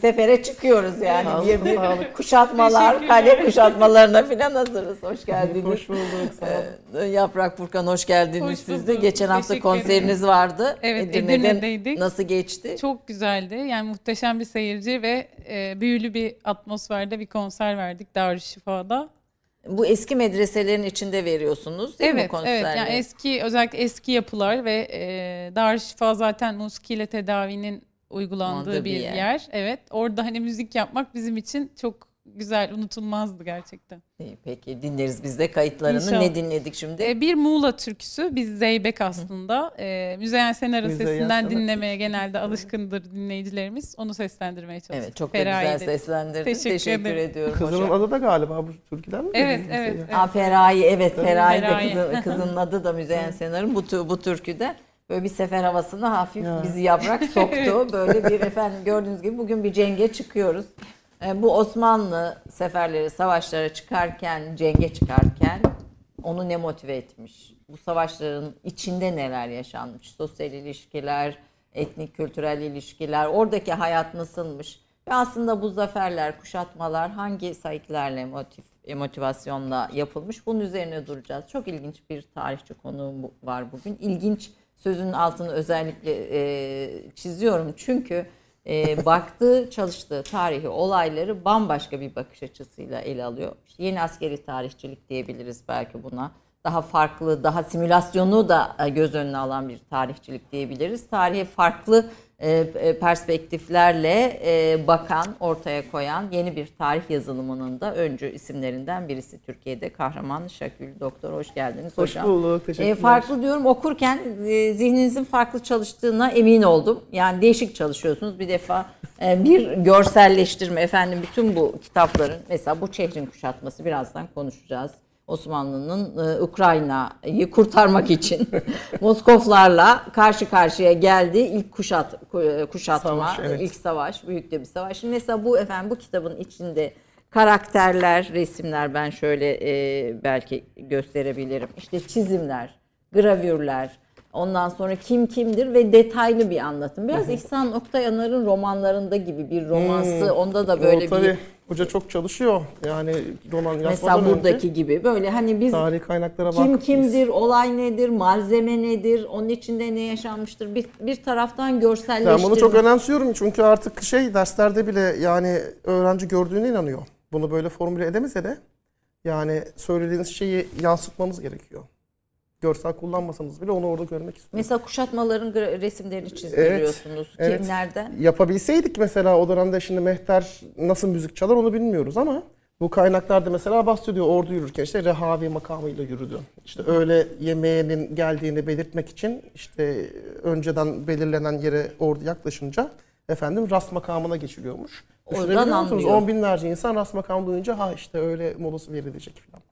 [0.00, 1.24] Sefere çıkıyoruz yani.
[1.24, 5.02] Sağ bir, bir kuşatmalar, kale kuşatmalarına falan hazırız.
[5.02, 5.64] Hoş geldiniz.
[5.64, 6.34] Hoş bulduk.
[6.40, 6.46] Sağ
[7.00, 8.94] ee, Yaprak Furkan hoş geldiniz hoş siz de.
[8.94, 10.78] Geçen hafta konseriniz vardı.
[10.82, 11.98] Evet Edirne'deydik.
[11.98, 12.76] Nasıl geçti?
[12.80, 13.54] Çok güzeldi.
[13.54, 19.08] Yani muhteşem bir seyirci ve e, büyülü bir atmosferde bir konser verdik Darüşşifa'da.
[19.68, 22.66] Bu eski medreselerin içinde veriyorsunuz değil evet, mi konserleri?
[22.66, 25.00] Evet, yani eski özellikle eski yapılar ve e,
[25.54, 29.14] Darüşşifa zaten musikiyle tedavinin uygulandığı bir yer.
[29.14, 29.46] yer.
[29.52, 29.80] Evet.
[29.90, 34.02] Orada hani müzik yapmak bizim için çok güzel, unutulmazdı gerçekten.
[34.18, 36.02] İyi, peki dinleriz biz de kayıtlarını.
[36.02, 36.20] İnşallah.
[36.20, 37.02] Ne dinledik şimdi?
[37.02, 38.36] Ee, bir Muğla türküsü.
[38.36, 39.74] Biz Zeybek aslında.
[39.78, 41.50] Ee, Müzeyyen Senar'ın sesinden Senar.
[41.50, 43.94] dinlemeye genelde alışkındır dinleyicilerimiz.
[43.98, 45.04] Onu seslendirmeye çalıştık.
[45.04, 46.44] Evet çok da güzel seslendirdin.
[46.44, 47.92] Teşekkür, Teşekkür ediyorum Kızının hocam.
[47.92, 49.30] adı da galiba bu türküden mi?
[49.34, 50.14] Evet, evet, evet.
[50.14, 51.96] Aa, Feraye, evet Feraye, Feraye.
[51.96, 54.74] de kızın, kızının adı da Müzeyyen Senar'ın bu, bu türküde
[55.10, 56.62] böyle bir sefer havasını hafif ya.
[56.62, 57.88] bizi yaprak soktu.
[57.92, 60.66] Böyle bir efendim gördüğünüz gibi bugün bir cenge çıkıyoruz.
[61.26, 65.60] E, bu Osmanlı seferleri, savaşlara çıkarken, cenge çıkarken
[66.22, 67.54] onu ne motive etmiş?
[67.68, 70.10] Bu savaşların içinde neler yaşanmış?
[70.10, 71.38] Sosyal ilişkiler,
[71.74, 74.80] etnik kültürel ilişkiler, oradaki hayat nasılmış?
[75.08, 78.62] Ve aslında bu zaferler, kuşatmalar hangi sayıklarla motiv,
[78.96, 80.46] motivasyonla yapılmış?
[80.46, 81.44] Bunun üzerine duracağız.
[81.48, 83.98] Çok ilginç bir tarihçi konuğum var bugün.
[84.00, 87.74] İlginç sözünün altını özellikle e, çiziyorum.
[87.76, 88.26] Çünkü
[88.66, 93.52] e, baktığı, çalıştığı tarihi olayları bambaşka bir bakış açısıyla ele alıyor.
[93.66, 96.32] İşte yeni askeri tarihçilik diyebiliriz belki buna.
[96.64, 101.08] daha farklı, daha simülasyonu da e, göz önüne alan bir tarihçilik diyebiliriz.
[101.10, 102.10] Tarihe farklı
[103.00, 109.92] perspektiflerle e, bakan, ortaya koyan yeni bir tarih yazılımının da öncü isimlerinden birisi Türkiye'de.
[109.92, 112.26] Kahraman Şakül Doktor hoş geldiniz Hoş hocam.
[112.26, 112.66] bulduk.
[112.66, 112.90] Teşekkürler.
[112.90, 117.04] E, farklı diyorum okurken e, zihninizin farklı çalıştığına emin oldum.
[117.12, 118.38] Yani değişik çalışıyorsunuz.
[118.38, 118.86] Bir defa
[119.22, 124.90] e, bir görselleştirme efendim bütün bu kitapların mesela bu şehrin kuşatması birazdan konuşacağız.
[125.28, 128.48] Osmanlı'nın e, Ukrayna'yı kurtarmak için
[129.00, 133.60] Moskovlarla karşı karşıya geldiği ilk kuşat ku- kuşatma, Savaş, evet.
[133.60, 134.96] ilk savaş, büyük de bir savaş.
[134.96, 136.92] Şimdi mesela bu efendim bu kitabın içinde
[137.30, 141.68] karakterler, resimler ben şöyle e, belki gösterebilirim.
[141.76, 142.74] İşte çizimler,
[143.12, 143.90] gravürler,
[144.32, 147.08] ondan sonra kim kimdir ve detaylı bir anlatım.
[147.08, 150.34] Biraz İhsan Oktayanar'ın romanlarında gibi bir romansı.
[150.34, 151.38] Onda da böyle o, tabii, bir
[151.68, 152.60] Hoca çok çalışıyor.
[152.86, 153.14] Yani
[153.52, 158.08] roman yazmadan mesela önce buradaki gibi böyle hani biz tarih kaynaklara kim kimdir, olay nedir,
[158.08, 162.42] malzeme nedir, onun içinde ne yaşanmıştır bir, bir taraftan Ben görselleştirme.
[162.42, 167.02] bunu çok önemsiyorum çünkü artık şey derslerde bile yani öğrenci gördüğüne inanıyor.
[167.32, 168.58] Bunu böyle formüle edemese de
[169.24, 171.82] yani söylediğiniz şeyi yansıtmamız gerekiyor.
[172.60, 174.56] Görsel kullanmasanız bile onu orada görmek istiyorum.
[174.58, 177.34] Mesela kuşatmaların resimlerini çizdiriyorsunuz.
[177.38, 177.60] evet.
[177.60, 178.12] Kimlerden?
[178.20, 182.42] Yapabilseydik mesela o dönemde şimdi Mehter nasıl müzik çalar onu bilmiyoruz ama
[182.80, 186.38] bu kaynaklarda mesela bahsediyor ordu yürürken işte rehavi makamıyla yürüdü.
[186.64, 190.06] İşte öğle yemeğinin geldiğini belirtmek için işte
[190.42, 192.90] önceden belirlenen yere ordu yaklaşınca
[193.28, 195.04] efendim rast makamına geçiliyormuş.
[195.26, 196.04] Oradan Düşünebiliyor musunuz?
[196.04, 196.22] anlıyor.
[196.22, 199.62] On binlerce insan rast makamı duyunca ha işte öğle molası verilecek falan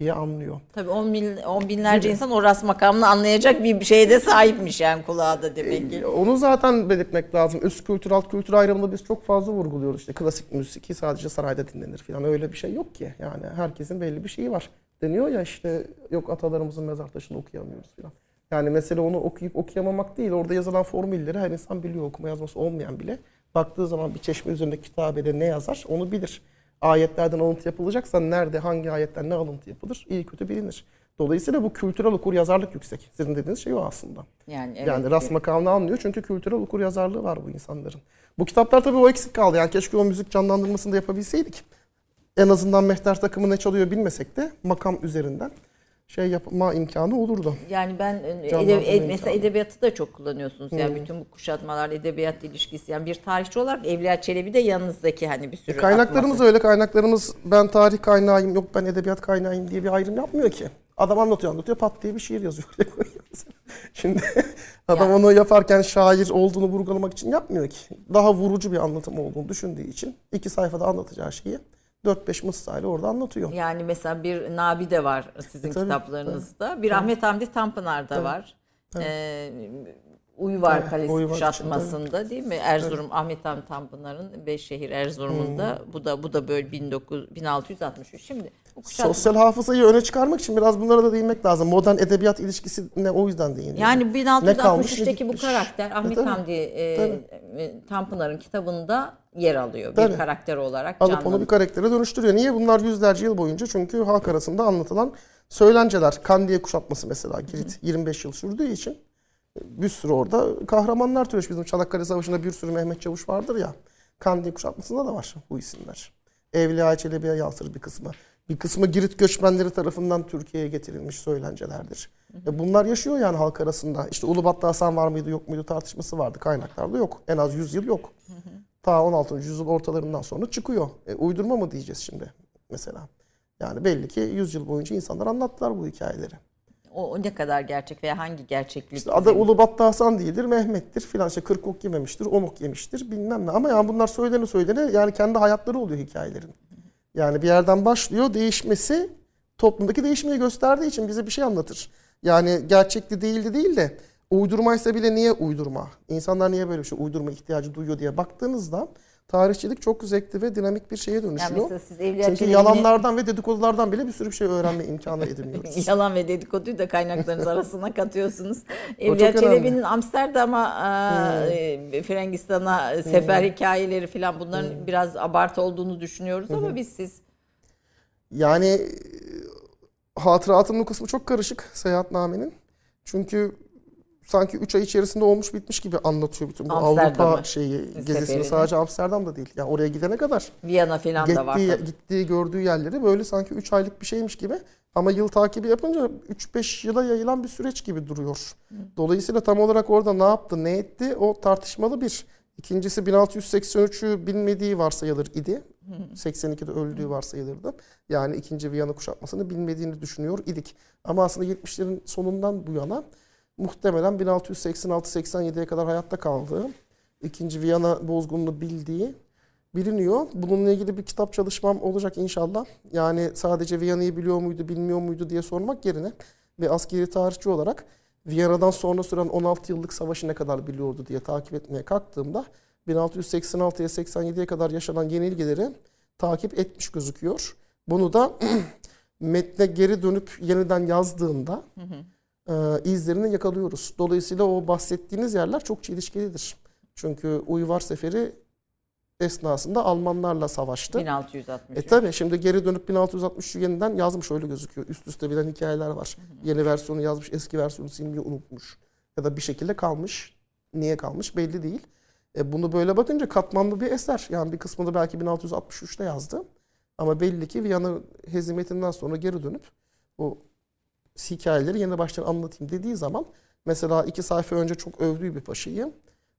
[0.00, 0.60] diye anlıyor.
[0.72, 5.42] Tabii on, bin, on binlerce insan o ras makamını anlayacak bir şeyde sahipmiş yani kulağa
[5.42, 5.98] da demek ki.
[5.98, 7.60] E, Onu zaten belirtmek lazım.
[7.62, 10.00] Üst kültür, alt kültür ayrımını biz çok fazla vurguluyoruz.
[10.00, 12.24] İşte klasik müzik sadece sarayda dinlenir falan.
[12.24, 13.14] Öyle bir şey yok ki.
[13.18, 14.70] Yani herkesin belli bir şeyi var.
[15.02, 18.12] Deniyor ya işte yok atalarımızın mezar taşını okuyamıyoruz falan.
[18.50, 20.30] Yani mesele onu okuyup okuyamamak değil.
[20.30, 22.04] Orada yazılan formülleri her insan biliyor.
[22.04, 23.18] Okuma yazması olmayan bile.
[23.54, 26.42] Baktığı zaman bir çeşme üzerindeki kitabede ne yazar onu bilir.
[26.80, 30.84] Ayetlerden alıntı yapılacaksa nerede, hangi ayetten ne alıntı yapılır iyi kötü bilinir.
[31.18, 33.10] Dolayısıyla bu kültürel okur yazarlık yüksek.
[33.12, 34.26] Sizin dediğiniz şey o aslında.
[34.46, 34.88] Yani, evet.
[34.88, 38.00] Yani rast makamını anlıyor çünkü kültürel okur yazarlığı var bu insanların.
[38.38, 39.56] Bu kitaplar tabii o eksik kaldı.
[39.56, 41.64] Yani keşke o müzik canlandırmasını da yapabilseydik.
[42.36, 45.50] En azından mehter takımı ne çalıyor bilmesek de makam üzerinden
[46.08, 47.56] şey yapma imkanı olurdu.
[47.70, 50.72] Yani ben e, edebi- ed- mesela edebiyatı da çok kullanıyorsunuz.
[50.72, 52.92] Yani bütün bu kuşatmalar edebiyat ilişkisi.
[52.92, 56.44] Yani bir tarihçi olarak Evliya Çelebi de yanınızdaki hani bir sürü E, Kaynaklarımız atması.
[56.44, 56.58] öyle.
[56.58, 60.66] Kaynaklarımız ben tarih kaynağıyım yok ben edebiyat kaynağıyım diye bir ayrım yapmıyor ki.
[60.96, 62.68] Adam anlatıyor anlatıyor pat diye bir şiir yazıyor.
[63.94, 64.22] Şimdi
[64.88, 65.16] adam Ya.
[65.16, 67.78] onu yaparken şair olduğunu vurgulamak için yapmıyor ki.
[68.14, 71.58] Daha vurucu bir anlatım olduğunu düşündüğü için iki sayfada anlatacağı şeyi
[72.04, 73.52] 4-5 mısrayla orada anlatıyor.
[73.52, 76.82] Yani mesela bir Nabi de var sizin E, tabii, kitaplarınızda.
[76.82, 78.56] Bir Ahmet Hamdi Tanpınar da var.
[79.00, 79.52] Ee,
[80.38, 82.54] Uyvar Tabii, Kalesi Uyvar için, kuşatmasında değil mi?
[82.54, 85.78] Erzurum Ahmet Hamdi Tanpınar'ın Beşşehir Erzurum'unda.
[85.92, 88.22] Bu da bu da böyle 19 1663.
[88.22, 91.68] Şimdi bu kuşatma Sosyal hafızayı öne çıkarmak için biraz bunlara da değinmek lazım.
[91.68, 93.78] Modern edebiyat ilişkisine o yüzden değiniyor.
[93.78, 96.92] Yani Ne kalmış, ne 1663'teki bu karakter Ahmet tabii, Hamdi e,
[97.58, 99.90] e, Tanpınar'ın kitabında yer alıyor.
[99.90, 100.16] Bir Tabii.
[100.16, 101.40] karakter olarak Alıp onu canlanıyor.
[101.40, 102.34] bir karaktere dönüştürüyor.
[102.34, 102.54] Niye?
[102.54, 105.12] Bunlar yüzlerce yıl boyunca çünkü halk arasında anlatılan
[105.48, 106.22] söylenceler.
[106.22, 108.98] Kandiye kuşatması mesela Girit 25 yıl sürdüğü için
[109.64, 111.50] bir sürü orada kahramanlar türemiş.
[111.50, 113.74] Bizim Çanakkale Savaşı'nda bir sürü Mehmet Çavuş vardır ya.
[114.18, 116.12] Kandiye kuşatmasında da var bu isimler.
[116.52, 118.10] Evliya Çelebi'ye yansır bir kısmı.
[118.48, 122.10] Bir kısmı Girit göçmenleri tarafından Türkiye'ye getirilmiş söylencelerdir.
[122.46, 124.08] E bunlar yaşıyor yani halk arasında.
[124.10, 126.38] İşte Ulubat'ta Hasan var mıydı yok muydu tartışması vardı.
[126.38, 127.22] Kaynaklarda yok.
[127.28, 128.12] En az 100 yıl yok.
[128.82, 129.34] Ta 16.
[129.34, 130.90] yüzyıl ortalarından sonra çıkıyor.
[131.06, 132.32] E, uydurma mı diyeceğiz şimdi
[132.70, 133.08] mesela?
[133.60, 136.34] Yani belli ki 100 yıl boyunca insanlar anlattılar bu hikayeleri.
[136.94, 138.98] O, o ne kadar gerçek veya hangi gerçeklik?
[138.98, 143.46] İşte adı Ulubat'ta Hasan değildir, Mehmet'tir filan işte 40 ok yememiştir, 10 ok yemiştir bilmem
[143.46, 143.50] ne.
[143.50, 146.50] Ama yani bunlar söylene söylene yani kendi hayatları oluyor hikayelerin.
[147.14, 149.10] Yani bir yerden başlıyor değişmesi
[149.58, 151.90] toplumdaki değişmeyi gösterdiği için bize bir şey anlatır.
[152.22, 153.96] Yani gerçekli değildi değil de
[154.30, 155.90] uydurmaysa bile niye uydurma?
[156.08, 158.88] İnsanlar niye böyle bir şey uydurma ihtiyacı duyuyor diye baktığınızda
[159.28, 161.70] tarihçilik çok zevkli ve dinamik bir şeye Yani dönüşüyor.
[161.70, 165.88] mesela siz Çünkü yalanlardan ve dedikodulardan bile bir sürü bir şey öğrenme imkanı ediniyoruz.
[165.88, 168.58] Yalan ve dedikoduyu da kaynaklarınız arasına katıyorsunuz.
[168.98, 169.32] Evliya.
[169.32, 170.74] Çelebi'nin Amsterdam'a,
[171.50, 177.20] e, Frangistan'a sefer hikayeleri falan bunların biraz abartı olduğunu düşünüyoruz ama biz siz
[178.30, 178.88] Yani e,
[180.20, 182.54] hatıratının o kısmı çok karışık seyahatnamenin.
[183.04, 183.56] Çünkü
[184.28, 188.16] sanki 3 ay içerisinde olmuş bitmiş gibi anlatıyor bütün bu Avrupa şeyi gezisini.
[188.16, 188.44] seferini.
[188.44, 189.48] Sadece Amsterdam'da değil.
[189.56, 191.56] Yani oraya gidene kadar Viyana falan da var.
[191.56, 191.84] gittiği, tabii.
[191.84, 194.54] gittiği gördüğü yerleri böyle sanki 3 aylık bir şeymiş gibi
[194.94, 198.54] Ama yıl takibi yapınca 3-5 yıla yayılan bir süreç gibi duruyor.
[198.96, 202.26] Dolayısıyla tam olarak orada ne yaptı, ne etti o tartışmalı bir.
[202.58, 205.62] İkincisi 1683'ü bilmediği varsayılır idi.
[206.14, 207.72] 82'de öldüğü varsayılırdı.
[208.08, 210.76] Yani ikinci Viyana kuşatmasını bilmediğini düşünüyor idik.
[211.04, 213.04] Ama aslında 70'lerin sonundan bu yana
[213.58, 216.66] muhtemelen 1686-87'ye kadar hayatta kaldığı,
[217.22, 219.14] ikinci Viyana bozgununu bildiği
[219.74, 220.26] biliniyor.
[220.34, 222.64] Bununla ilgili bir kitap çalışmam olacak inşallah.
[222.92, 226.12] Yani sadece Viyana'yı biliyor muydu, bilmiyor muydu diye sormak yerine
[226.60, 227.84] bir askeri tarihçi olarak
[228.26, 232.44] Viyana'dan sonra süren 16 yıllık savaşı ne kadar biliyordu diye takip etmeye kalktığımda
[232.88, 235.68] 1686'ya 87'ye kadar yaşanan yenilgileri
[236.18, 237.56] takip etmiş gözüküyor.
[237.88, 238.32] Bunu da
[239.20, 241.82] metne geri dönüp yeniden yazdığında e,
[242.84, 243.94] izlerini yakalıyoruz.
[243.98, 246.56] Dolayısıyla o bahsettiğiniz yerler çok çelişkilidir.
[246.94, 248.32] Çünkü Uyvar Seferi
[249.20, 250.98] esnasında Almanlarla savaştı.
[250.98, 251.78] 1660.
[251.78, 254.88] E tabi şimdi geri dönüp 1663'ü yeniden yazmış öyle gözüküyor.
[254.88, 256.16] Üst üste bilen hikayeler var.
[256.44, 258.78] Yeni versiyonu yazmış, eski versiyonu silmeyi unutmuş.
[259.16, 260.34] Ya da bir şekilde kalmış.
[260.74, 261.86] Niye kalmış belli değil.
[262.36, 264.26] E bunu böyle bakınca katmanlı bir eser.
[264.30, 266.44] Yani bir kısmını belki 1663'te yazdı.
[266.98, 267.94] Ama belli ki Viyana
[268.30, 269.62] hezimetinden sonra geri dönüp
[270.18, 270.38] o
[271.18, 273.26] hikayeleri yeni baştan anlatayım dediği zaman
[273.66, 275.92] mesela iki sayfa önce çok övdüğü bir paşayı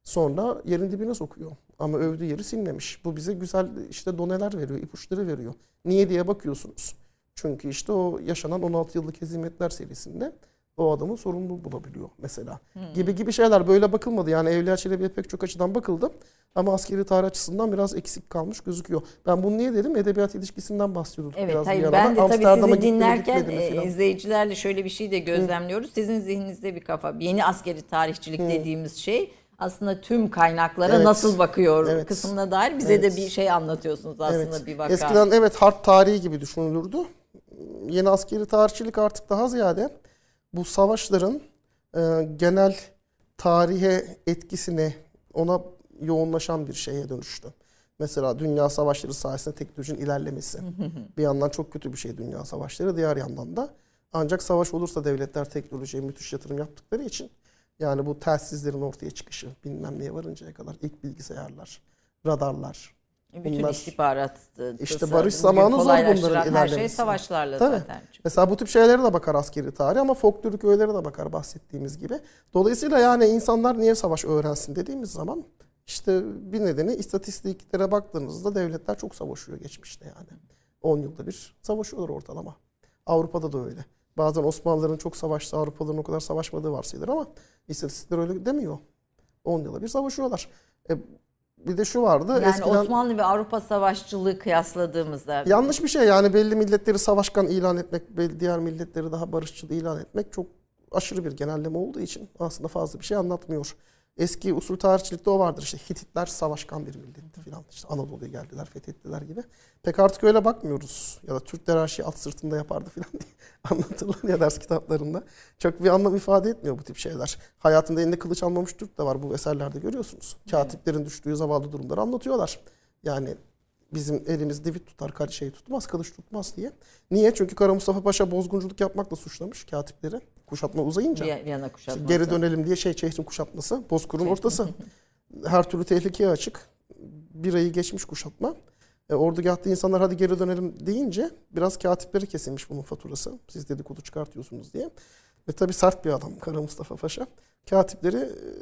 [0.04, 1.52] sonra yerin dibine sokuyor.
[1.80, 3.06] Ama övdüğü yeri silmemiş.
[3.06, 5.54] Bu bize güzel işte doneler veriyor, ipuçları veriyor.
[5.86, 6.96] Niye diye bakıyorsunuz.
[7.36, 10.36] Çünkü işte o yaşanan 16 yıllık hizmetler serisinde
[10.80, 12.60] o adamı sorumlu bulabiliyor mesela.
[12.96, 14.30] Gibi gibi şeyler böyle bakılmadı.
[14.30, 16.12] Yani Evliya Çelebi'ye pek çok açıdan bakıldı.
[16.56, 19.02] Ama askeri tarih açısından biraz eksik kalmış gözüküyor.
[19.26, 19.96] Ben bunu niye dedim?
[19.96, 24.86] Edebiyat ilişkisinden bahsediyorduk Evet biraz hayır bir ben de tabii sizi dinlerken e, izleyicilerle şöyle
[24.86, 25.92] bir şey de gözlemliyoruz.
[25.94, 27.14] Sizin zihninizde bir kafa.
[27.20, 31.06] Yeni askeri tarihçilik dediğimiz şey aslında tüm kaynaklara Evet.
[31.06, 32.06] nasıl bakıyor Evet.
[32.08, 33.04] kısmına dair bize Evet.
[33.18, 34.68] de bir şey anlatıyorsunuz aslında Evet.
[34.68, 34.94] bir vaka.
[34.94, 36.98] Eskiden evet harp tarihi gibi düşünülürdü.
[37.90, 39.90] Yeni askeri tarihçilik artık daha ziyade
[40.54, 41.42] bu savaşların
[41.96, 42.76] e, genel
[43.38, 44.94] tarihe etkisine
[45.34, 45.62] ona
[46.02, 47.54] yoğunlaşan bir şeye dönüştü.
[48.00, 50.60] Mesela dünya savaşları sayesinde teknolojinin ilerlemesi.
[51.18, 52.98] bir yandan çok kötü bir şey dünya savaşları.
[52.98, 53.74] Diğer yandan da
[54.14, 57.32] ancak savaş olursa devletler teknolojiye müthiş yatırım yaptıkları için
[57.80, 61.82] yani bu telsizlerin ortaya çıkışı bilmem neye varıncaya kadar ilk bilgisayarlar,
[62.26, 62.96] radarlar,
[63.34, 64.38] Bütün bunlar- istihbarat
[64.80, 67.78] İşte tısı, barış zamanı zor bunların Her şey savaşlarla Tabii.
[67.80, 68.00] zaten.
[68.00, 68.22] çıktı.
[68.24, 72.20] Mesela bu tip şeylere de bakar askeri tarih ama folklorik öğelere de bakar bahsettiğimiz gibi.
[72.54, 75.44] Dolayısıyla yani insanlar niye savaş öğrensin dediğimiz zaman
[75.88, 76.22] işte
[76.52, 80.40] bir nedeni istatistiklere baktığınızda devletler çok savaşıyor geçmişte yani.
[80.82, 82.56] 10 yılda bir savaşıyorlar ortalama.
[83.06, 83.86] Avrupa'da da öyle.
[84.18, 87.28] Bazen Osmanlıların çok savaştı, Avrupalıların o kadar savaşmadığı varsayılır ama
[87.68, 88.78] istatistikler öyle demiyor.
[89.44, 90.50] 10 yılda bir savaşıyorlar.
[90.90, 90.94] E,
[91.68, 92.32] bir de şu vardı.
[92.32, 92.76] Yani eskiden...
[92.76, 98.40] Osmanlı ve Avrupa savaşçılığı kıyasladığımızda Yanlış bir şey yani belli milletleri savaşkan ilan etmek, belli
[98.40, 100.46] diğer milletleri daha barışçıl ilan etmek çok
[100.92, 103.76] aşırı bir genelleme olduğu için aslında fazla bir şey anlatmıyor.
[104.20, 107.64] Eski usul tarihçilikte o vardır işte Hititler savaşkan bir milletti filan.
[107.72, 109.44] İşte Anadolu'ya geldiler, fethettiler gibi.
[109.84, 111.20] Pek artık öyle bakmıyoruz.
[111.28, 113.32] Ya da Türkler her şeyi at sırtında yapardı filan diye
[113.72, 115.24] anlatırlar ya ders kitaplarında.
[115.60, 117.38] Çok bir anlam ifade etmiyor bu tip şeyler.
[117.60, 120.38] Hayatında elinde kılıç almamış Türk de var bu eserlerde görüyorsunuz.
[120.52, 122.60] Katiplerin düştüğü zavallı durumları anlatıyorlar.
[123.04, 123.36] Yani
[123.94, 126.72] bizim elimiz divit tutar, şey tutmaz, kılıç tutmaz diye.
[127.12, 127.34] Niye?
[127.34, 130.22] Çünkü Kara Mustafa Paşa bozgunculuk yapmakla suçlamış katipleri.
[130.50, 131.26] Kuşatma uzayınca.
[131.26, 132.08] Vi- Viyana İşte kuşatması.
[132.08, 134.70] geri dönelim diye şey şehrin kuşatması, Bozkır'ın ortası.
[135.46, 136.70] Her türlü tehlikeye açık.
[137.34, 138.56] Bir ayı geçmiş kuşatma.
[139.10, 143.40] E, ordugahta insanlar hadi geri dönelim deyince biraz katipleri kesilmiş bunun faturası.
[143.48, 144.90] Siz dedikodu çıkartıyorsunuz diye.
[145.48, 147.28] Ve tabii sert bir adam Kara Mustafa Paşa.
[147.70, 148.18] Katipleri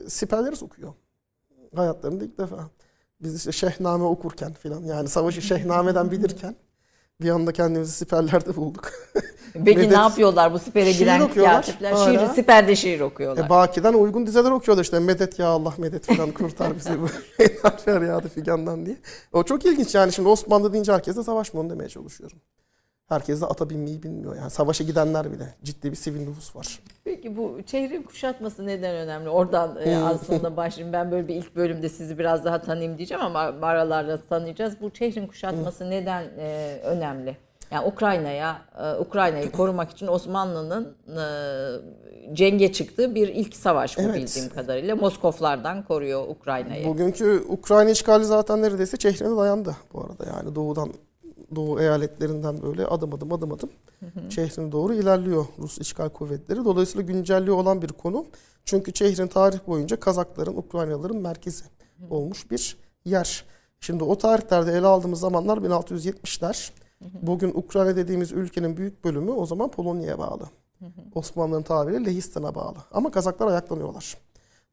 [0.06, 0.94] e, siperleri sokuyor.
[1.76, 2.70] Hayatlarında ilk defa.
[3.22, 6.56] Biz işte Şehname okurken filan yani savaşı Şehname'den bilirken
[7.22, 8.92] bir anda kendimizi siperlerde bulduk.
[9.54, 11.96] Peki Medet- ne yapıyorlar bu sipere Şiir giren katipler?
[11.96, 13.46] Şiir, siperde şiir okuyorlar.
[13.46, 15.00] E, Baki'den uygun dizeler okuyorlar işte.
[15.00, 17.08] Medet ya Allah medet falan kurtar bizi bu
[17.86, 18.98] feryadı figandan diye.
[19.34, 22.38] O çok ilginç yani şimdi Osmanlı deyince herkes de savaş mı onu demeye çalışıyorum.
[23.10, 24.36] Herkes de ata binmeyi bilmiyor.
[24.36, 25.56] Yani savaşa gidenler bile.
[25.64, 26.80] Ciddi bir sivil nüfus var.
[27.18, 29.30] Peki bu şehrin kuşatması neden önemli?
[29.30, 30.94] Oradan e, aslında başlayayım.
[30.94, 34.82] Ben böyle bir ilk bölümde sizi biraz daha tanıyayım diyeceğim ama aralarla tanıyacağız.
[34.82, 37.38] Bu şehrin kuşatması neden e, önemli?
[37.72, 41.24] Yani Ukrayna'ya, e, Ukrayna'yı korumak için Osmanlı'nın e,
[42.36, 44.16] cenge çıktığı bir ilk savaş bu Evet.
[44.16, 44.96] bildiğim kadarıyla.
[44.96, 46.86] Moskoflardan koruyor Ukrayna'yı.
[46.86, 50.38] Bugünkü Ukrayna işgali zaten neredeyse Çehre'ne dayandı bu arada.
[50.38, 50.90] Yani doğudan
[51.56, 53.70] doğu eyaletlerinden böyle adım adım adım adım
[54.30, 56.66] Çehre'ne doğru ilerliyor Rus işgal kuvvetleri.
[56.66, 58.26] Dolayısıyla güncelliği olan bir konu.
[58.66, 61.64] Çünkü Çehre'nin tarih boyunca Kazakların, Ukraynalıların merkezi
[62.10, 63.46] olmuş bir yer.
[63.80, 66.72] Şimdi o tarihlerde ele aldığımız zamanlar 1670'ler.
[67.22, 70.44] Bugün Ukrayna dediğimiz ülkenin büyük bölümü o zaman Polonya'ya bağlı.
[71.16, 72.78] Osmanlı'nın tabiri Lehistan'a bağlı.
[72.92, 74.18] Ama Kazaklar ayaklanıyorlar.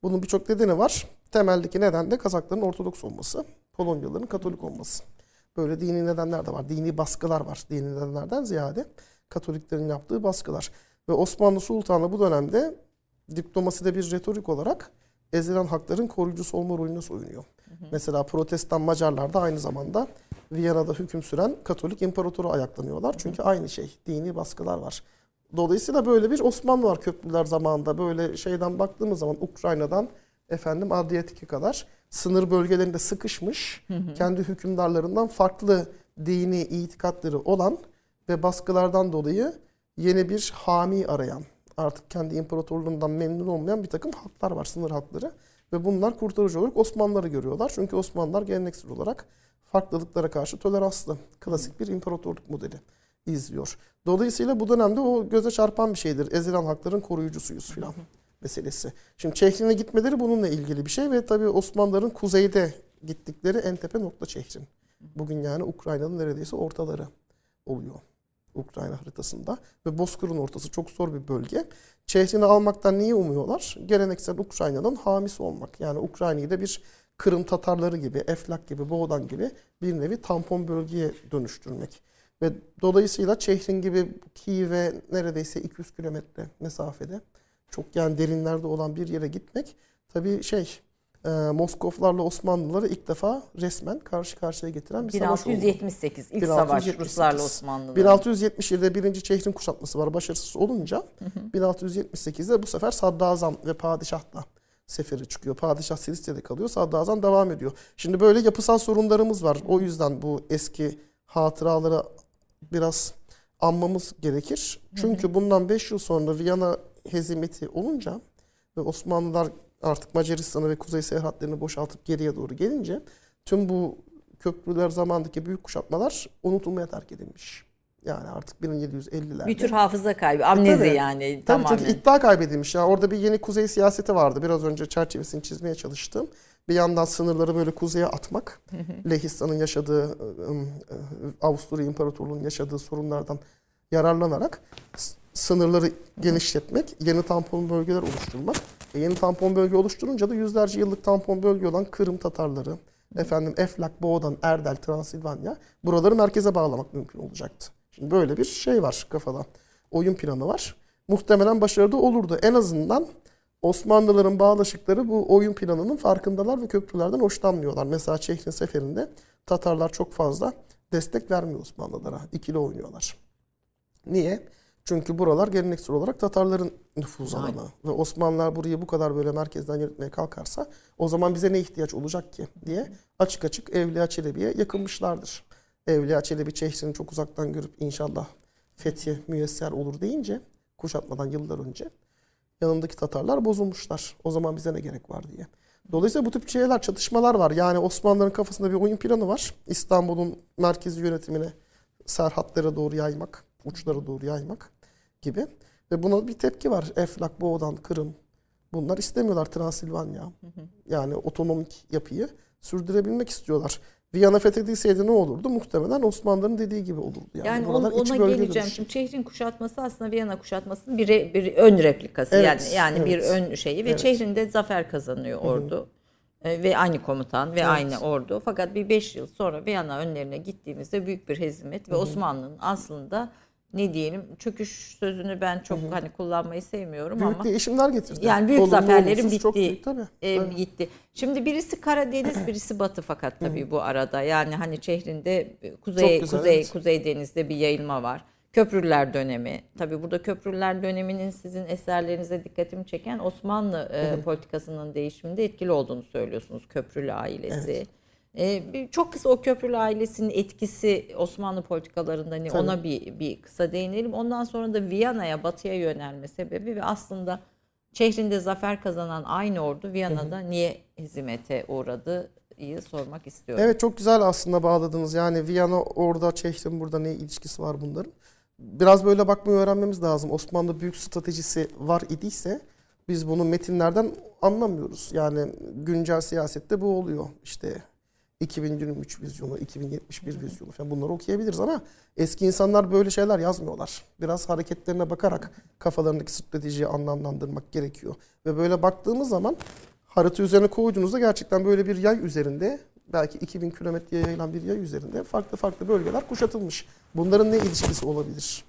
[0.03, 1.09] Bunun birçok nedeni var.
[1.31, 5.05] Temeldeki neden de Kazakların Ortodoks olması, Polonyalıların Katolik olması.
[5.57, 6.69] Böyle dini nedenler de var.
[6.69, 7.65] Dini baskılar var.
[7.71, 8.87] Dini nedenlerden ziyade
[9.29, 10.71] Katoliklerin yaptığı baskılar.
[11.09, 12.75] Ve Osmanlı Sultanı bu dönemde
[13.37, 14.91] diplomaside bir retorik olarak
[15.33, 17.45] ezilen hakların koruyucusu olma rolüne soyunuyor.
[17.93, 20.09] Mesela Protestan Macarlar da aynı zamanda
[20.53, 23.15] Viyana'da hüküm süren Katolik imparatoru ayaklanıyorlar.
[23.19, 25.03] Çünkü aynı şey, dini baskılar var.
[25.57, 27.99] Dolayısıyla böyle bir Osmanlı var köprüler zamanında.
[27.99, 30.09] Böyle şeyden baktığımız zaman Ukrayna'dan
[30.49, 35.87] efendim Adriyatik'e kadar sınır bölgelerinde sıkışmış, kendi hükümdarlarından farklı
[36.27, 37.79] dini itikatları olan
[38.29, 39.53] ve baskılardan dolayı
[39.97, 41.43] yeni bir hami arayan,
[41.77, 45.33] artık kendi imparatorluğundan memnun olmayan bir takım halklar var, sınır halkları.
[45.73, 47.73] Ve bunlar kurtarıcı olarak Osmanlıları görüyorlar.
[47.75, 49.27] Çünkü Osmanlılar geleneksel olarak
[49.73, 52.81] farklılıklara karşı toleranslı, klasik bir imparatorluk modeli
[53.27, 53.79] izliyor.
[54.07, 56.33] Dolayısıyla bu dönemde o göze çarpan bir şeydir.
[56.33, 57.95] Ezilen hakların koruyucusuyuz filan
[58.45, 58.93] meselesi.
[59.17, 64.27] Şimdi Çehrin'e gitmeleri bununla ilgili bir şey ve tabii Osmanlıların kuzeyde gittikleri en tepe nokta
[64.27, 64.63] Çehrin.
[65.01, 67.09] Bugün yani Ukrayna'nın neredeyse ortaları
[67.67, 68.01] oluyor.
[68.55, 71.65] Ukrayna haritasında ve Bozkır'ın ortası çok zor bir bölge.
[72.07, 73.77] Çehrini almaktan niye umuyorlar?
[73.87, 75.81] Geleneksel Ukrayna'nın hamisi olmak.
[75.81, 76.83] Yani Ukrayna'yı da bir
[77.17, 79.51] Kırım Tatarları gibi, Eflak gibi, Boğdan gibi
[79.83, 82.03] bir nevi tampon bölgeye dönüştürmek.
[82.43, 82.53] Ve
[82.83, 87.21] dolayısıyla Çehrin gibi Kiev'e neredeyse 200 kilometre mesafede
[87.71, 89.77] çok yani derinlerde olan bir yere gitmek
[90.09, 90.81] tabii şey
[91.25, 95.51] e, Moskovlarla Osmanlıları ilk defa resmen karşı karşıya getiren bir 1678, savaş oldu.
[95.51, 96.49] 1678 ilk 1678.
[96.49, 97.97] savaş Ruslarla Osmanlılar.
[97.97, 100.15] 1677'de birinci Çehrin kuşatması var.
[100.15, 101.03] Başarısız olunca
[101.55, 104.45] 1678'de bu sefer Sadrazam ve Padişah'la
[104.87, 105.57] seferi çıkıyor.
[105.57, 106.69] Padişah Silisya'da kalıyor.
[106.69, 107.73] Sadrazam devam ediyor.
[107.97, 109.59] Şimdi böyle yapısal sorunlarımız var.
[109.69, 112.03] O yüzden bu eski hatıraları
[112.73, 113.15] biraz
[113.61, 114.81] anmamız gerekir.
[114.97, 116.77] Çünkü bundan 5 yıl sonra Viyana
[117.11, 118.21] hezimeti olunca
[118.77, 119.49] ve Osmanlılar
[119.83, 123.01] artık Macaristan'ı ve Kuzey seyahatlerini boşaltıp geriye doğru gelince
[123.45, 123.99] tüm bu
[124.41, 127.65] köprüler zamandaki büyük kuşatmalar unutulmaya terk edilmiş.
[128.05, 129.47] Yani artık 1750'lerde.
[129.47, 130.95] Bir tür hafıza kaybı, amnezi tabii.
[130.95, 131.79] yani Tabii tamamen.
[131.79, 132.75] çünkü iddia kaybedilmiş.
[132.75, 134.43] Ya orada bir yeni kuzey siyaseti vardı.
[134.43, 136.27] Biraz önce çerçevesini çizmeye çalıştım.
[136.69, 138.61] Bir yandan sınırları böyle kuzeye atmak.
[139.11, 140.69] Lehistan'ın yaşadığı, ım, ı,
[141.41, 143.39] Avusturya İmparatorluğu'nun yaşadığı sorunlardan
[143.93, 144.61] yararlanarak
[145.35, 148.57] sınırları genişletmek, yeni tampon bölgeler oluşturmak.
[148.95, 152.79] E, yeni tampon bölge oluşturunca da yüzlerce yıllık tampon bölge olan Kırım Tatarları,
[153.17, 157.69] efendim Eflak, Boğdan, Erdel, Transilvanya buraları merkeze bağlamak mümkün olacaktı.
[157.91, 159.45] Şimdi böyle bir şey var kafada.
[159.91, 160.77] Oyun planı var.
[161.09, 162.39] Muhtemelen başarılı olurdu.
[162.43, 163.07] En azından
[163.63, 167.87] Osmanlıların bağlaşıkları bu oyun planının farkındalar ve köprülerden hoşlanmıyorlar.
[167.87, 169.09] Mesela Çehrin seferinde
[169.47, 170.53] Tatarlar çok fazla
[170.93, 172.21] destek vermiyor Osmanlılara.
[172.33, 173.17] İkili oynuyorlar.
[174.07, 174.49] Niye?
[174.85, 177.69] Çünkü buralar geleneksel olarak Tatarların nüfuz alanı.
[177.85, 180.67] Ve Osmanlılar burayı bu kadar böyle merkezden yönetmeye kalkarsa
[180.99, 185.45] o zaman bize ne ihtiyaç olacak ki diye açık açık Evliya Çelebi'ye yakınmışlardır.
[185.87, 188.27] Evliya Çelebi Çehrin'i çok uzaktan görüp inşallah
[188.77, 190.41] fethi müyesser olur deyince
[190.79, 191.91] kuşatmadan yıllar önce
[192.61, 194.17] yanındaki Tatarlar bozulmuşlar.
[194.25, 195.47] O zaman bize ne gerek var diye.
[195.93, 197.51] Dolayısıyla bu tip şeyler, çatışmalar var.
[197.51, 199.55] Yani Osmanlıların kafasında bir oyun planı var.
[199.67, 201.53] İstanbul'un merkezi yönetimine
[202.07, 204.71] serhatlara doğru yaymak, uçlara doğru yaymak
[205.25, 205.47] gibi.
[205.93, 206.85] Ve buna bir tepki var.
[206.97, 208.15] Eflak, Boğdan, Kırım.
[208.73, 210.33] Bunlar istemiyorlar Transilvanya.
[210.87, 212.29] Yani otonomik yapıyı
[212.61, 213.81] sürdürebilmek istiyorlar.
[214.15, 215.49] Viyana fethedilseydi ne olurdu?
[215.49, 217.21] Muhtemelen Osmanlıların dediği gibi olurdu.
[217.35, 218.69] Yani, Yani ona, geleceğim.
[218.69, 223.19] Şimdi Çehrin kuşatması aslında Viyana kuşatmasının bir, re- bir ön replikası Evet, yani yani bir
[223.19, 223.31] evet.
[223.31, 223.99] ön şeyi ve Evet.
[223.99, 225.89] Çehrin'de zafer kazanıyor ordu.
[226.45, 228.43] E, ve aynı komutan ve aynı ordu.
[228.45, 233.33] Fakat bir 5 yıl sonra Viyana önlerine gittiğimizde büyük bir hezimet ve Osmanlı'nın aslında
[233.75, 238.27] ne diyelim çöküş sözünü ben çok hani kullanmayı sevmiyorum Büyük ama değişimler getirdi.
[238.27, 240.03] yani büyük Olumlu, zaferlerin olumsuz, çok büyük, tabii.
[240.23, 240.57] e, Tabii.
[240.57, 240.89] gitti.
[241.15, 244.23] Şimdi birisi Karadeniz, birisi Batı fakat tabii bu arada.
[244.23, 246.71] Yani hani şehrinde kuzey güzel, kuzey evet.
[246.71, 248.25] kuzey denizde bir yayılma var.
[248.53, 249.61] Köprüler dönemi.
[249.79, 256.69] Tabii burada köprüler döneminin sizin eserlerinize dikkatimi çeken Osmanlı e, politikasının değişiminde etkili olduğunu söylüyorsunuz
[256.69, 257.73] köprülü ailesi.
[257.73, 257.85] E,
[258.35, 262.63] bir- çok kısa o köprülü ailesinin etkisi Osmanlı politikalarında hani Tabii.
[262.63, 264.15] ona bir bir kısa değinelim.
[264.15, 267.41] Ondan sonra da Viyana'ya batıya yönelme sebebi ve aslında
[267.93, 273.65] Şehrinde zafer kazanan aynı ordu Viyana'da niye hizmete uğradı iyi sormak istiyorum.
[273.65, 275.15] Evet çok güzel aslında bağladınız.
[275.15, 278.13] Yani Viyana orada, Çehrin burada ne ilişkisi var bunların?
[278.59, 280.31] Biraz böyle bakmayı öğrenmemiz lazım.
[280.31, 282.61] Osmanlı büyük stratejisi var idiyse
[283.09, 284.11] biz bunu metinlerden
[284.43, 285.11] anlamıyoruz.
[285.13, 287.27] Yani güncel siyasette bu oluyor.
[287.45, 287.83] İşte
[288.41, 291.83] 2023 vizyonu, 2071 vizyonu falan bunları okuyabiliriz ama
[292.17, 294.05] eski insanlar böyle şeyler yazmıyorlar.
[294.21, 298.15] Biraz hareketlerine bakarak kafalarındaki stratejiyi anlamlandırmak gerekiyor.
[298.47, 299.57] Ve böyle baktığımız zaman
[300.07, 302.81] harita üzerine koyduğunuzda gerçekten böyle bir yay üzerinde
[303.13, 306.87] belki 2000 kilometreye yayılan bir yay üzerinde farklı farklı bölgeler kuşatılmış.
[307.15, 308.65] Bunların ne ilişkisi olabilir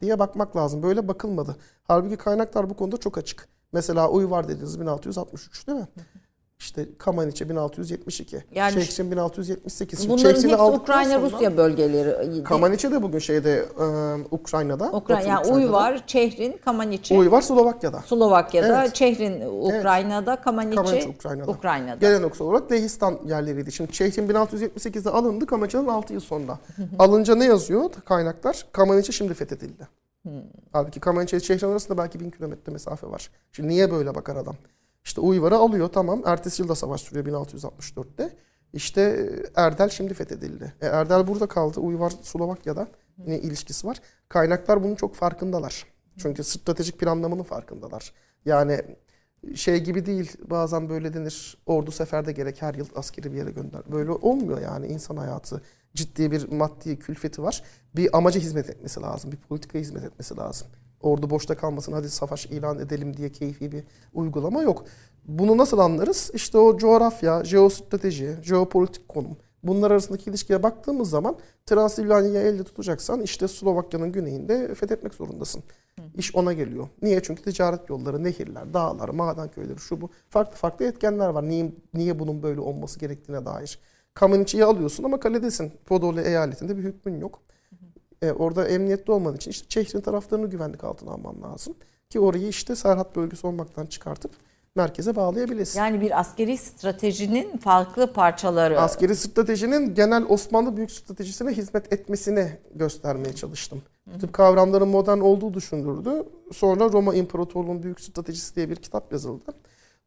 [0.00, 0.82] diye bakmak lazım.
[0.82, 1.56] Böyle bakılmadı.
[1.84, 3.48] Halbuki kaynaklar bu konuda çok açık.
[3.72, 5.86] Mesela Uyvar dediniz 1663 değil mi?
[6.60, 8.44] İşte Kamaniçe 1672.
[8.54, 9.98] Yani Çekçin 1678.
[9.98, 12.44] Şimdi Bunların Çekçin'i hepsi aldıktan Ukrayna sonra- Rusya bölgeleri.
[12.44, 13.84] Kamaniçe de bugün şeyde e,
[14.30, 14.90] Ukrayna'da.
[14.92, 15.66] Ukrayna, yani Ukrayna'da.
[15.66, 17.14] Uy var, Çehrin, Kamaniçi.
[17.14, 18.00] Uy var Slovakya'da.
[18.00, 18.94] Slovakya'da, Evet.
[18.94, 21.50] Çehrin Ukrayna'da, Kamaniçi Kamaniçe Ukrayna'da.
[21.50, 21.96] Ukrayna'da.
[22.06, 23.72] Geleneksel olarak Lehistan yerleriydi.
[23.72, 26.58] Şimdi Çehrin 1678'de alındı, Kamaniçe'nin 6 yıl sonra.
[26.98, 28.66] Alınca ne yazıyor kaynaklar?
[28.72, 29.88] Kamaniçe şimdi fethedildi.
[30.72, 33.30] Halbuki Kamaniçe ile Çehrin arasında belki 1000 kilometre mesafe var.
[33.52, 34.56] Şimdi niye böyle bakar adam?
[35.04, 36.22] İşte Uyvar'ı alıyor tamam.
[36.26, 38.36] Ertesi yılda savaş sürüyor 1664'te.
[38.72, 40.74] İşte e, Erdel şimdi fethedildi.
[40.80, 41.80] E, Erdel burada kaldı.
[41.80, 42.88] Uyvar Slovakya'da.
[43.18, 44.00] Yine ilişkisi var.
[44.28, 45.86] Kaynaklar bunun çok farkındalar.
[46.18, 48.12] Çünkü stratejik planlamanın farkındalar.
[48.44, 48.80] Yani
[49.54, 53.82] şey gibi değil bazen böyle denir ordu seferde gerek her yıl askeri bir yere gönder.
[53.92, 55.62] Böyle olmuyor yani insan hayatı
[55.94, 57.62] ciddi bir maddi külfeti var.
[57.96, 59.32] Bir amaca hizmet etmesi lazım.
[59.32, 60.68] Bir politika hizmet etmesi lazım.
[61.00, 63.84] Ordu boşta kalmasın hadi savaş ilan edelim diye keyfi bir
[64.14, 64.84] uygulama yok.
[65.24, 66.30] Bunu nasıl anlarız?
[66.34, 69.36] İşte o coğrafya, jeostrateji, jeopolitik konum.
[69.62, 71.36] Bunlar arasındaki ilişkiye baktığımız zaman
[71.66, 75.62] Transilvanya'yı elde tutacaksan işte Slovakya'nın güneyinde fethetmek zorundasın.
[76.14, 76.88] İş ona geliyor.
[77.02, 77.22] Niye?
[77.22, 80.10] Çünkü ticaret yolları, nehirler, dağlar, maden köyleri, şu bu.
[80.30, 81.48] Farklı farklı etkenler var.
[81.48, 83.78] Niye, niye bunun böyle olması gerektiğine dair.
[84.14, 85.72] Kameniçi'yi alıyorsun ama kaledesin.
[85.86, 87.40] Podole eyaletinde bir hükmün yok.
[88.22, 91.74] E, orada emniyetli olman için işte Çehrin taraflarını güvenlik altına alman lazım.
[92.10, 94.30] Ki orayı işte Serhat bölgesi olmaktan çıkartıp
[94.76, 95.78] merkeze bağlayabilesin.
[95.78, 98.80] Yani bir askeri stratejinin farklı parçaları.
[98.80, 103.82] Askeri stratejinin genel Osmanlı büyük stratejisine hizmet etmesini göstermeye çalıştım.
[104.14, 106.24] Bu tip kavramların modern olduğu düşünülürdü.
[106.52, 109.44] Sonra Roma İmparatorluğu'nun büyük stratejisi diye bir kitap yazıldı.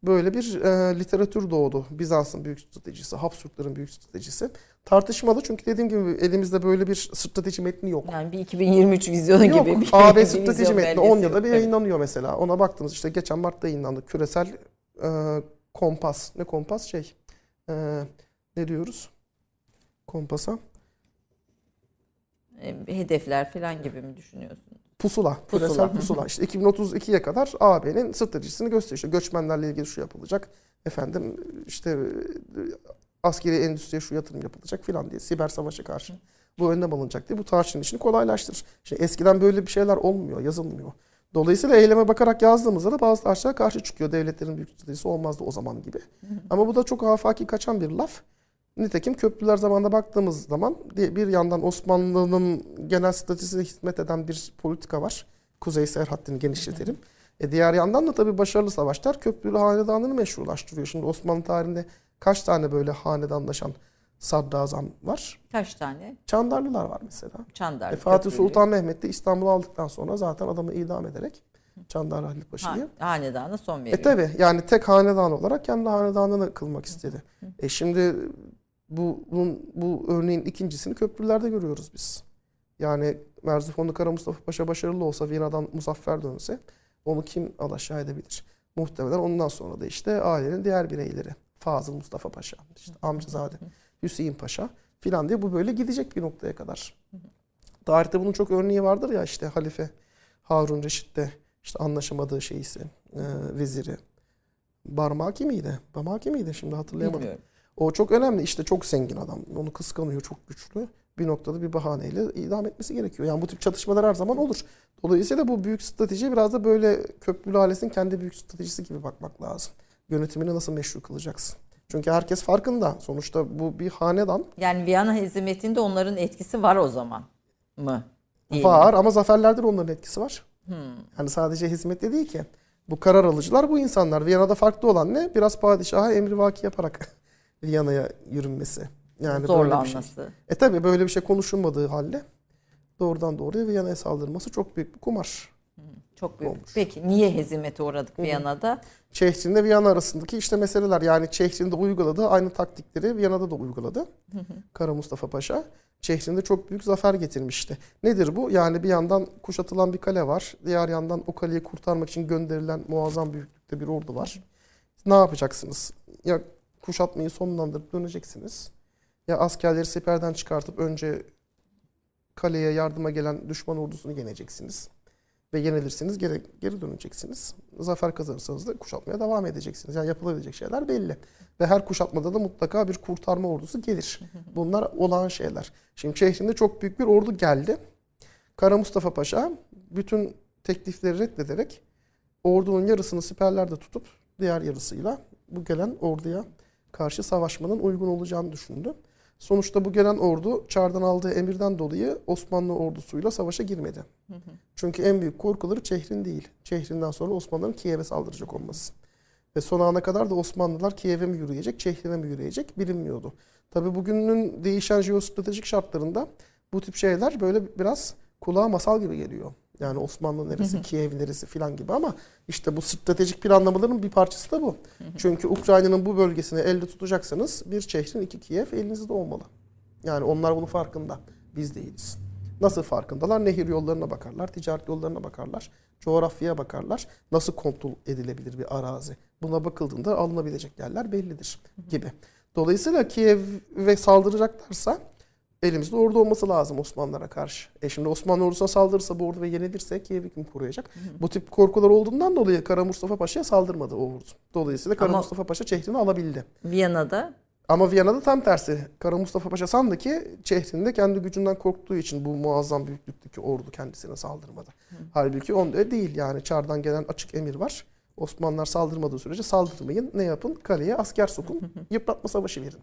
[0.03, 1.85] Böyle bir e, literatür doğdu.
[1.89, 4.49] Bizans'ın büyük stratejisi, Habsburgların büyük stratejisi.
[4.85, 8.05] Tartışmalı çünkü dediğim gibi elimizde böyle bir strateji metni yok.
[8.11, 9.65] Yani bir 2023 vizyonu Yok.
[9.65, 12.37] gibi bir AB strateji metni belgesi 10 yılda bir yayınlanıyor mesela.
[12.37, 14.05] Ona baktınız işte geçen Mart'ta yayınlandı.
[14.05, 14.47] Küresel
[15.03, 15.41] e,
[15.73, 16.35] kompas.
[16.35, 16.85] Ne kompas?
[16.85, 17.13] Şey.
[17.69, 18.03] e,
[18.57, 19.09] ne diyoruz?
[20.07, 20.59] Kompasa.
[22.61, 24.72] E, Hedefler falan gibi mi düşünüyorsun?
[24.99, 25.37] Pusula.
[25.47, 25.67] Pusula.
[25.67, 26.25] Küresel pusula.
[26.25, 28.95] İşte 2032'ye kadar AB'nin stratejisini gösteriyor.
[28.95, 30.49] İşte göçmenlerle ilgili şu yapılacak.
[30.85, 32.61] Efendim işte e,
[33.23, 35.19] askeri endüstriye şu yatırım yapılacak filan diye.
[35.19, 36.13] Siber savaşa karşı.
[36.59, 38.65] Bu önlem alınacak diye bu tarihçinin işini kolaylaştırır.
[38.83, 40.91] Şimdi eskiden böyle bir şeyler olmuyor, yazılmıyor.
[41.33, 44.11] Dolayısıyla eyleme bakarak yazdığımızda da bazı tarihçiler karşı çıkıyor.
[44.11, 45.99] Devletlerin büyük stratejisi olmazdı o zaman gibi.
[46.49, 48.21] Ama bu da çok afaki kaçan bir laf.
[48.77, 55.25] Nitekim köprüler zamanında baktığımız zaman bir yandan Osmanlı'nın genel stratejisine hizmet eden bir politika var.
[55.61, 56.97] Kuzey Serhaddini genişletelim.
[57.39, 60.87] E diğer yandan da tabii başarılı savaşlar köprülü hanedanını meşrulaştırıyor.
[60.87, 61.85] Şimdi Osmanlı tarihinde
[62.19, 63.71] kaç tane böyle hanedanlaşan
[64.19, 65.39] sadrazam var?
[65.51, 66.15] Kaç tane?
[66.25, 67.33] Çandarlılar var mesela.
[67.53, 67.93] Çandar.
[67.93, 68.47] E, Fatih Köprülü.
[68.47, 71.43] Sultan Mehmet de İstanbul'u aldıktan sonra zaten adamı idam ederek
[71.87, 73.97] Çandarlı Halil Paşa'yı Ha, hanedana son veriyor.
[73.99, 77.23] e tabi yani tek hanedan olarak kendi hanedanını kılmak istedi.
[77.59, 78.15] E şimdi
[78.97, 82.23] bu, bunun, bu örneğin ikincisini köprülerde görüyoruz biz.
[82.79, 86.59] Yani Merzifonlu Kara Mustafa Paşa başarılı olsa Viyana'dan muzaffer dönse
[87.05, 88.45] onu kim alaşağı edebilir?
[88.75, 91.29] Muhtemelen ondan sonra da işte ailenin diğer bireyleri.
[91.59, 93.55] Fazıl Mustafa Paşa, işte amcazade
[94.03, 96.95] Hüseyin Paşa filan diye bu böyle gidecek bir noktaya kadar.
[97.85, 99.89] Tarihte bunun çok örneği vardır ya işte Halife
[100.43, 102.79] Harun Reşit'te işte anlaşamadığı şeyisi,
[103.13, 103.21] e,
[103.57, 103.97] veziri.
[104.85, 105.79] Barmaki miydi?
[105.95, 106.53] Barmaki miydi?
[106.53, 107.21] Şimdi hatırlayamadım.
[107.21, 107.43] Bilmiyorum.
[107.77, 108.43] O çok önemli.
[108.43, 109.39] İşte çok zengin adam.
[109.57, 110.87] Onu kıskanıyor, çok güçlü.
[111.17, 113.27] Bir noktada bir bahaneyle idam etmesi gerekiyor.
[113.27, 114.61] Yani bu tip çatışmalar her zaman olur.
[115.03, 119.73] Dolayısıyla bu büyük strateji biraz da böyle köprülü ailesinin kendi büyük stratejisi gibi bakmak lazım.
[120.09, 121.57] Yönetimini nasıl meşru kılacaksın?
[121.87, 122.95] Çünkü herkes farkında.
[122.99, 124.45] Sonuçta bu bir hanedan.
[124.57, 127.23] Yani Viyana hizmetinde onların etkisi var o zaman
[127.77, 128.03] mı?
[128.51, 128.69] Değil mi?
[128.69, 130.45] Var ama zaferlerde de onların etkisi var.
[131.17, 132.41] Yani sadece hizmette değil ki.
[132.89, 134.25] Bu karar alıcılar bu insanlar.
[134.25, 135.29] Viyana'da farklı olan ne?
[135.35, 137.15] Biraz padişaha emri vaki yaparak
[137.63, 138.89] Viyana'ya yürünmesi.
[139.19, 139.55] Yani böyle bir şey.
[139.55, 140.29] Zorlanması.
[140.49, 142.21] E tabi böyle bir şey konuşulmadığı halde
[142.99, 145.53] doğrudan doğruya Viyana'ya saldırması çok büyük bir kumar.
[146.15, 146.53] Çok büyük.
[146.53, 146.71] Olmuş.
[146.75, 148.81] Peki niye hezimete uğradık Viyana'da?
[149.11, 154.05] Çehrin'le Viyana arasındaki işte meseleler yani Çehrin'de uyguladığı aynı taktikleri Viyana'da da uyguladı.
[154.73, 155.63] Kara Mustafa Paşa.
[156.01, 157.77] Çehrin'de çok büyük zafer getirmişti.
[158.03, 158.51] Nedir bu?
[158.51, 160.55] Yani bir yandan kuşatılan bir kale var.
[160.65, 164.43] Diğer yandan o kaleyi kurtarmak için gönderilen muazzam büyüklükte bir ordu var.
[165.05, 165.93] Ne yapacaksınız?
[166.23, 166.41] Ya
[166.83, 168.71] kuşatmayı sonlandırıp döneceksiniz.
[169.27, 171.25] Ya askerleri siperden çıkartıp önce
[172.35, 174.89] kaleye yardıma gelen düşman ordusunu yeneceksiniz.
[175.53, 177.55] Ve yenilirsiniz geri, geri döneceksiniz.
[177.79, 179.95] Zafer kazanırsanız da kuşatmaya devam edeceksiniz.
[179.95, 181.17] Yani yapılabilecek şeyler belli.
[181.59, 184.19] Ve her kuşatmada da mutlaka bir kurtarma ordusu gelir.
[184.55, 185.71] Bunlar olağan şeyler.
[185.95, 187.77] Şimdi Çehrin'de çok büyük bir ordu geldi.
[188.57, 189.51] Kara Mustafa Paşa
[189.91, 191.81] bütün teklifleri reddederek
[192.43, 194.07] ordunun yarısını siperlerde tutup
[194.39, 196.45] diğer yarısıyla bu gelen orduya
[196.93, 198.93] karşı savaşmanın uygun olacağını düşündü.
[199.39, 204.03] Sonuçta bu gelen ordu Çar'dan aldığı emirden dolayı Osmanlı ordusuyla savaşa girmedi.
[204.75, 206.47] Çünkü en büyük korkuları Çehrin değil.
[206.63, 208.93] Çehrin'den sonra Osmanlıların Kiev'e saldıracak olması.
[209.55, 213.33] Ve son ana kadar da Osmanlılar Kiev'e mi yürüyecek, Çehrin'e mi yürüyecek bilinmiyordu.
[213.71, 216.27] Tabi bugünün değişen jeostratejik şartlarında
[216.73, 219.53] bu tip şeyler böyle biraz kulağa masal gibi geliyor.
[219.79, 222.15] Yani Osmanlı neresi, Kiev neresi filan gibi ama
[222.47, 224.77] işte bu stratejik planlamaların bir parçası da bu.
[225.17, 229.43] Çünkü Ukrayna'nın bu bölgesini elde tutacaksanız bir şehrin iki Kiev elinizde olmalı.
[230.03, 231.19] Yani onlar bunun farkında.
[231.55, 232.17] Biz değiliz.
[232.61, 233.45] Nasıl farkındalar?
[233.45, 237.07] Nehir yollarına bakarlar, ticaret yollarına bakarlar, coğrafyaya bakarlar.
[237.31, 239.17] Nasıl kontrol edilebilir bir arazi?
[239.41, 241.59] Buna bakıldığında alınabilecek yerler bellidir
[241.89, 242.11] gibi.
[242.55, 244.97] Dolayısıyla Kiev'e saldıracaklarsa
[245.63, 247.69] elimizde ordu olması lazım Osmanlılara karşı.
[247.81, 250.85] E şimdi Osmanlı ordusuna saldırırsa bu ordu ve yenilirse Kiev'i kim koruyacak?
[250.85, 250.99] Hı.
[251.21, 254.23] Bu tip korkular olduğundan dolayı Kara Mustafa Paşa'ya saldırmadı o ordu.
[254.53, 256.45] Dolayısıyla Kara Ama Mustafa Paşa Çehrin'i alabildi.
[256.65, 257.33] Viyana'da?
[257.67, 258.87] Ama Viyana'da tam tersi.
[258.99, 264.15] Kara Mustafa Paşa sandı ki Çehrin'de kendi gücünden korktuğu için bu muazzam büyüklükteki ordu kendisine
[264.15, 264.69] saldırmadı.
[264.89, 264.95] Hı.
[265.13, 267.85] Halbuki onda değil yani Çar'dan gelen açık emir var.
[268.17, 270.11] Osmanlılar saldırmadığı sürece saldırmayın.
[270.13, 270.53] Ne yapın?
[270.53, 271.61] Kaleye asker sokun.
[271.89, 272.79] Yıpratma savaşı verin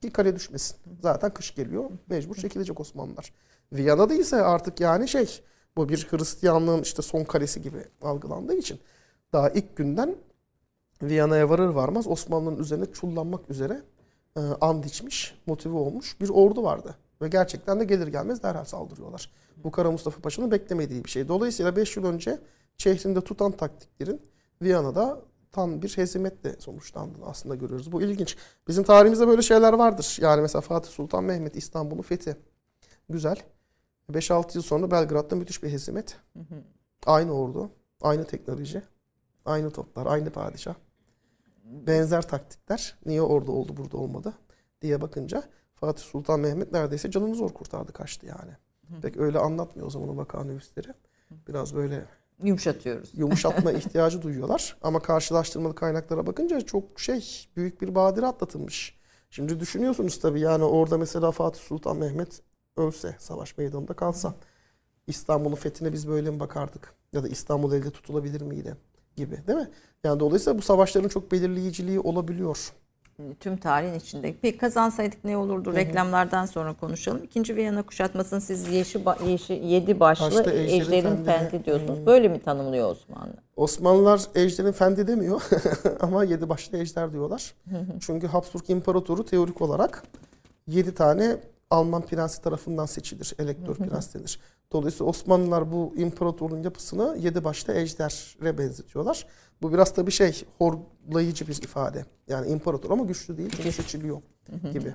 [0.00, 0.76] ki kale düşmesin.
[1.02, 1.90] Zaten kış geliyor.
[2.08, 3.32] Mecbur çekilecek Osmanlılar.
[3.72, 5.40] Viyana'da ise artık yani şey
[5.76, 8.80] bu bir Hristiyanlığın işte son kalesi gibi algılandığı için
[9.32, 10.16] daha ilk günden
[11.02, 13.82] Viyana'ya varır varmaz Osmanlı'nın üzerine çullanmak üzere
[14.36, 16.96] e, and içmiş, motive olmuş bir ordu vardı.
[17.22, 19.30] Ve gerçekten de gelir gelmez derhal saldırıyorlar.
[19.56, 21.28] Bu Kara Mustafa Paşa'nın beklemediği bir şey.
[21.28, 22.38] Dolayısıyla 5 yıl önce
[22.78, 24.20] şehrinde tutan taktiklerin
[24.62, 27.92] Viyana'da tam bir hezimetle sonuçlandığını aslında görüyoruz.
[27.92, 28.36] Bu ilginç.
[28.68, 30.18] Bizim tarihimizde böyle şeyler vardır.
[30.20, 32.36] Yani mesela Fatih Sultan Mehmet İstanbul'un fethi.
[33.08, 33.36] Güzel.
[34.10, 36.16] 5-6 yıl sonra Belgrad'da müthiş bir hezimet.
[37.06, 38.82] Aynı ordu, aynı teknoloji,
[39.44, 40.74] aynı toplar, aynı padişah.
[41.64, 42.98] Benzer taktikler.
[43.06, 44.34] Niye orada oldu burada olmadı
[44.82, 45.42] diye bakınca
[45.74, 48.52] Fatih Sultan Mehmet neredeyse canını zor kurtardı kaçtı yani.
[49.02, 50.88] Pek öyle anlatmıyor o zaman vaka nüvisleri.
[51.48, 52.06] Biraz böyle
[52.42, 53.10] yumuşatıyoruz.
[53.16, 54.76] Yumuşatma ihtiyacı duyuyorlar.
[54.82, 59.00] Ama karşılaştırmalı kaynaklara bakınca çok şey büyük bir badire atlatılmış.
[59.30, 62.42] Şimdi düşünüyorsunuz tabii yani orada mesela Fatih Sultan Mehmet
[62.76, 64.34] ölse, savaş meydanında kalsa
[65.06, 66.94] İstanbul'un fethine biz böyle mi bakardık?
[67.12, 68.76] Ya da İstanbul elde tutulabilir miydi?
[69.16, 69.70] Gibi değil mi?
[70.04, 72.72] Yani dolayısıyla bu savaşların çok belirleyiciliği olabiliyor
[73.40, 74.34] tüm tarihin içinde.
[74.42, 75.70] Peki kazansaydık ne olurdu?
[75.70, 75.76] Hı hı.
[75.76, 77.24] Reklamlardan sonra konuşalım.
[77.24, 81.98] İkinci Viyana kuşatmasını siz yeşi, yeşi yedi başlı Başta ejderin, ejderin fendi, fendi diyorsunuz.
[81.98, 82.06] Hı.
[82.06, 83.34] Böyle mi tanımlıyor Osmanlı?
[83.56, 85.42] Osmanlılar ejderin fendi demiyor
[86.00, 87.54] ama yedi başlı ejder diyorlar.
[87.70, 88.00] Hı hı.
[88.00, 90.02] Çünkü Habsburg İmparatoru teorik olarak
[90.66, 91.36] yedi tane
[91.70, 93.34] Alman prensi tarafından seçilir.
[93.38, 94.40] Elektör prens denir.
[94.72, 99.26] Dolayısıyla Osmanlılar bu imparatorun yapısını yedi başlı ejdere benzetiyorlar.
[99.62, 102.04] Bu biraz tabii şey horlayıcı bir ifade.
[102.28, 104.22] Yani imparator ama güçlü değil çünkü seçiliyor
[104.72, 104.94] gibi.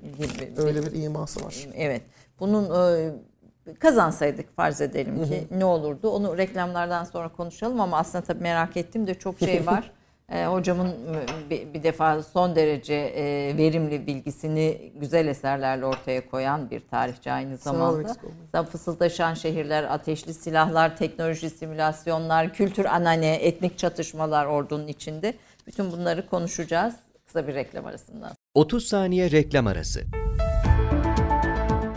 [0.58, 1.68] Öyle bir iması var.
[1.76, 2.02] Evet.
[2.40, 3.14] Bunun e,
[3.80, 6.10] kazansaydık farz edelim ki ne olurdu?
[6.10, 9.92] Onu reklamlardan sonra konuşalım ama aslında tabii merak ettiğim de çok şey var.
[10.32, 10.94] E, hocamın
[11.50, 17.58] bir, bir defa son derece e, verimli bilgisini güzel eserlerle ortaya koyan bir tarihçi aynı
[17.58, 18.16] zamanda.
[18.72, 25.34] Fısıldaşan şehirler, ateşli silahlar, teknoloji simülasyonlar, kültür anane, etnik çatışmalar ordunun içinde.
[25.68, 28.32] Bütün bunları konuşacağız kısa bir reklam arasından.
[28.54, 30.02] 30 saniye reklam arası.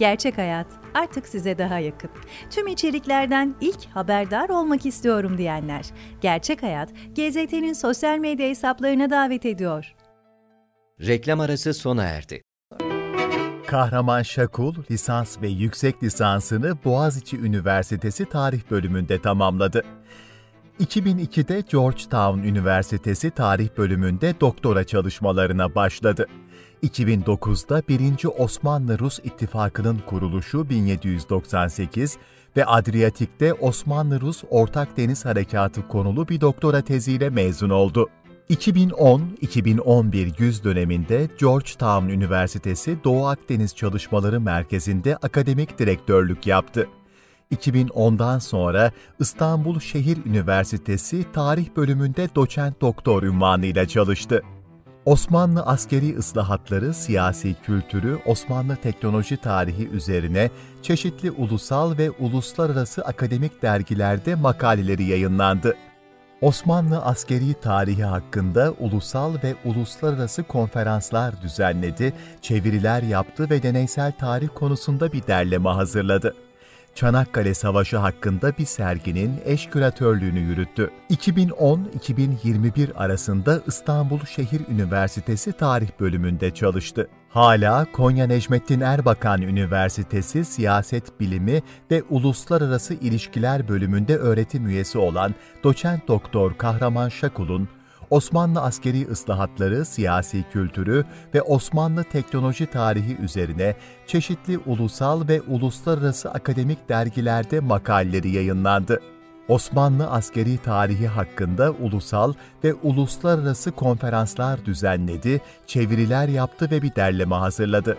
[0.00, 2.10] Gerçek Hayat artık size daha yakın.
[2.50, 5.86] Tüm içeriklerden ilk haberdar olmak istiyorum diyenler.
[6.20, 9.94] Gerçek Hayat, GZT'nin sosyal medya hesaplarına davet ediyor.
[11.00, 12.42] Reklam arası sona erdi.
[13.66, 19.84] Kahraman Şakul, lisans ve yüksek lisansını Boğaziçi Üniversitesi Tarih bölümünde tamamladı.
[20.80, 26.26] 2002'de Georgetown Üniversitesi Tarih bölümünde doktora çalışmalarına başladı.
[26.82, 28.26] 2009'da 1.
[28.38, 32.18] Osmanlı-Rus İttifakı'nın kuruluşu 1798
[32.56, 38.08] ve Adriyatik'te Osmanlı-Rus Ortak Deniz Harekatı konulu bir doktora teziyle mezun oldu.
[38.50, 46.88] 2010-2011 yüz döneminde Georgetown Üniversitesi Doğu Akdeniz Çalışmaları Merkezi'nde akademik direktörlük yaptı.
[47.54, 54.42] 2010'dan sonra İstanbul Şehir Üniversitesi Tarih Bölümünde doçent doktor ünvanıyla çalıştı.
[55.10, 60.50] Osmanlı askeri ıslahatları, siyasi kültürü, Osmanlı teknoloji tarihi üzerine
[60.82, 65.76] çeşitli ulusal ve uluslararası akademik dergilerde makaleleri yayınlandı.
[66.40, 75.12] Osmanlı askeri tarihi hakkında ulusal ve uluslararası konferanslar düzenledi, çeviriler yaptı ve deneysel tarih konusunda
[75.12, 76.34] bir derleme hazırladı.
[76.94, 80.90] Çanakkale Savaşı hakkında bir serginin eş küratörlüğünü yürüttü.
[81.10, 87.08] 2010-2021 arasında İstanbul Şehir Üniversitesi Tarih Bölümünde çalıştı.
[87.28, 96.08] Hala Konya Necmettin Erbakan Üniversitesi Siyaset Bilimi ve Uluslararası İlişkiler Bölümünde öğretim üyesi olan doçent
[96.08, 97.68] doktor Kahraman Şakul'un
[98.10, 106.88] Osmanlı askeri ıslahatları, siyasi kültürü ve Osmanlı teknoloji tarihi üzerine çeşitli ulusal ve uluslararası akademik
[106.88, 109.00] dergilerde makaleleri yayınlandı.
[109.48, 117.98] Osmanlı askeri tarihi hakkında ulusal ve uluslararası konferanslar düzenledi, çeviriler yaptı ve bir derleme hazırladı.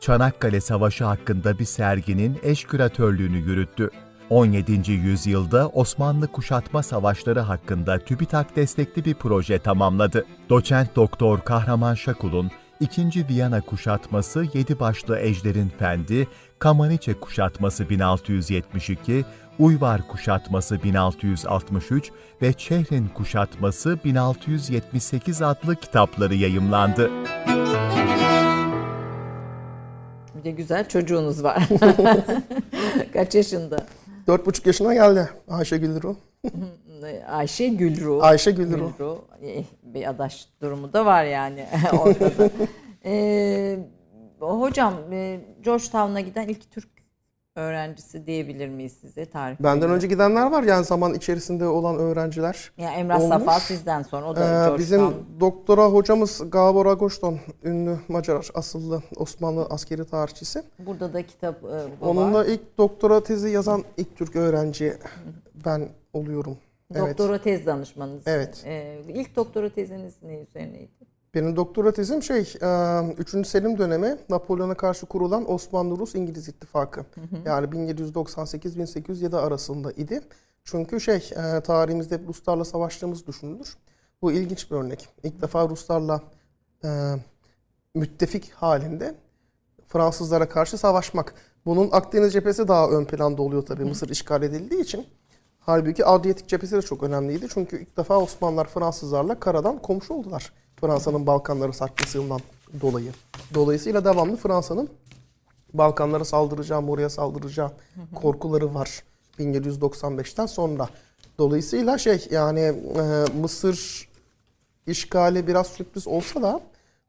[0.00, 3.90] Çanakkale Savaşı hakkında bir serginin eş küratörlüğünü yürüttü.
[4.32, 4.92] 17.
[4.92, 10.26] yüzyılda Osmanlı kuşatma savaşları hakkında TÜBİTAK destekli bir proje tamamladı.
[10.48, 13.28] Doçent Doktor Kahraman Şakul'un 2.
[13.28, 19.24] Viyana kuşatması Yedi Başlı Ejder'in Fendi, Kamaniçe kuşatması 1672,
[19.58, 22.10] Uyvar kuşatması 1663
[22.42, 27.10] ve Çehrin kuşatması 1678 adlı kitapları yayımlandı.
[30.34, 31.68] Bir de güzel çocuğunuz var.
[33.12, 33.86] Kaç yaşında?
[34.32, 36.16] Dört buçuk yaşına geldi Ayşe Gülru.
[37.28, 38.22] Ayşe Gülru.
[38.22, 38.92] Ayşe Gülru.
[38.98, 39.24] Gülru.
[39.42, 42.50] Eh, Bir adaş durumu da var yani ortada.
[43.04, 43.78] Ee,
[44.40, 44.94] hocam
[45.62, 46.91] Georgetown'a giden ilk Türk
[47.72, 49.56] öğrencisi diyebilir miyiz size tarih?
[49.60, 52.72] Benden önce gidenler var yani zaman içerisinde olan öğrenciler.
[52.78, 53.28] Ya Emrah olmuş.
[53.38, 54.78] Safa sizden sonra o da Ee, Georgetown.
[54.78, 55.00] bizim
[55.40, 60.62] doktora hocamız Gabor Agoşton, ünlü Macar asıllı Osmanlı askeri tarihçisi.
[60.78, 62.46] Burada da kitap e, Onunla var.
[62.46, 64.94] ilk doktora tezi yazan ilk Türk öğrenci
[65.64, 66.56] ben oluyorum.
[66.94, 67.10] Evet.
[67.10, 68.22] Doktora tez danışmanınız.
[68.26, 68.62] Evet.
[68.66, 71.11] Ee, ilk doktora teziniz ne üzerineydi?
[71.34, 73.46] Benim doktora tezim şey, 3.
[73.46, 77.04] Selim dönemi Napolyon'a karşı kurulan Osmanlı-Rus-İngiliz ittifakı.
[77.44, 80.20] Yani 1798-1807 arasında idi.
[80.64, 81.30] Çünkü şey,
[81.64, 83.76] tarihimizde Ruslarla savaştığımız düşünülür.
[84.22, 85.08] Bu ilginç bir örnek.
[85.22, 86.22] İlk defa Ruslarla
[86.84, 87.14] e,
[87.94, 89.14] müttefik halinde
[89.88, 91.34] Fransızlara karşı savaşmak.
[91.66, 95.06] Bunun Akdeniz cephesi daha ön planda oluyor tabii Mısır işgal edildiği için.
[95.66, 97.46] Halbuki Adriyatik cephesi de çok önemliydi.
[97.54, 100.52] Çünkü ilk defa Osmanlılar Fransızlarla karadan komşu oldular.
[100.80, 102.40] Fransa'nın Balkanları sarkmasından
[102.80, 103.12] dolayı.
[103.54, 104.88] Dolayısıyla devamlı Fransa'nın
[105.74, 107.70] Balkanlara saldıracağı, oraya saldıracağı
[108.14, 109.02] korkuları var
[109.38, 110.88] 1795'ten sonra.
[111.38, 114.08] Dolayısıyla şey yani e, Mısır
[114.86, 116.60] işgali biraz sürpriz olsa da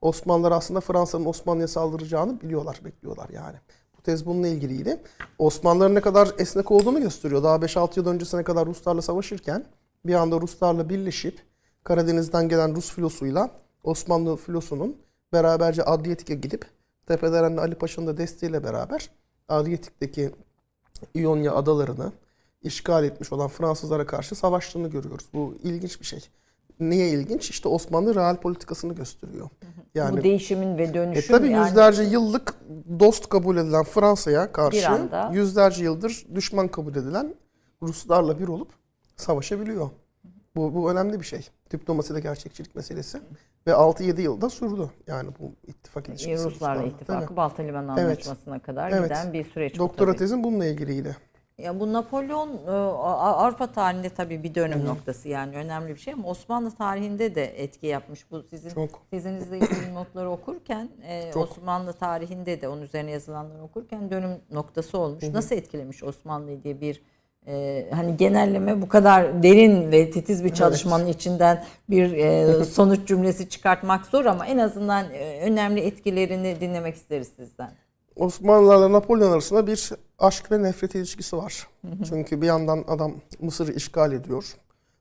[0.01, 3.57] Osmanlılar aslında Fransa'nın Osmanlı'ya saldıracağını biliyorlar, bekliyorlar yani.
[4.03, 5.01] Tez bununla ilgiliydi.
[5.37, 7.43] Osmanlıların ne kadar esnek olduğunu gösteriyor.
[7.43, 9.65] Daha 5-6 yıl öncesine kadar Ruslarla savaşırken
[10.05, 11.41] bir anda Ruslarla birleşip
[11.83, 13.51] Karadeniz'den gelen Rus filosuyla
[13.83, 14.97] Osmanlı filosunun
[15.33, 16.65] beraberce Adriyatik'e gidip
[17.07, 19.09] Tepederen'le Ali Paşa'nın da desteğiyle beraber
[19.49, 20.31] Adriyatik'teki
[21.13, 22.11] İonya adalarını
[22.61, 25.25] işgal etmiş olan Fransızlara karşı savaştığını görüyoruz.
[25.33, 26.29] Bu ilginç bir şey.
[26.79, 27.49] Niye ilginç?
[27.49, 29.49] İşte Osmanlı real politikasını gösteriyor.
[29.95, 32.55] Yani bu değişimin ve e dönüşüm tabii yani yüzlerce yıllık
[32.99, 37.35] dost kabul edilen Fransa'ya karşı anda- yüzlerce yıldır düşman kabul edilen
[37.81, 38.71] Ruslarla bir olup
[39.15, 39.89] savaşabiliyor.
[40.55, 41.47] Bu, bu önemli bir şey.
[41.71, 43.19] Diplomaside gerçekçilik meselesi.
[43.67, 44.89] Ve 6-7 yılda sürdü.
[45.07, 46.45] Yani bu ittifak ilişkisi.
[46.45, 47.35] Ruslarla ittifakı.
[47.35, 48.17] Balta Limanı Evet.
[48.27, 49.03] Anlaşması'na kadar Evet.
[49.03, 49.77] giden bir süreç.
[49.77, 51.17] Doktora tezim bununla ilgiliydi.
[51.63, 56.27] Ya bu Napolyon e, Avrupa tarihinde tabii bir dönüm noktası yani önemli bir şey ama
[56.27, 58.31] Osmanlı tarihinde de etki yapmış.
[58.31, 59.01] Bu sizin Çok.
[59.11, 61.43] ilgili notları okurken e, Çok.
[61.43, 65.23] Osmanlı tarihinde de onun üzerine yazılanları okurken dönüm noktası olmuş.
[65.33, 67.01] Nasıl etkilemiş Osmanlı'yı diye bir
[67.47, 73.49] e, hani genelleme bu kadar derin ve titiz bir çalışmanın içinden bir e, sonuç cümlesi
[73.49, 77.71] çıkartmak zor ama en azından e, önemli etkilerini dinlemek isteriz sizden.
[78.15, 79.91] Osmanlılarla Napolyon arasında bir
[80.23, 81.67] aşk ve nefret ilişkisi var.
[82.09, 84.55] Çünkü bir yandan adam Mısır'ı işgal ediyor.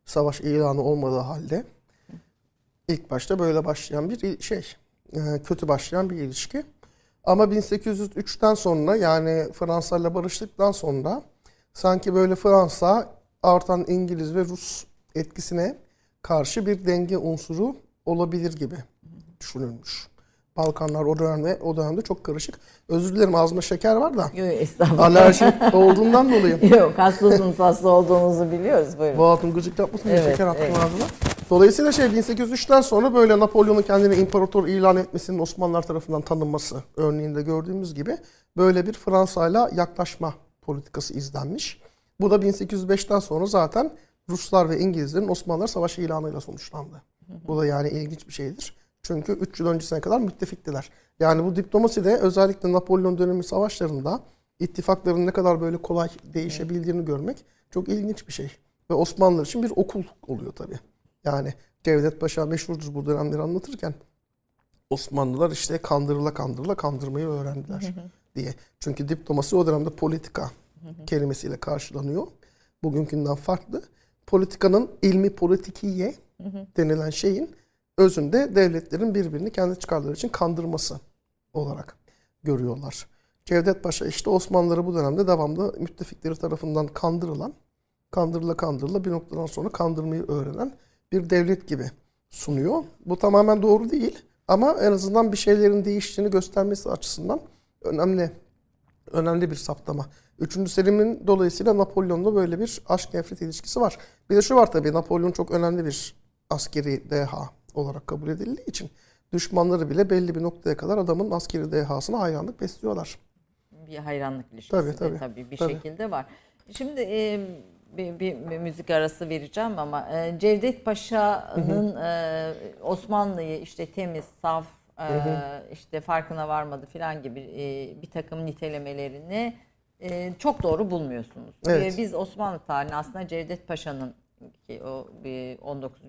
[0.04, 1.64] Savaş ilanı olmadığı halde.
[2.88, 4.76] İlk başta böyle başlayan bir şey.
[5.12, 6.62] e, Kötü başlayan bir ilişki.
[7.24, 11.22] Ama 1803'ten sonra yani Fransa ile barıştıktan sonra
[11.72, 15.78] sanki böyle Fransa artan İngiliz ve Rus etkisine
[16.22, 18.76] karşı bir denge unsuru olabilir gibi
[19.40, 20.11] düşünülmüş.
[20.56, 22.54] Balkanlar o dönemde o dönemde çok karışık.
[22.88, 25.04] Özür dilerim ağzımda şeker var da Yok estağfurullah.
[25.04, 26.58] alerji olduğundan dolayı.
[26.78, 28.98] Yok hastasınız hasta olduğunuzu biliyoruz.
[28.98, 29.18] Buyurun.
[29.18, 30.76] Bu altın gıcık yapmasın Evet, şeker attım evet.
[30.78, 31.04] ağzıma.
[31.50, 37.94] Dolayısıyla şey 1803'ten sonra böyle Napolyon'un kendini imparator ilan etmesinin Osmanlılar tarafından tanınması örneğinde gördüğümüz
[37.94, 38.16] gibi
[38.56, 41.80] böyle bir Fransa'yla yaklaşma politikası izlenmiş.
[42.20, 43.90] Bu da 1805'ten sonra zaten
[44.28, 47.02] Ruslar ve İngilizlerin Osmanlılar savaşı ilanıyla sonuçlandı.
[47.48, 48.76] Bu da yani ilginç bir şeydir.
[49.02, 50.90] Çünkü 3 yıl öncesine kadar müttefiktiler.
[51.20, 54.20] Yani bu diplomasi de özellikle Napolyon dönemi savaşlarında
[54.58, 58.50] ittifakların ne kadar böyle kolay değişebildiğini görmek çok ilginç bir şey.
[58.90, 60.78] Ve Osmanlılar için bir okul oluyor tabii.
[61.24, 63.94] Yani Cevdet Paşa meşhurdur bu dönemleri anlatırken.
[64.90, 67.94] Osmanlılar işte kandırıla kandırıla kandırmayı öğrendiler
[68.36, 68.54] diye.
[68.80, 70.50] Çünkü diplomasi o dönemde politika
[71.06, 72.26] kelimesiyle karşılanıyor.
[72.82, 73.82] Bugünkünden farklı.
[74.26, 76.14] Politikanın ilmi politikiye
[76.76, 77.50] denilen şeyin
[77.98, 81.00] özünde devletlerin birbirini kendi çıkarları için kandırması
[81.52, 81.96] olarak
[82.42, 83.06] görüyorlar.
[83.44, 87.54] Cevdet Paşa işte Osmanlıları bu dönemde devamlı müttefikleri tarafından kandırılan,
[88.10, 90.72] kandırıla kandırıla bir noktadan sonra kandırmayı öğrenen
[91.12, 91.90] bir devlet gibi
[92.30, 92.84] sunuyor.
[93.06, 94.18] Bu tamamen doğru değil
[94.48, 97.40] ama en azından bir şeylerin değiştiğini göstermesi açısından
[97.82, 98.32] önemli
[99.12, 100.06] önemli bir saptama.
[100.38, 103.98] Üçüncü Selim'in dolayısıyla Napolyon'la böyle bir aşk nefret ilişkisi var.
[104.30, 106.14] Bir de şu var tabii Napolyon çok önemli bir
[106.50, 108.90] askeri deha olarak kabul edildiği için
[109.32, 113.18] düşmanları bile belli bir noktaya kadar adamın askeri dehasına hayranlık besliyorlar.
[113.72, 115.18] bir hayranlık ilişkisi Tabii, tabii.
[115.18, 115.72] tabii bir Tabii.
[115.72, 116.26] şekilde var.
[116.76, 117.40] Şimdi e,
[117.96, 124.66] bir, bir, bir müzik arası vereceğim ama e, Cevdet Paşa'nın e, Osmanlı'yı işte temiz, saf,
[125.00, 125.04] e,
[125.72, 129.56] işte farkına varmadı falan gibi e, bir takım nitelemelerini
[130.00, 131.54] e, çok doğru bulmuyorsunuz.
[131.66, 131.94] Evet.
[131.94, 134.14] E, biz Osmanlı tarihini aslında Cevdet Paşa'nın
[134.66, 136.02] ki o bir 19.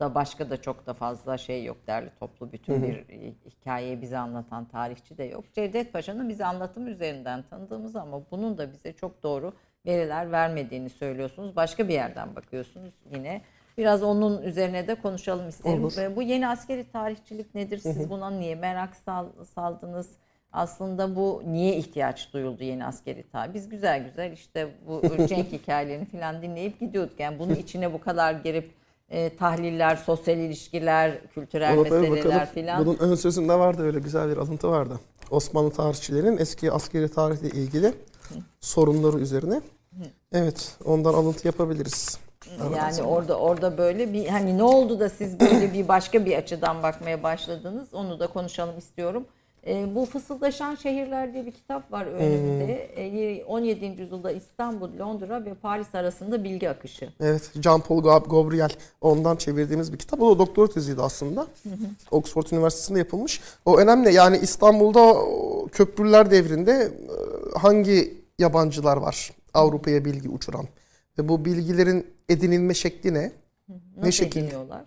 [0.00, 4.18] yüzyılda başka da çok da fazla şey yok derli toplu bütün bir e, hikayeyi bize
[4.18, 5.44] anlatan tarihçi de yok.
[5.54, 9.52] Cevdet Paşa'nın bize anlatım üzerinden tanıdığımız ama bunun da bize çok doğru
[9.86, 11.56] veriler vermediğini söylüyorsunuz.
[11.56, 13.42] Başka bir yerden bakıyorsunuz yine.
[13.78, 15.84] Biraz onun üzerine de konuşalım isterim.
[15.84, 15.96] Olur.
[15.96, 17.78] Ve bu yeni askeri tarihçilik nedir?
[17.78, 20.10] Siz buna niye merak sal- saldınız?
[20.52, 23.54] Aslında bu niye ihtiyaç duyuldu yeni askeri tarih?
[23.54, 27.20] Biz güzel güzel işte bu Cenk hikayelerini falan dinleyip gidiyorduk.
[27.20, 28.79] Yani bunun içine bu kadar girip
[29.10, 32.86] e, tahliller, sosyal ilişkiler, kültürel Ona meseleler falan.
[32.86, 35.00] Bunun ön sözünde vardı öyle güzel bir alıntı vardı.
[35.30, 37.94] Osmanlı tarihçilerin eski askeri tarihle ilgili
[38.60, 39.60] sorunları üzerine.
[40.32, 42.18] Evet, ondan alıntı yapabiliriz.
[42.76, 46.82] Yani orada orada böyle bir hani ne oldu da siz böyle bir başka bir açıdan
[46.82, 47.94] bakmaya başladınız?
[47.94, 49.24] Onu da konuşalım istiyorum.
[49.66, 52.72] E, bu Fısıldaşan Şehirler diye bir kitap var önümde.
[52.96, 53.84] E, 17.
[53.84, 57.08] yüzyılda İstanbul, Londra ve Paris arasında bilgi akışı.
[57.20, 60.20] Evet, Jean-Paul Gab- Gabriel ondan çevirdiğimiz bir kitap.
[60.20, 61.46] O da doktora teziydi aslında.
[62.10, 63.40] Oxford Üniversitesi'nde yapılmış.
[63.64, 64.14] O önemli.
[64.14, 65.16] Yani İstanbul'da
[65.72, 70.66] köprüler devrinde e, hangi yabancılar var Avrupa'ya bilgi uçuran?
[71.18, 73.32] Ve bu bilgilerin edinilme şekli ne?
[73.96, 74.44] Nasıl şekilde?
[74.44, 74.82] ediniyorlar?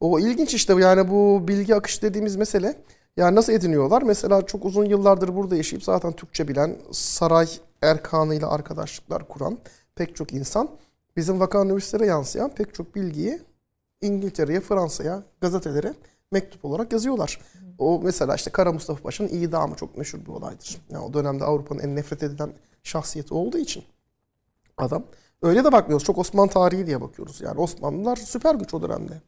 [0.00, 2.74] O ilginç işte yani bu bilgi akışı dediğimiz mesele.
[3.16, 4.02] Yani nasıl ediniyorlar?
[4.02, 7.48] Mesela çok uzun yıllardır burada yaşayıp zaten Türkçe bilen, saray
[7.82, 9.58] erkanıyla arkadaşlıklar kuran
[9.94, 10.68] pek çok insan
[11.16, 13.40] bizim vaka üniversitelere yansıyan pek çok bilgiyi
[14.00, 15.94] İngiltere'ye, Fransa'ya, gazetelere
[16.32, 17.40] mektup olarak yazıyorlar.
[17.78, 20.78] O mesela işte Kara Mustafa Paşa'nın idamı çok meşhur bir olaydır.
[20.90, 22.52] Yani o dönemde Avrupa'nın en nefret edilen
[22.82, 23.84] şahsiyeti olduğu için
[24.76, 25.04] adam.
[25.42, 26.06] Öyle de bakmıyoruz.
[26.06, 27.40] Çok Osmanlı tarihi diye bakıyoruz.
[27.40, 29.22] Yani Osmanlılar süper güç o dönemde.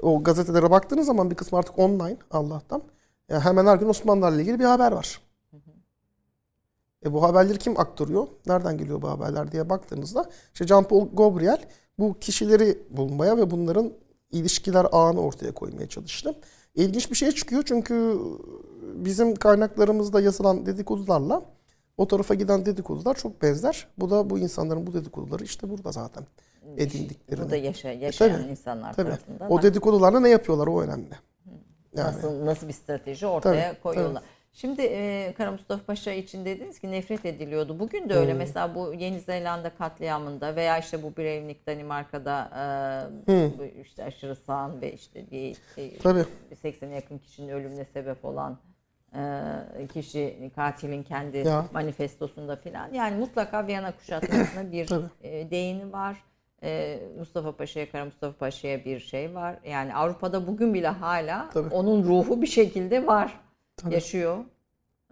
[0.00, 2.82] O gazetelere baktığınız zaman bir kısmı artık online Allah'tan.
[3.28, 5.20] Yani hemen her gün Osmanlılarla ilgili bir haber var.
[7.04, 8.28] E bu haberleri kim aktarıyor?
[8.46, 11.64] Nereden geliyor bu haberler diye baktığınızda işte Jean-Paul Gabriel
[11.98, 13.92] bu kişileri bulmaya ve bunların
[14.30, 16.34] ilişkiler ağını ortaya koymaya çalıştı.
[16.74, 18.18] İlginç bir şey çıkıyor çünkü
[18.82, 21.42] bizim kaynaklarımızda yazılan dedikodularla
[21.96, 23.88] o tarafa giden dedikodular çok benzer.
[23.98, 26.24] Bu da bu insanların bu dedikoduları işte burada zaten
[26.76, 27.44] edindiklerini.
[27.44, 29.08] Burada yaşa, yaşayan tabii, insanlar Tabii.
[29.08, 29.52] tarafından.
[29.52, 31.14] O dedikodularla ne yapıyorlar o önemli.
[31.96, 32.06] Yani.
[32.08, 34.22] Nasıl nasıl bir strateji ortaya Tabii, koyuyorlar.
[34.52, 37.78] Şimdi e, Kara Mustafa Paşa için dediniz ki nefret ediliyordu.
[37.78, 38.34] Bugün de öyle.
[38.34, 42.50] Mesela bu Yeni Zelanda katliamında veya işte bu Breivik Danimarka'da
[43.28, 46.24] e, bu işte aşırı sağın ve işte bir e, Tabii.
[46.64, 48.58] 80'e yakın kişinin ölümüne sebep olan
[49.14, 51.64] e, kişi katilin kendi Ya.
[51.72, 52.92] manifestosunda filan.
[52.92, 55.06] Yani mutlaka Viyana kuşatmasına bir Tabii.
[55.22, 56.16] e, değini var.
[56.62, 59.56] E, Mustafa Paşa'ya, Kara Mustafa Paşa'ya bir şey var.
[59.64, 61.74] Yani Avrupa'da bugün bile hala Tabii.
[61.74, 63.40] onun ruhu bir şekilde var.
[63.76, 63.94] Tabii.
[63.94, 64.38] Yaşıyor.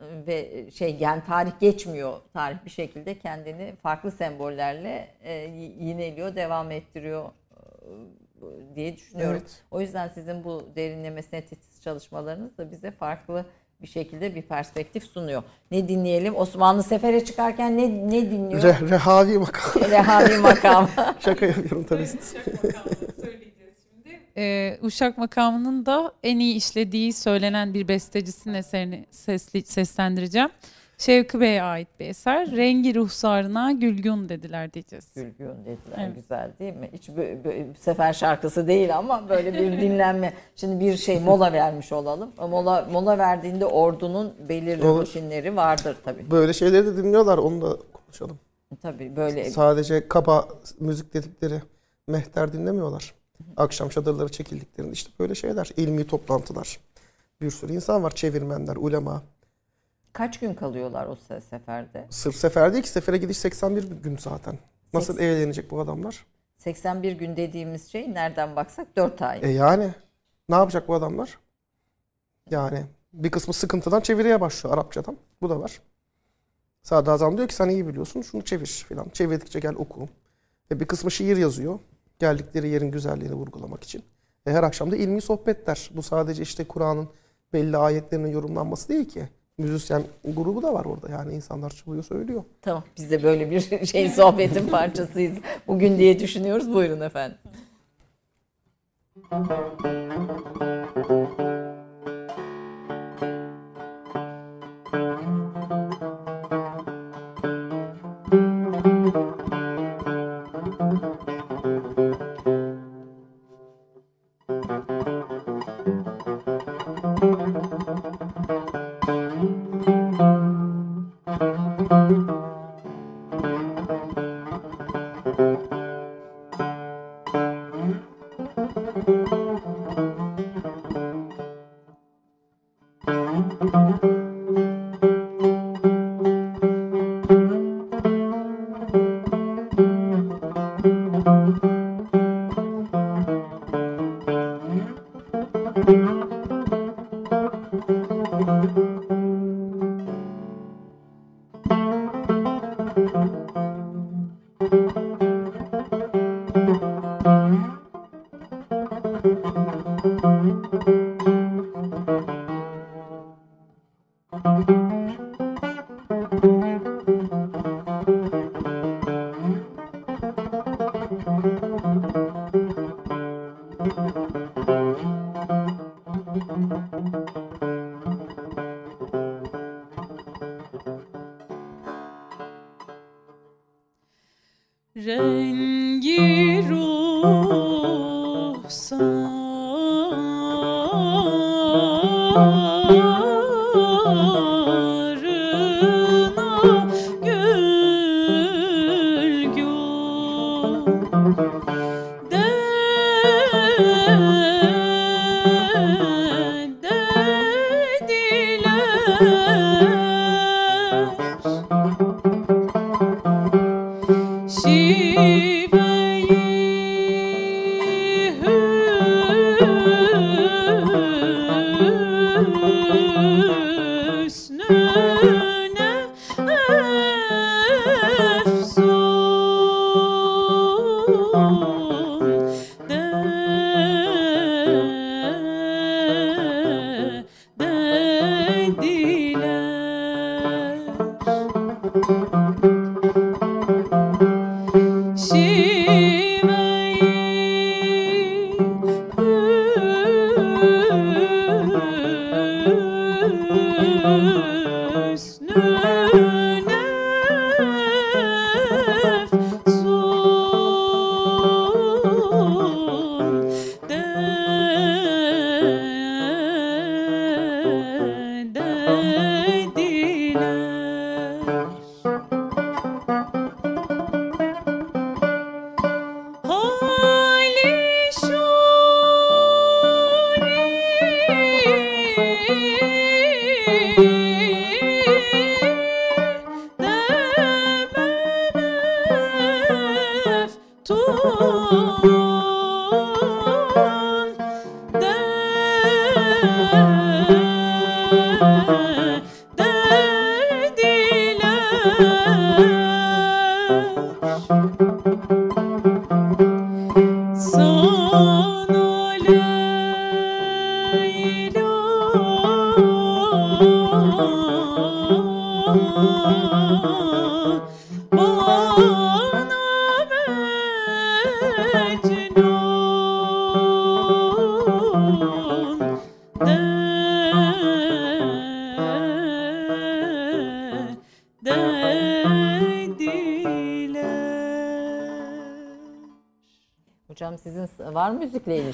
[0.01, 2.13] E, Ve şey yani tarih geçmiyor.
[2.33, 5.33] Tarih bir şekilde kendini farklı sembollerle e,
[5.81, 7.25] yineliyor, devam ettiriyor.
[7.25, 9.39] E, diye düşünüyorum.
[9.41, 9.63] Evet.
[9.71, 13.47] O yüzden sizin bu derinlemesine titiz çalışmalarınız da bize farklı
[13.83, 15.43] bir şekilde bir perspektif sunuyor.
[15.71, 16.37] Ne dinleyelim?
[16.37, 18.63] Osmanlı sefere çıkarken ne ne dinliyor?
[18.63, 19.83] Re- rehavi makam.
[19.91, 20.89] Rehavi makamı.
[21.21, 22.07] Şaka yapıyorum tabii.
[24.37, 30.49] Ee, Uşak makamının da en iyi işlediği söylenen bir bestecisinin eserini sesli, seslendireceğim.
[31.05, 32.51] Şevki Bey'e ait bir eser.
[32.51, 35.05] Rengi ruhsarına gülgün dediler diyeceğiz.
[35.15, 35.99] Gülgün dediler.
[35.99, 36.15] Evet.
[36.15, 36.91] Güzel değil mi?
[36.93, 40.33] Hiç bö- bö- sefer şarkısı değil ama böyle bir dinlenme.
[40.57, 42.31] Şimdi bir şey mola vermiş olalım.
[42.39, 45.03] Mola mola verdiğinde ordunun belirli Olur.
[45.07, 46.31] rutinleri vardır tabii.
[46.31, 48.39] Böyle şeyleri de dinliyorlar onu da konuşalım.
[48.83, 50.49] Tabii böyle Sadece kaba
[50.81, 51.63] müzik dedikleri
[52.09, 53.15] mehter dinlemiyorlar.
[53.57, 55.71] Akşam çadırları çekildiklerinde işte böyle şeyler.
[55.77, 56.79] ilmi toplantılar.
[57.41, 58.11] Bir sürü insan var.
[58.11, 59.23] Çevirmenler, ulema.
[60.15, 62.07] Kaç gün kalıyorlar o se- seferde?
[62.11, 64.59] Sırf sefer değil ki sefere gidiş 81 gün zaten.
[64.95, 66.27] Nasıl Seks- eğlenecek bu adamlar?
[66.59, 69.41] 81 gün dediğimiz şey nereden baksak 4 ay.
[69.43, 69.95] E yani
[70.49, 71.39] ne yapacak bu adamlar?
[72.51, 75.17] Yani bir kısmı sıkıntıdan çeviriye başlıyor Arapçadan.
[75.43, 75.81] Bu da var.
[76.83, 79.09] Sadrazam diyor ki sen iyi biliyorsun şunu çevir filan.
[79.09, 80.09] Çevirdikçe gel oku.
[80.71, 81.79] E bir kısmı şiir yazıyor.
[82.19, 84.03] Geldikleri yerin güzelliğini vurgulamak için.
[84.47, 85.91] E her akşam da ilmi sohbetler.
[85.95, 87.09] Bu sadece işte Kur'an'ın
[87.53, 89.29] belli ayetlerinin yorumlanması değil ki.
[89.59, 92.45] Müzisyen grubu da var orada yani insanlar çalıyor söylüyor.
[92.63, 96.75] Tamam biz de böyle bir şey sohbetin parçasıyız bugün diye düşünüyoruz.
[96.75, 97.39] Buyurun efendim.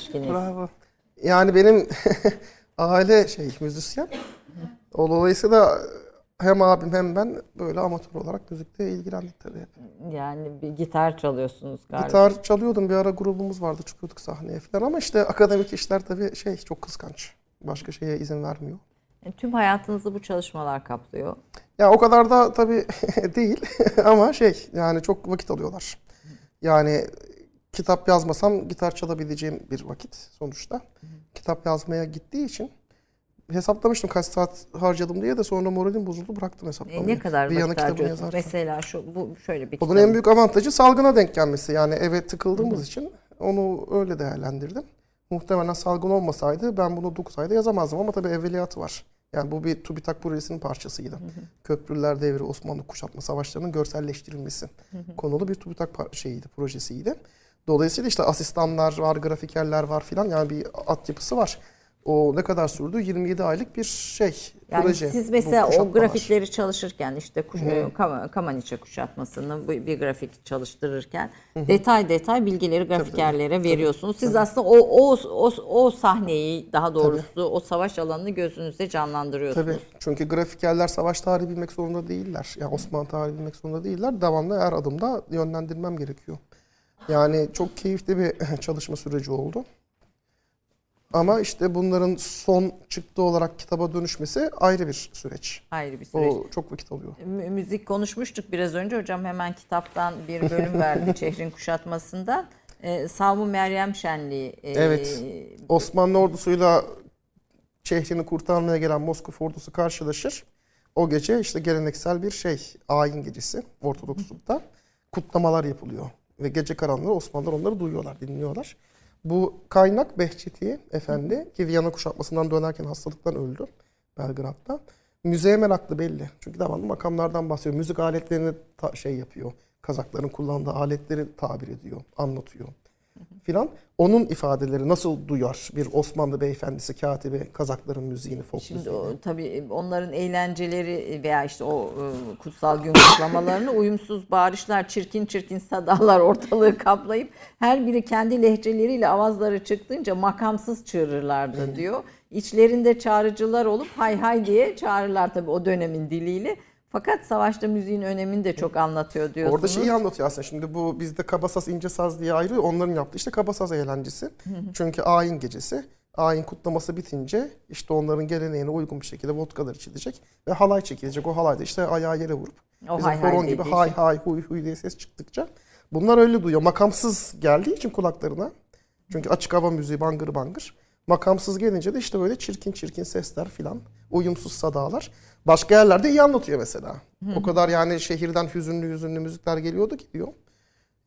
[0.00, 0.28] İlişkiniz?
[0.28, 0.68] Bravo.
[1.22, 1.88] Yani benim
[2.78, 4.08] aile şey müzisyen.
[4.96, 5.78] Dolayısıyla
[6.40, 9.66] hem abim hem ben böyle amatör olarak müzikle ilgilendik tabii.
[10.10, 12.06] Yani bir gitar çalıyorsunuz galiba.
[12.06, 16.56] Gitar çalıyordum bir ara grubumuz vardı çıkıyorduk sahneye falan ama işte akademik işler tabii şey
[16.56, 17.34] çok kıskanç.
[17.60, 18.78] Başka şeye izin vermiyor.
[19.24, 21.36] Yani tüm hayatınızı bu çalışmalar kaplıyor.
[21.78, 22.86] Ya o kadar da tabii
[23.34, 23.60] değil
[24.04, 25.98] ama şey yani çok vakit alıyorlar.
[26.62, 27.06] Yani
[27.72, 30.80] kitap yazmasam gitar çalabileceğim bir vakit sonuçta.
[31.34, 32.70] Kitap yazmaya gittiği için
[33.52, 37.06] hesaplamıştım kaç saat harcadım diye de sonra moralim bozuldu bıraktım E, hesaplamayı.
[37.06, 38.42] ne kadar Viyana vakit yazarken.
[38.44, 41.72] Mesela şu bu şöyle bir Bunun kitabı- en büyük avantajı salgına denk gelmesi.
[41.72, 44.82] Yani eve tıkıldığımız için onu öyle değerlendirdim.
[45.30, 49.04] Muhtemelen salgın olmasaydı ben bunu 9 ayda yazamazdım ama tabii evveliyatı var.
[49.32, 51.18] Yani bu bir TÜBİTAK projesinin parçasıydı.
[51.64, 54.66] Köprüler devri Osmanlı kuşatma savaşlarının görselleştirilmesi
[55.16, 57.14] konulu bir TÜBİTAK şeyiydi, projesiydi.
[57.68, 61.58] Dolayısıyla işte asistanlar var, grafikerler var filan yani bir altyapısı var.
[62.04, 63.00] O ne kadar sürdü?
[63.00, 65.08] 27 aylık bir şey, Yani proje.
[65.10, 72.08] siz mesela o grafikleri çalışırken işte kuş, e, Kama- Kamaniçe kuşatmasını bir grafik çalıştırırken detay
[72.08, 74.16] detay bilgileri grafikerlere veriyorsunuz.
[74.16, 79.66] Siz aslında o, o o o sahneyi daha doğrusu o savaş alanını gözünüzde canlandırıyorsunuz.
[79.66, 79.78] Tabii.
[79.98, 82.54] Çünkü grafikerler savaş tarihi bilmek zorunda değiller.
[82.60, 84.20] Yani Osmanlı tarihi bilmek zorunda değiller.
[84.20, 86.38] Devamlı her adımda yönlendirmem gerekiyor.
[87.08, 89.64] Yani çok keyifli bir çalışma süreci oldu.
[91.12, 95.62] Ama işte bunların son çıktı olarak kitaba dönüşmesi ayrı bir süreç.
[95.70, 96.32] Ayrı bir süreç.
[96.32, 97.12] O çok vakit alıyor.
[97.26, 102.46] Mü- Müzik konuşmuştuk biraz önce hocam hemen kitaptan bir bölüm verdi Çehrin Kuşatması'ndan.
[102.82, 104.48] Ee, Savmu Meryem Şenliği.
[104.62, 105.22] e, Evet.
[105.68, 106.84] Osmanlı ordusuyla
[107.84, 110.44] şehrini kurtarmaya gelen Moskova ordusu karşılaşır.
[110.94, 114.60] O gece işte geleneksel bir şey, ayin gecesi Ortodokslukta
[115.12, 116.10] kutlamalar yapılıyor.
[116.40, 118.76] Ve gece karanlığı Osmanlılar onları duyuyorlar, dinliyorlar.
[119.24, 123.66] Bu kaynak Behçeti Efendi ki Viyana kuşatmasından dönerken hastalıktan öldü
[124.18, 124.80] Belgrad'da.
[125.24, 126.30] Müzeye meraklı belli.
[126.40, 127.74] Çünkü devamlı makamlardan bahsediyor.
[127.74, 128.54] Müzik aletlerini
[128.94, 129.52] şey yapıyor.
[129.82, 132.68] Kazakların kullandığı aletleri tabir ediyor, anlatıyor
[133.42, 133.68] filan.
[133.98, 138.98] Onun ifadeleri nasıl duyar bir Osmanlı beyefendisi, katibi Kazakların müziğini, folk Şimdi müziğini?
[138.98, 145.58] o, tabii onların eğlenceleri veya işte o e, kutsal gün kutlamalarını uyumsuz bağırışlar, çirkin çirkin
[145.58, 152.02] sadalar ortalığı kaplayıp her biri kendi lehçeleriyle avazları çıktığınca makamsız çığırırlardı diyor.
[152.30, 156.56] İçlerinde çağrıcılar olup hay hay diye çağırırlar tabii o dönemin diliyle.
[156.92, 159.54] Fakat savaşta müziğin önemini de çok anlatıyor diyorsunuz.
[159.54, 160.42] Orada şeyi anlatıyor aslında.
[160.42, 162.62] Şimdi bu bizde kabasaz ince saz diye ayrı.
[162.62, 164.30] Onların yaptığı işte kabasaz eğlencesi.
[164.74, 165.84] Çünkü ayin gecesi.
[166.16, 171.26] Ayin kutlaması bitince işte onların geleneğine uygun bir şekilde vodkalar içilecek ve halay çekilecek.
[171.26, 172.54] O halayda işte ayağı yere vurup
[172.88, 173.96] O bizim hay hay gibi hay şey.
[173.96, 175.48] hay huy huy diye ses çıktıkça
[175.92, 176.62] bunlar öyle duyuyor.
[176.62, 178.50] Makamsız geldiği için kulaklarına.
[179.12, 180.74] Çünkü açık hava müziği bangır bangır.
[181.06, 183.80] Makamsız gelince de işte böyle çirkin çirkin sesler filan.
[184.10, 185.10] Uyumsuz sadalar.
[185.46, 186.96] Başka yerlerde iyi anlatıyor mesela.
[187.36, 190.28] O kadar yani şehirden hüzünlü hüzünlü müzikler geliyordu ki diyor.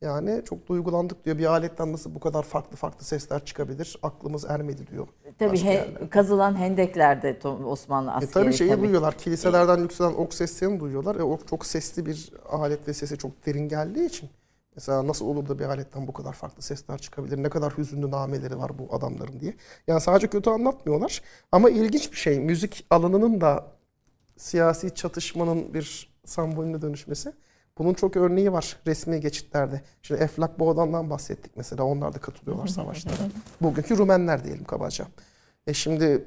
[0.00, 1.38] Yani çok duygulandık diyor.
[1.38, 3.98] Bir aletten nasıl bu kadar farklı farklı sesler çıkabilir?
[4.02, 5.08] Aklımız ermedi diyor.
[5.38, 6.08] Tabii he- yerlerde.
[6.08, 8.82] kazılan hendeklerde Osmanlı E askeri tabii şeyi tabii.
[8.82, 9.18] duyuyorlar.
[9.18, 11.16] Kiliselerden yükselen ok seslerini duyuyorlar.
[11.16, 14.30] E ok çok sesli bir alet ve sesi çok derin geldiği için.
[14.76, 17.42] Mesela nasıl olur da bir aletten bu kadar farklı sesler çıkabilir?
[17.42, 19.54] Ne kadar hüzünlü nameleri var bu adamların diye.
[19.86, 21.22] Yani sadece kötü anlatmıyorlar.
[21.52, 22.40] Ama ilginç bir şey.
[22.40, 23.66] Müzik alanının da
[24.36, 27.32] siyasi çatışmanın bir sembolüne dönüşmesi.
[27.78, 29.82] Bunun çok örneği var resmi geçitlerde.
[30.02, 31.84] Şimdi Eflak Boğdan'dan bahsettik mesela.
[31.84, 33.16] Onlar da katılıyorlar savaşlara.
[33.60, 35.06] Bugünkü Rumenler diyelim kabaca.
[35.66, 36.24] E şimdi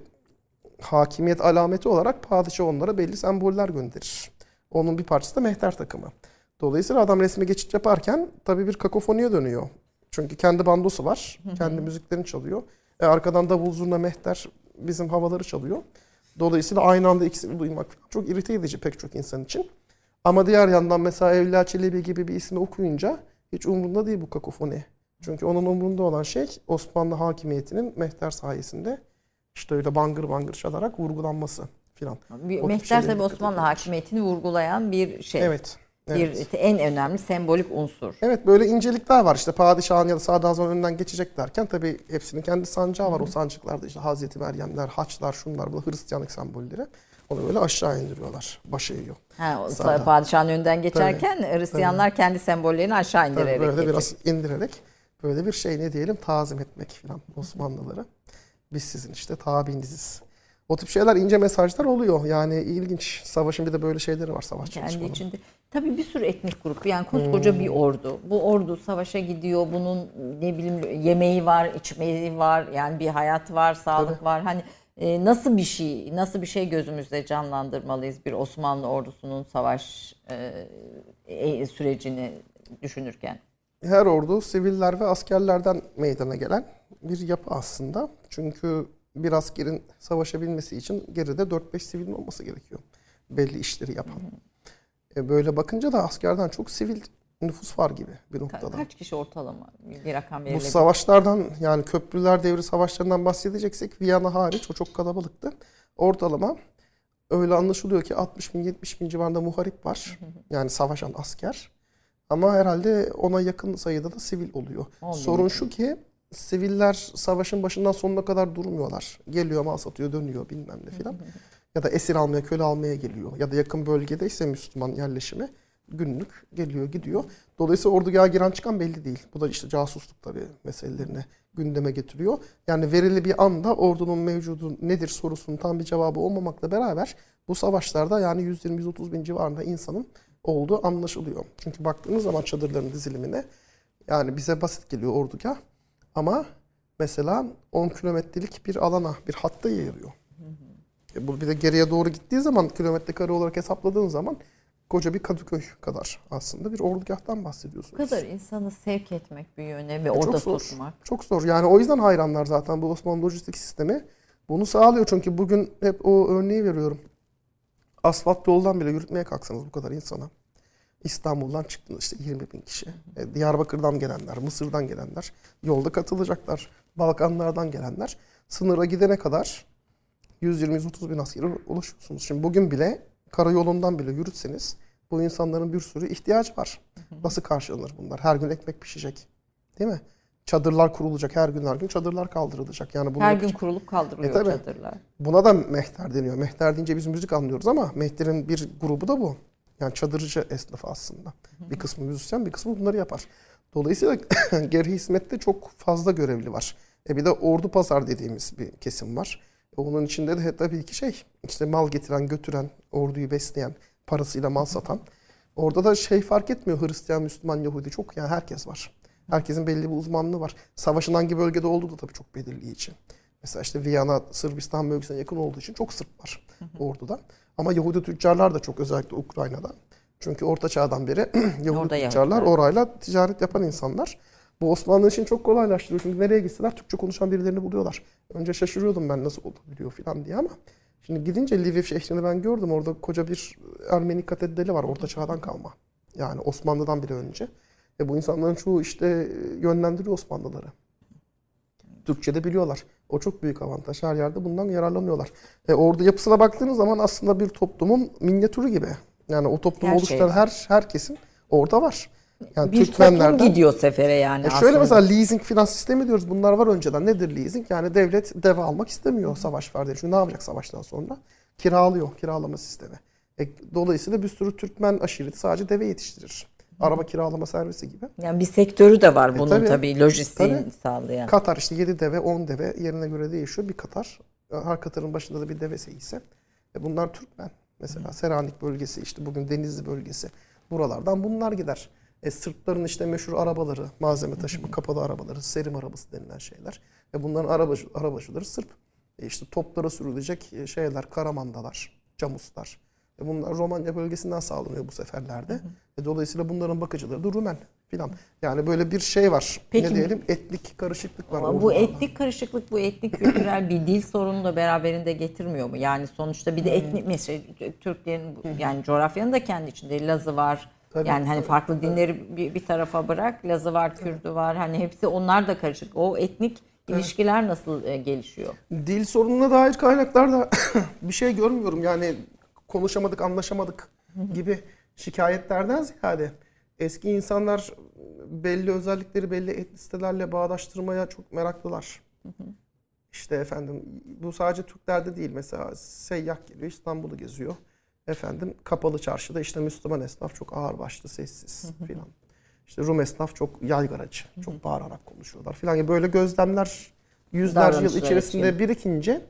[0.82, 4.32] hakimiyet alameti olarak padişah onlara belli semboller gönderir.
[4.72, 6.12] Onun bir parçası da mehter takımı.
[6.62, 9.70] Dolayısıyla adam resmi geçit yaparken tabii bir kakofoniye dönüyor.
[10.12, 11.39] Çünkü kendi bandosu var.
[11.58, 12.64] Kendi müziklerini çalıyor.
[12.99, 14.45] E arkadan davul zurna mehter
[14.78, 15.82] bizim havaları çalıyor.
[16.40, 19.70] Dolayısıyla aynı anda ikisini duymak çok irite edici pek çok insan için.
[20.24, 23.20] Ama diğer yandan mesela Evliya Çelebi gibi bir ismi okuyunca
[23.54, 24.86] hiç umurunda değil bu kakofoni.
[25.22, 29.02] Çünkü onun umurunda olan şey Osmanlı hakimiyetinin mehter sayesinde
[29.56, 32.18] işte öyle bangır bangır çalarak vurgulanması filan.
[32.64, 35.46] Mehter tabii Osmanlı hakimiyetini vurgulayan bir şey.
[35.46, 35.78] Evet.
[36.10, 36.53] Evet.
[36.53, 38.14] Bir en önemli sembolik unsur.
[38.22, 42.66] Evet böyle incelikler var işte padişahın ya da sadrazamın önünden geçecek derken tabii hepsinin kendi
[42.66, 43.20] sancağı var.
[43.20, 46.86] O sancıklarda işte Hazreti Meryemler, haçlar, şunlar, bu Hristiyanlık sembolleri.
[47.30, 48.60] Onu böyle aşağı indiriyorlar.
[48.66, 49.16] Başa eğiyor.
[49.38, 49.68] Ha,
[50.05, 53.93] padişahın önünden geçerken Hristiyanlar kendi sembollerini aşağı Tabii indirerek böyle geçiyor.
[53.93, 54.72] biraz indirerek
[55.24, 58.05] böyle bir şey ne diyelim tazim etmek falan Osmanlıları.
[58.74, 60.22] Biz sizin işte tabiniziz.
[60.70, 62.26] O tip şeyler ince mesajlar oluyor.
[62.26, 63.22] Yani ilginç.
[63.24, 65.11] Savaşın bir de böyle şeyleri var savaş Kendi çalışmaları.
[65.11, 65.36] içinde.
[65.72, 66.86] Tabii bir sürü etnik grup.
[66.86, 68.20] Yani koskoca bir ordu.
[68.24, 69.68] Bu ordu savaşa gidiyor.
[69.74, 70.09] Bunun
[70.41, 72.68] ne bileyim yemeği var, içmeyi var.
[72.74, 74.41] Yani bir hayat var, sağlık var.
[74.41, 74.63] Hani
[74.97, 80.68] e, nasıl bir şey, nasıl bir şey gözümüzde canlandırmalıyız bir Osmanlı ordusunun savaş e,
[81.26, 82.32] e, sürecini
[82.82, 83.39] düşünürken?
[83.84, 86.65] Her ordu siviller ve askerlerden meydana gelen
[87.01, 88.09] bir yapı aslında.
[88.30, 88.86] Çünkü
[89.24, 92.82] bir askerin savaşabilmesi için geride 4-5 sivilin olması gerekiyor.
[93.30, 94.22] Belli işleri yapan.
[95.18, 97.01] E böyle bakınca da askerden çok sivil
[97.41, 98.72] nüfus var gibi bir Ka- noktada.
[98.78, 99.68] kaç kişi ortalama
[100.05, 100.70] bir rakam Bu verilebilir?
[100.70, 105.53] savaşlardan yani köprüler devri savaşlarından bahsedeceksek Viyana hariç o çok kalabalıktı.
[105.95, 106.55] Ortalama
[107.30, 110.20] öyle anlaşılıyor ki 60 bin 70 bin civarında muharip var.
[110.49, 111.72] Yani savaşan asker.
[112.30, 114.86] Ama herhalde ona yakın sayıda da sivil oluyor.
[115.13, 115.97] Sorun şu ki
[116.32, 119.20] siviller savaşın başından sonuna kadar durmuyorlar.
[119.30, 121.16] Geliyor mal satıyor dönüyor bilmem ne filan.
[121.76, 123.38] ya da esir almaya köle almaya geliyor.
[123.38, 125.50] Ya da yakın bölgede ise Müslüman yerleşimi
[125.88, 127.24] günlük geliyor gidiyor.
[127.60, 129.20] Dolayısıyla ordugaha giren çıkan belli değil.
[129.34, 132.38] Bu da işte casusluk tabii meselelerini gündeme getiriyor.
[132.68, 137.16] Yani verili bir anda ordunun mevcudu nedir sorusunun tam bir cevabı olmamakla beraber
[137.48, 140.08] bu savaşlarda yani 120-130 bin civarında insanın
[140.44, 141.46] olduğu anlaşılıyor.
[141.58, 143.44] Çünkü baktığınız zaman çadırların dizilimine
[144.08, 145.58] yani bize basit geliyor ordugah
[146.18, 146.45] ama
[146.99, 150.11] mesela 10 kilometrelik bir alana, bir hatta yayılıyor.
[151.15, 154.38] E bu bir de geriye doğru gittiği zaman kilometre kare olarak hesapladığın zaman
[154.89, 158.09] koca bir Kadıköy kadar aslında bir ordugahtan Bu bahsediyorsunuz.
[158.09, 160.59] kadar insanı sevk etmek bir yöne ve Çok orada zor.
[160.59, 160.93] tutmak.
[161.05, 161.43] Çok zor.
[161.43, 164.05] Yani o yüzden hayranlar zaten bu Osmanlı lojistik sistemi
[164.49, 165.05] bunu sağlıyor.
[165.05, 166.99] Çünkü bugün hep o örneği veriyorum.
[168.03, 170.30] Asfalt yoldan bile yürütmeye kalksanız bu kadar insana.
[171.04, 172.86] İstanbul'dan çıktınız işte 20 bin kişi.
[173.18, 175.34] E, Diyarbakır'dan gelenler, Mısır'dan gelenler
[175.64, 176.70] yolda katılacaklar.
[176.95, 178.18] Balkanlardan gelenler.
[178.48, 179.66] Sınıra gidene kadar
[180.41, 182.22] 120-130 bin askere ulaşıyorsunuz.
[182.24, 184.78] Şimdi bugün bile karayolundan bile yürütseniz
[185.12, 186.80] bu insanların bir sürü ihtiyacı var.
[187.24, 188.20] Nasıl karşılanır bunlar?
[188.20, 189.28] Her gün ekmek pişecek.
[189.80, 190.02] Değil mi?
[190.45, 192.95] Çadırlar kurulacak her gün her gün çadırlar kaldırılacak.
[192.95, 194.50] Yani bunu Her yapacak- gün kurulup kaldırılıyor E, tabii.
[194.66, 194.93] çadırlar.
[195.20, 196.36] Buna da mehter deniyor.
[196.36, 199.36] Mehter deyince biz müzik anlıyoruz ama mehter'in bir grubu da bu.
[199.80, 201.34] Yani çadırcı esnafı aslında.
[201.60, 203.28] Bir kısmı müzisyen, bir kısmı bunları yapar.
[203.74, 204.16] Dolayısıyla
[204.70, 206.78] geri hizmette çok fazla görevli var.
[207.10, 209.42] E bir de ordu pazar dediğimiz bir kesim var.
[209.78, 213.76] E onun içinde de tabii ki şey, işte mal getiren, götüren, orduyu besleyen,
[214.08, 215.00] parasıyla mal satan.
[215.56, 218.92] Orada da şey fark etmiyor Hristiyan, Müslüman, Yahudi çok yani herkes var.
[219.30, 220.56] Herkesin belli bir uzmanlığı var.
[220.76, 222.92] Savaşın hangi bölgede olduğu da tabii çok belirleyici.
[223.44, 226.48] Mesela işte Viyana, Sırbistan bölgesine yakın olduğu için çok Sırp var
[226.80, 227.20] orduda.
[227.58, 229.72] Ama Yahudi tüccarlar da çok özellikle Ukrayna'da.
[230.20, 231.20] Çünkü Orta Çağ'dan beri
[231.64, 232.52] Yahudi Orada tüccarlar Yahudiler.
[232.54, 234.18] orayla ticaret yapan insanlar.
[234.62, 236.02] Bu Osmanlı için çok kolaylaştırıyor.
[236.04, 238.04] Çünkü nereye gitseler Türkçe konuşan birilerini buluyorlar.
[238.34, 240.50] Önce şaşırıyordum ben nasıl olabiliyor falan diye ama
[241.02, 242.72] şimdi gidince Lviv şehrini ben gördüm.
[242.72, 243.56] Orada koca bir
[243.92, 244.84] Ermeni katedrali var.
[244.84, 245.74] Orta Çağ'dan kalma.
[246.16, 247.48] Yani Osmanlı'dan bile önce.
[248.00, 249.08] Ve bu insanların çoğu işte
[249.60, 250.68] yönlendiriyor Osmanlıları.
[252.06, 252.84] Türkçe de biliyorlar.
[253.10, 254.03] O çok büyük avantaj.
[254.03, 255.30] Her yerde bundan yararlanıyorlar.
[255.68, 258.88] E, orada yapısına baktığınız zaman aslında bir toplumun minyatürü gibi.
[259.30, 260.36] Yani o toplumu Her şey oluşturan var.
[260.36, 261.18] her herkesin
[261.49, 262.10] orada var.
[262.55, 264.60] Yani Bir toplum Türkmenlerden gidiyor sefere yani e aslında.
[264.62, 266.30] şöyle mesela leasing finans sistemi diyoruz.
[266.30, 267.05] Bunlar var önceden.
[267.05, 267.66] Nedir leasing?
[267.70, 269.95] Yani devlet deve almak istemiyor savaş var diye.
[269.95, 271.18] Çünkü ne yapacak savaştan sonra?
[271.58, 272.10] Kiralıyor.
[272.18, 272.99] Kiralama sistemi.
[273.39, 276.47] E, dolayısıyla bir sürü Türkmen aşireti sadece deve yetiştirir.
[276.80, 278.06] Araba kiralama servisi gibi.
[278.22, 279.68] Yani bir sektörü de var bunun tabii.
[279.68, 280.72] tabii, lojistiğini Tabii.
[280.72, 281.28] sağlayan.
[281.28, 283.70] Katar işte 7 deve, 10 deve yerine göre değişiyor.
[283.70, 284.20] Bir Katar,
[284.52, 286.22] her Katar'ın başında da bir devesi ise.
[286.76, 287.52] E bunlar Türkmen.
[287.80, 290.30] Mesela Selanik bölgesi, işte bugün Denizli bölgesi.
[290.72, 291.90] Buralardan bunlar gider.
[292.24, 296.82] E Sırpların işte meşhur arabaları, malzeme taşıma kapalı arabaları, serim arabası denilen şeyler.
[297.16, 298.70] E bunların arabacı, arabacıları Sırp.
[299.20, 302.80] E işte toplara sürülecek e, şeyler, karamandalar, camuslar.
[303.22, 305.59] E bunlar Romanya bölgesinden sağlanıyor bu seferlerde.
[306.01, 307.57] E dolayısıyla bunların bakıcıları da Rumen
[307.88, 308.11] filan.
[308.41, 309.61] Yani böyle bir şey var.
[309.72, 310.22] Peki- ne diyelim?
[310.28, 311.38] Etnik karışıklık var.
[311.38, 315.78] Ama bu etnik karışıklık, bu etnik kültürel bir dil sorunu da beraberinde getirmiyor mu?
[315.78, 317.41] Yani sonuçta bir de etnik mesela
[317.80, 320.70] Türklerin yani coğrafyanın da kendi içinde Lazı var.
[320.89, 321.47] Tabii, yani hani tabii.
[321.47, 323.45] farklı dinleri bir, bir tarafa bırak.
[323.45, 324.57] Lazı var, Kürdü var.
[324.57, 325.91] Hani hepsi onlar da karışık.
[325.95, 326.57] O etnik
[326.88, 328.53] ilişkiler nasıl e, gelişiyor?
[328.72, 330.49] Dil sorununa dair kaynaklarda
[331.01, 331.84] bir şey görmüyorum.
[331.84, 332.15] Yani
[332.68, 333.89] konuşamadık, anlaşamadık
[334.34, 334.59] gibi
[334.95, 336.32] şikayetlerden ziyade
[336.80, 337.74] eski insanlar
[338.26, 342.01] belli özellikleri belli etnisitelerle bağdaştırmaya çok meraklılar.
[343.11, 345.32] İşte efendim bu sadece Türklerde değil.
[345.32, 347.55] Mesela seyyah geliyor İstanbul'u geziyor.
[348.07, 352.07] Efendim kapalı çarşıda işte Müslüman esnaf çok ağırbaşlı, sessiz filan.
[352.68, 355.88] İşte Rum esnaf çok yaygaracı, çok bağırarak konuşuyorlar filan.
[355.88, 356.93] Böyle gözlemler
[357.32, 358.59] yüzlerce yıl içerisinde için.
[358.59, 359.22] birikince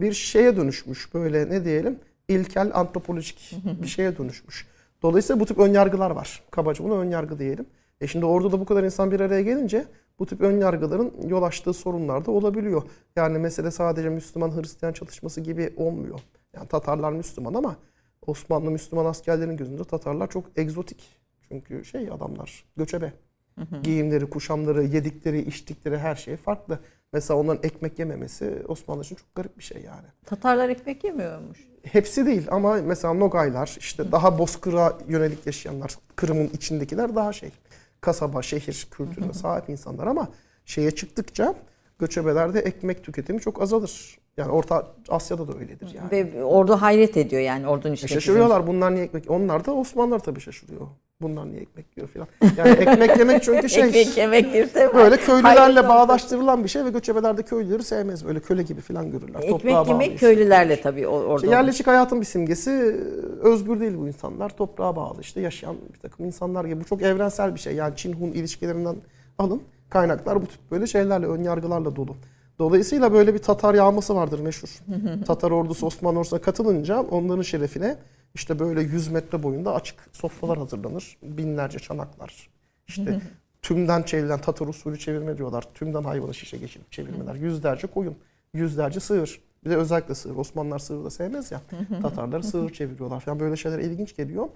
[0.00, 1.14] bir şeye dönüşmüş.
[1.14, 1.98] Böyle ne diyelim
[2.28, 3.52] ilkel antropolojik
[3.82, 4.66] bir şeye dönüşmüş.
[5.02, 6.42] Dolayısıyla bu tip ön yargılar var.
[6.50, 7.66] Kabaca buna ön yargı diyelim.
[8.00, 9.86] E şimdi orada da bu kadar insan bir araya gelince
[10.18, 12.82] bu tip ön yargıların yol açtığı sorunlar da olabiliyor.
[13.16, 16.20] Yani mesele sadece Müslüman Hristiyan çatışması gibi olmuyor.
[16.54, 17.76] Yani Tatarlar Müslüman ama
[18.26, 21.02] Osmanlı Müslüman askerlerin gözünde Tatarlar çok egzotik.
[21.48, 23.12] Çünkü şey adamlar göçebe.
[23.82, 26.78] Giyimleri, kuşamları, yedikleri, içtikleri her şey farklı.
[27.14, 30.06] Mesela onların ekmek yememesi Osmanlı için çok garip bir şey yani.
[30.26, 31.58] Tatarlar ekmek yemiyormuş.
[31.82, 37.50] Hepsi değil ama mesela Nogaylar, işte daha bozkıra yönelik yaşayanlar, Kırım'ın içindekiler daha şey,
[38.00, 40.28] kasaba, şehir kültürüne sahip insanlar ama
[40.64, 41.54] şeye çıktıkça
[41.98, 44.18] göçebelerde ekmek tüketimi çok azalır.
[44.36, 46.10] Yani Orta Asya'da da öyledir yani.
[46.10, 48.14] Ve ordu hayret ediyor yani ordunun E içindeki.
[48.14, 49.30] şaşırıyorlar bunlar niye ekmek?
[49.30, 50.86] Onlar da Osmanlılar tabii şaşırıyor.
[51.22, 52.28] Bunlar niye ekmek yiyor filan.
[52.56, 54.94] Yani ekmek yemek çünkü şey Ekmek değil mi?
[54.94, 58.26] böyle köylülerle bağdaştırılan bir şey ve göçebeler de köylüleri sevmez.
[58.26, 59.40] Böyle köle gibi filan görürler.
[59.40, 60.18] Toprağa Ekmek bağlı yemek işte.
[60.18, 61.36] köylülerle tabii orada.
[61.36, 62.70] İşte yerleşik hayatın bir simgesi
[63.40, 64.56] özgür değil bu insanlar.
[64.56, 66.80] Toprağa bağlı işte yaşayan bir takım insanlar gibi.
[66.80, 67.74] Bu çok evrensel bir şey.
[67.74, 68.96] Yani Çin-Hun ilişkilerinden
[69.38, 69.62] alın.
[69.90, 72.16] Kaynaklar bu tip böyle şeylerle, ön yargılarla dolu.
[72.58, 74.68] Dolayısıyla böyle bir Tatar yağması vardır meşhur.
[75.26, 77.96] Tatar ordusu Osmanlı ordusuna katılınca onların şerefine
[78.34, 81.16] işte böyle 100 metre boyunda açık sofralar hazırlanır.
[81.22, 82.48] Binlerce çanaklar.
[82.88, 83.20] İşte
[83.62, 85.64] tümden çevrilen Tatar usulü çevirme diyorlar.
[85.74, 87.34] Tümden hayvanı şişe geçirip çevirmeler.
[87.34, 88.16] Yüzlerce koyun,
[88.54, 89.40] yüzlerce sığır.
[89.64, 90.36] Bir de özellikle sığır.
[90.36, 91.60] Osmanlılar sığır da sevmez ya.
[92.02, 93.40] Tatarları sığır çeviriyorlar falan.
[93.40, 94.48] Böyle şeyler ilginç geliyor.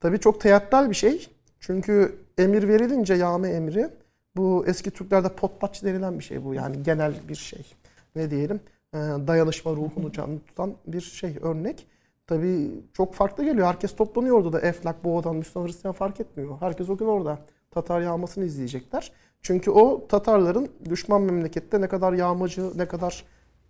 [0.00, 1.28] Tabii çok teatral bir şey.
[1.60, 3.88] Çünkü emir verilince yağma emri
[4.36, 6.54] bu eski Türklerde potpaç denilen bir şey bu.
[6.54, 7.66] Yani genel bir şey.
[8.16, 8.60] Ne diyelim?
[8.94, 11.86] Dayanışma ruhunu canlı tutan bir şey örnek.
[12.26, 13.66] Tabii çok farklı geliyor.
[13.66, 16.56] Herkes toplanıyor orada da Eflak, Boğa'dan, Müslüman, Hristiyan fark etmiyor.
[16.60, 17.38] Herkes o gün orada.
[17.70, 19.12] Tatar yağmasını izleyecekler.
[19.42, 23.24] Çünkü o Tatarların düşman memlekette ne kadar yağmacı, ne kadar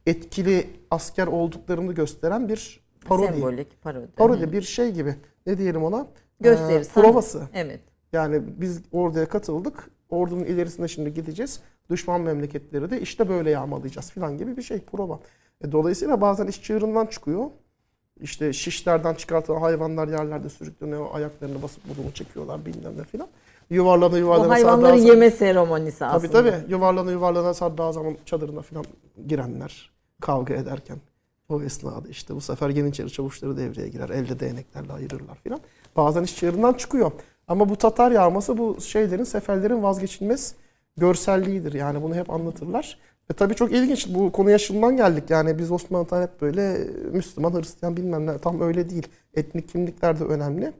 [0.06, 3.26] etkili asker olduklarını gösteren bir parodi.
[3.26, 4.06] Sembolik parodi.
[4.06, 5.14] Parodi bir şey gibi.
[5.46, 6.06] Ne diyelim ona?
[6.40, 6.84] Gösteri.
[6.84, 7.42] Ee, provası.
[7.54, 7.80] Evet.
[8.12, 9.90] Yani biz oraya katıldık.
[10.10, 11.60] Ordunun ilerisine şimdi gideceğiz.
[11.90, 15.20] Düşman memleketleri de işte böyle yağmalayacağız falan gibi bir şey prova.
[15.64, 17.50] E, dolayısıyla bazen iş çığırından çıkıyor.
[18.20, 21.06] İşte şişlerden çıkartılan hayvanlar yerlerde sürükleniyor.
[21.12, 23.28] Ayaklarını basıp burnunu çekiyorlar bilmem ne filan.
[23.70, 26.32] Yuvarlana yuvarlana hayvanların sardığı- yeme seremonisi Tabii aslında.
[26.32, 26.72] tabii.
[26.72, 28.84] Yuvarlana yuvarlana sardığı zaman çadırına filan
[29.26, 29.90] girenler
[30.20, 30.96] kavga ederken
[31.48, 34.08] o esnada işte bu sefer Yeniçeri çavuşları devreye girer.
[34.08, 35.60] Elde değneklerle ayırırlar filan.
[35.96, 37.12] Bazen iş çığırından çıkıyor.
[37.48, 40.54] Ama bu Tatar yağması bu şeylerin, seferlerin vazgeçilmez
[40.96, 41.72] görselliğidir.
[41.72, 42.98] Yani bunu hep anlatırlar.
[43.32, 44.08] Ve tabii çok ilginç.
[44.14, 45.30] Bu konuya şundan geldik.
[45.30, 46.78] Yani biz Osmanlı'dan hep böyle
[47.12, 48.38] Müslüman, Hristiyan bilmem ne.
[48.38, 49.06] Tam öyle değil.
[49.34, 50.72] Etnik kimlikler de önemli.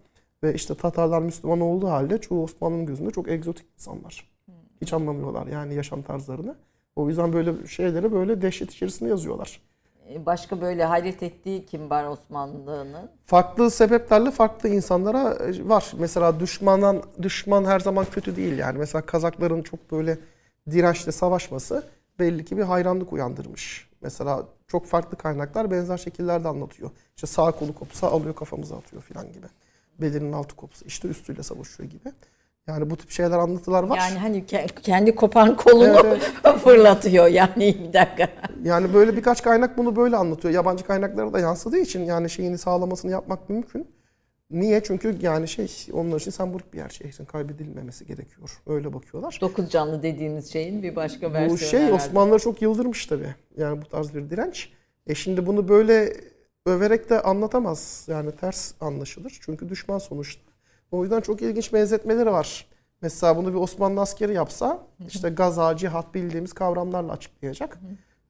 [0.43, 4.31] Ve işte Tatarlar Müslüman olduğu halde çoğu Osmanlı'nın gözünde çok egzotik insanlar.
[4.81, 6.55] Hiç anlamıyorlar yani yaşam tarzlarını.
[6.97, 9.61] O yüzden böyle şeyleri böyle dehşet içerisinde yazıyorlar.
[10.11, 13.11] E, Başka böyle hayret ettiği kim var Osmanlı'nın?
[13.27, 15.93] Farklı sebeplerle farklı insanlara e, var.
[15.99, 18.79] Mesela düşmandan düşman her zaman kötü değil yani.
[18.79, 20.19] Mesela Kazakların çok böyle
[20.71, 21.83] dirençle savaşması
[22.19, 23.89] belli ki bir hayranlık uyandırmış.
[24.03, 26.91] Mesela çok farklı kaynaklar benzer şekillerde anlatıyor.
[27.17, 29.47] İşte sağ kolu kopsa alıyor kafamıza atıyor falan gibi.
[30.01, 32.13] Belinin altı kopsa işte üstüyle savaşıyor gibi.
[32.67, 33.97] Yani bu tip şeyler anlatılar var.
[33.97, 36.33] Yani hani ke- kendi kopan kolunu Evet,
[36.65, 38.29] fırlatıyor yani bir dakika.
[38.65, 40.55] Yani böyle birkaç kaynak bunu böyle anlatıyor.
[40.55, 43.89] Yabancı kaynaklara da yansıdığı için yani şeyini sağlamasını yapmak mümkün.
[44.53, 44.83] Niye?
[44.83, 48.63] Çünkü yani şey onlar için sembolik bir yer için kaybedilmemesi gerekiyor.
[48.67, 49.39] Öyle bakıyorlar.
[49.41, 51.95] Dokuz canlı dediğimiz şeyin bir başka versiyonu Bu şey herhalde.
[51.95, 53.35] Osmanlıları çok yıldırmış tabii.
[53.57, 54.73] Yani bu tarz bir direnç.
[55.07, 56.17] E şimdi bunu böyle
[56.67, 58.05] överek de anlatamaz.
[58.11, 59.39] Yani ters anlaşılır.
[59.41, 60.43] Çünkü düşman sonuçta.
[60.91, 62.67] O yüzden çok ilginç benzetmeleri var.
[63.03, 67.79] Mesela bunu bir Osmanlı askeri yapsa işte gaza, cihat bildiğimiz kavramlarla açıklayacak.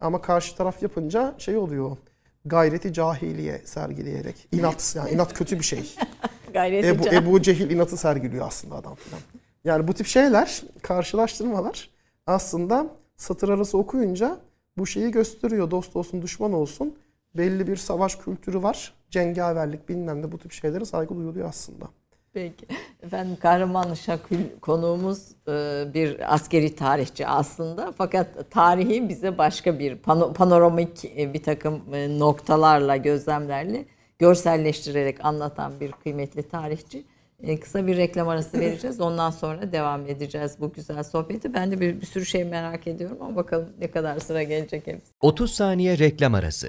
[0.01, 1.97] Ama karşı taraf yapınca şey oluyor.
[2.45, 4.49] Gayreti cahiliye sergileyerek.
[4.53, 5.95] inat yani inat kötü bir şey.
[6.53, 7.09] Gayret Ebu.
[7.09, 9.21] Ebu Cehil inatı sergiliyor aslında adam filan.
[9.65, 11.91] Yani bu tip şeyler, karşılaştırmalar
[12.27, 12.87] aslında
[13.17, 14.41] satır arası okuyunca
[14.79, 15.71] bu şeyi gösteriyor.
[15.71, 16.99] Dost olsun, düşman olsun.
[17.35, 18.95] Belli bir savaş kültürü var.
[19.11, 21.89] Cengaverlik bilmem ne bu tip şeylere saygı duyuluyor aslında.
[22.35, 22.67] Peki.
[23.03, 25.19] Efendim Kahraman Şakül konuğumuz
[25.49, 27.93] e, bir askeri tarihçi aslında.
[27.99, 33.85] Fakat tarihi bize başka bir pano- panoramik e, bir takım e, noktalarla, gözlemlerle
[34.19, 37.05] görselleştirerek anlatan bir kıymetli tarihçi.
[37.61, 39.01] Kısa bir reklam arası vereceğiz.
[39.01, 41.55] Ondan sonra devam edeceğiz bu güzel sohbeti.
[41.55, 45.13] Ben de bir, bir sürü şey merak ediyorum ama bakalım ne kadar sıra gelecek hepsi.
[45.21, 46.69] 30 saniye reklam arası.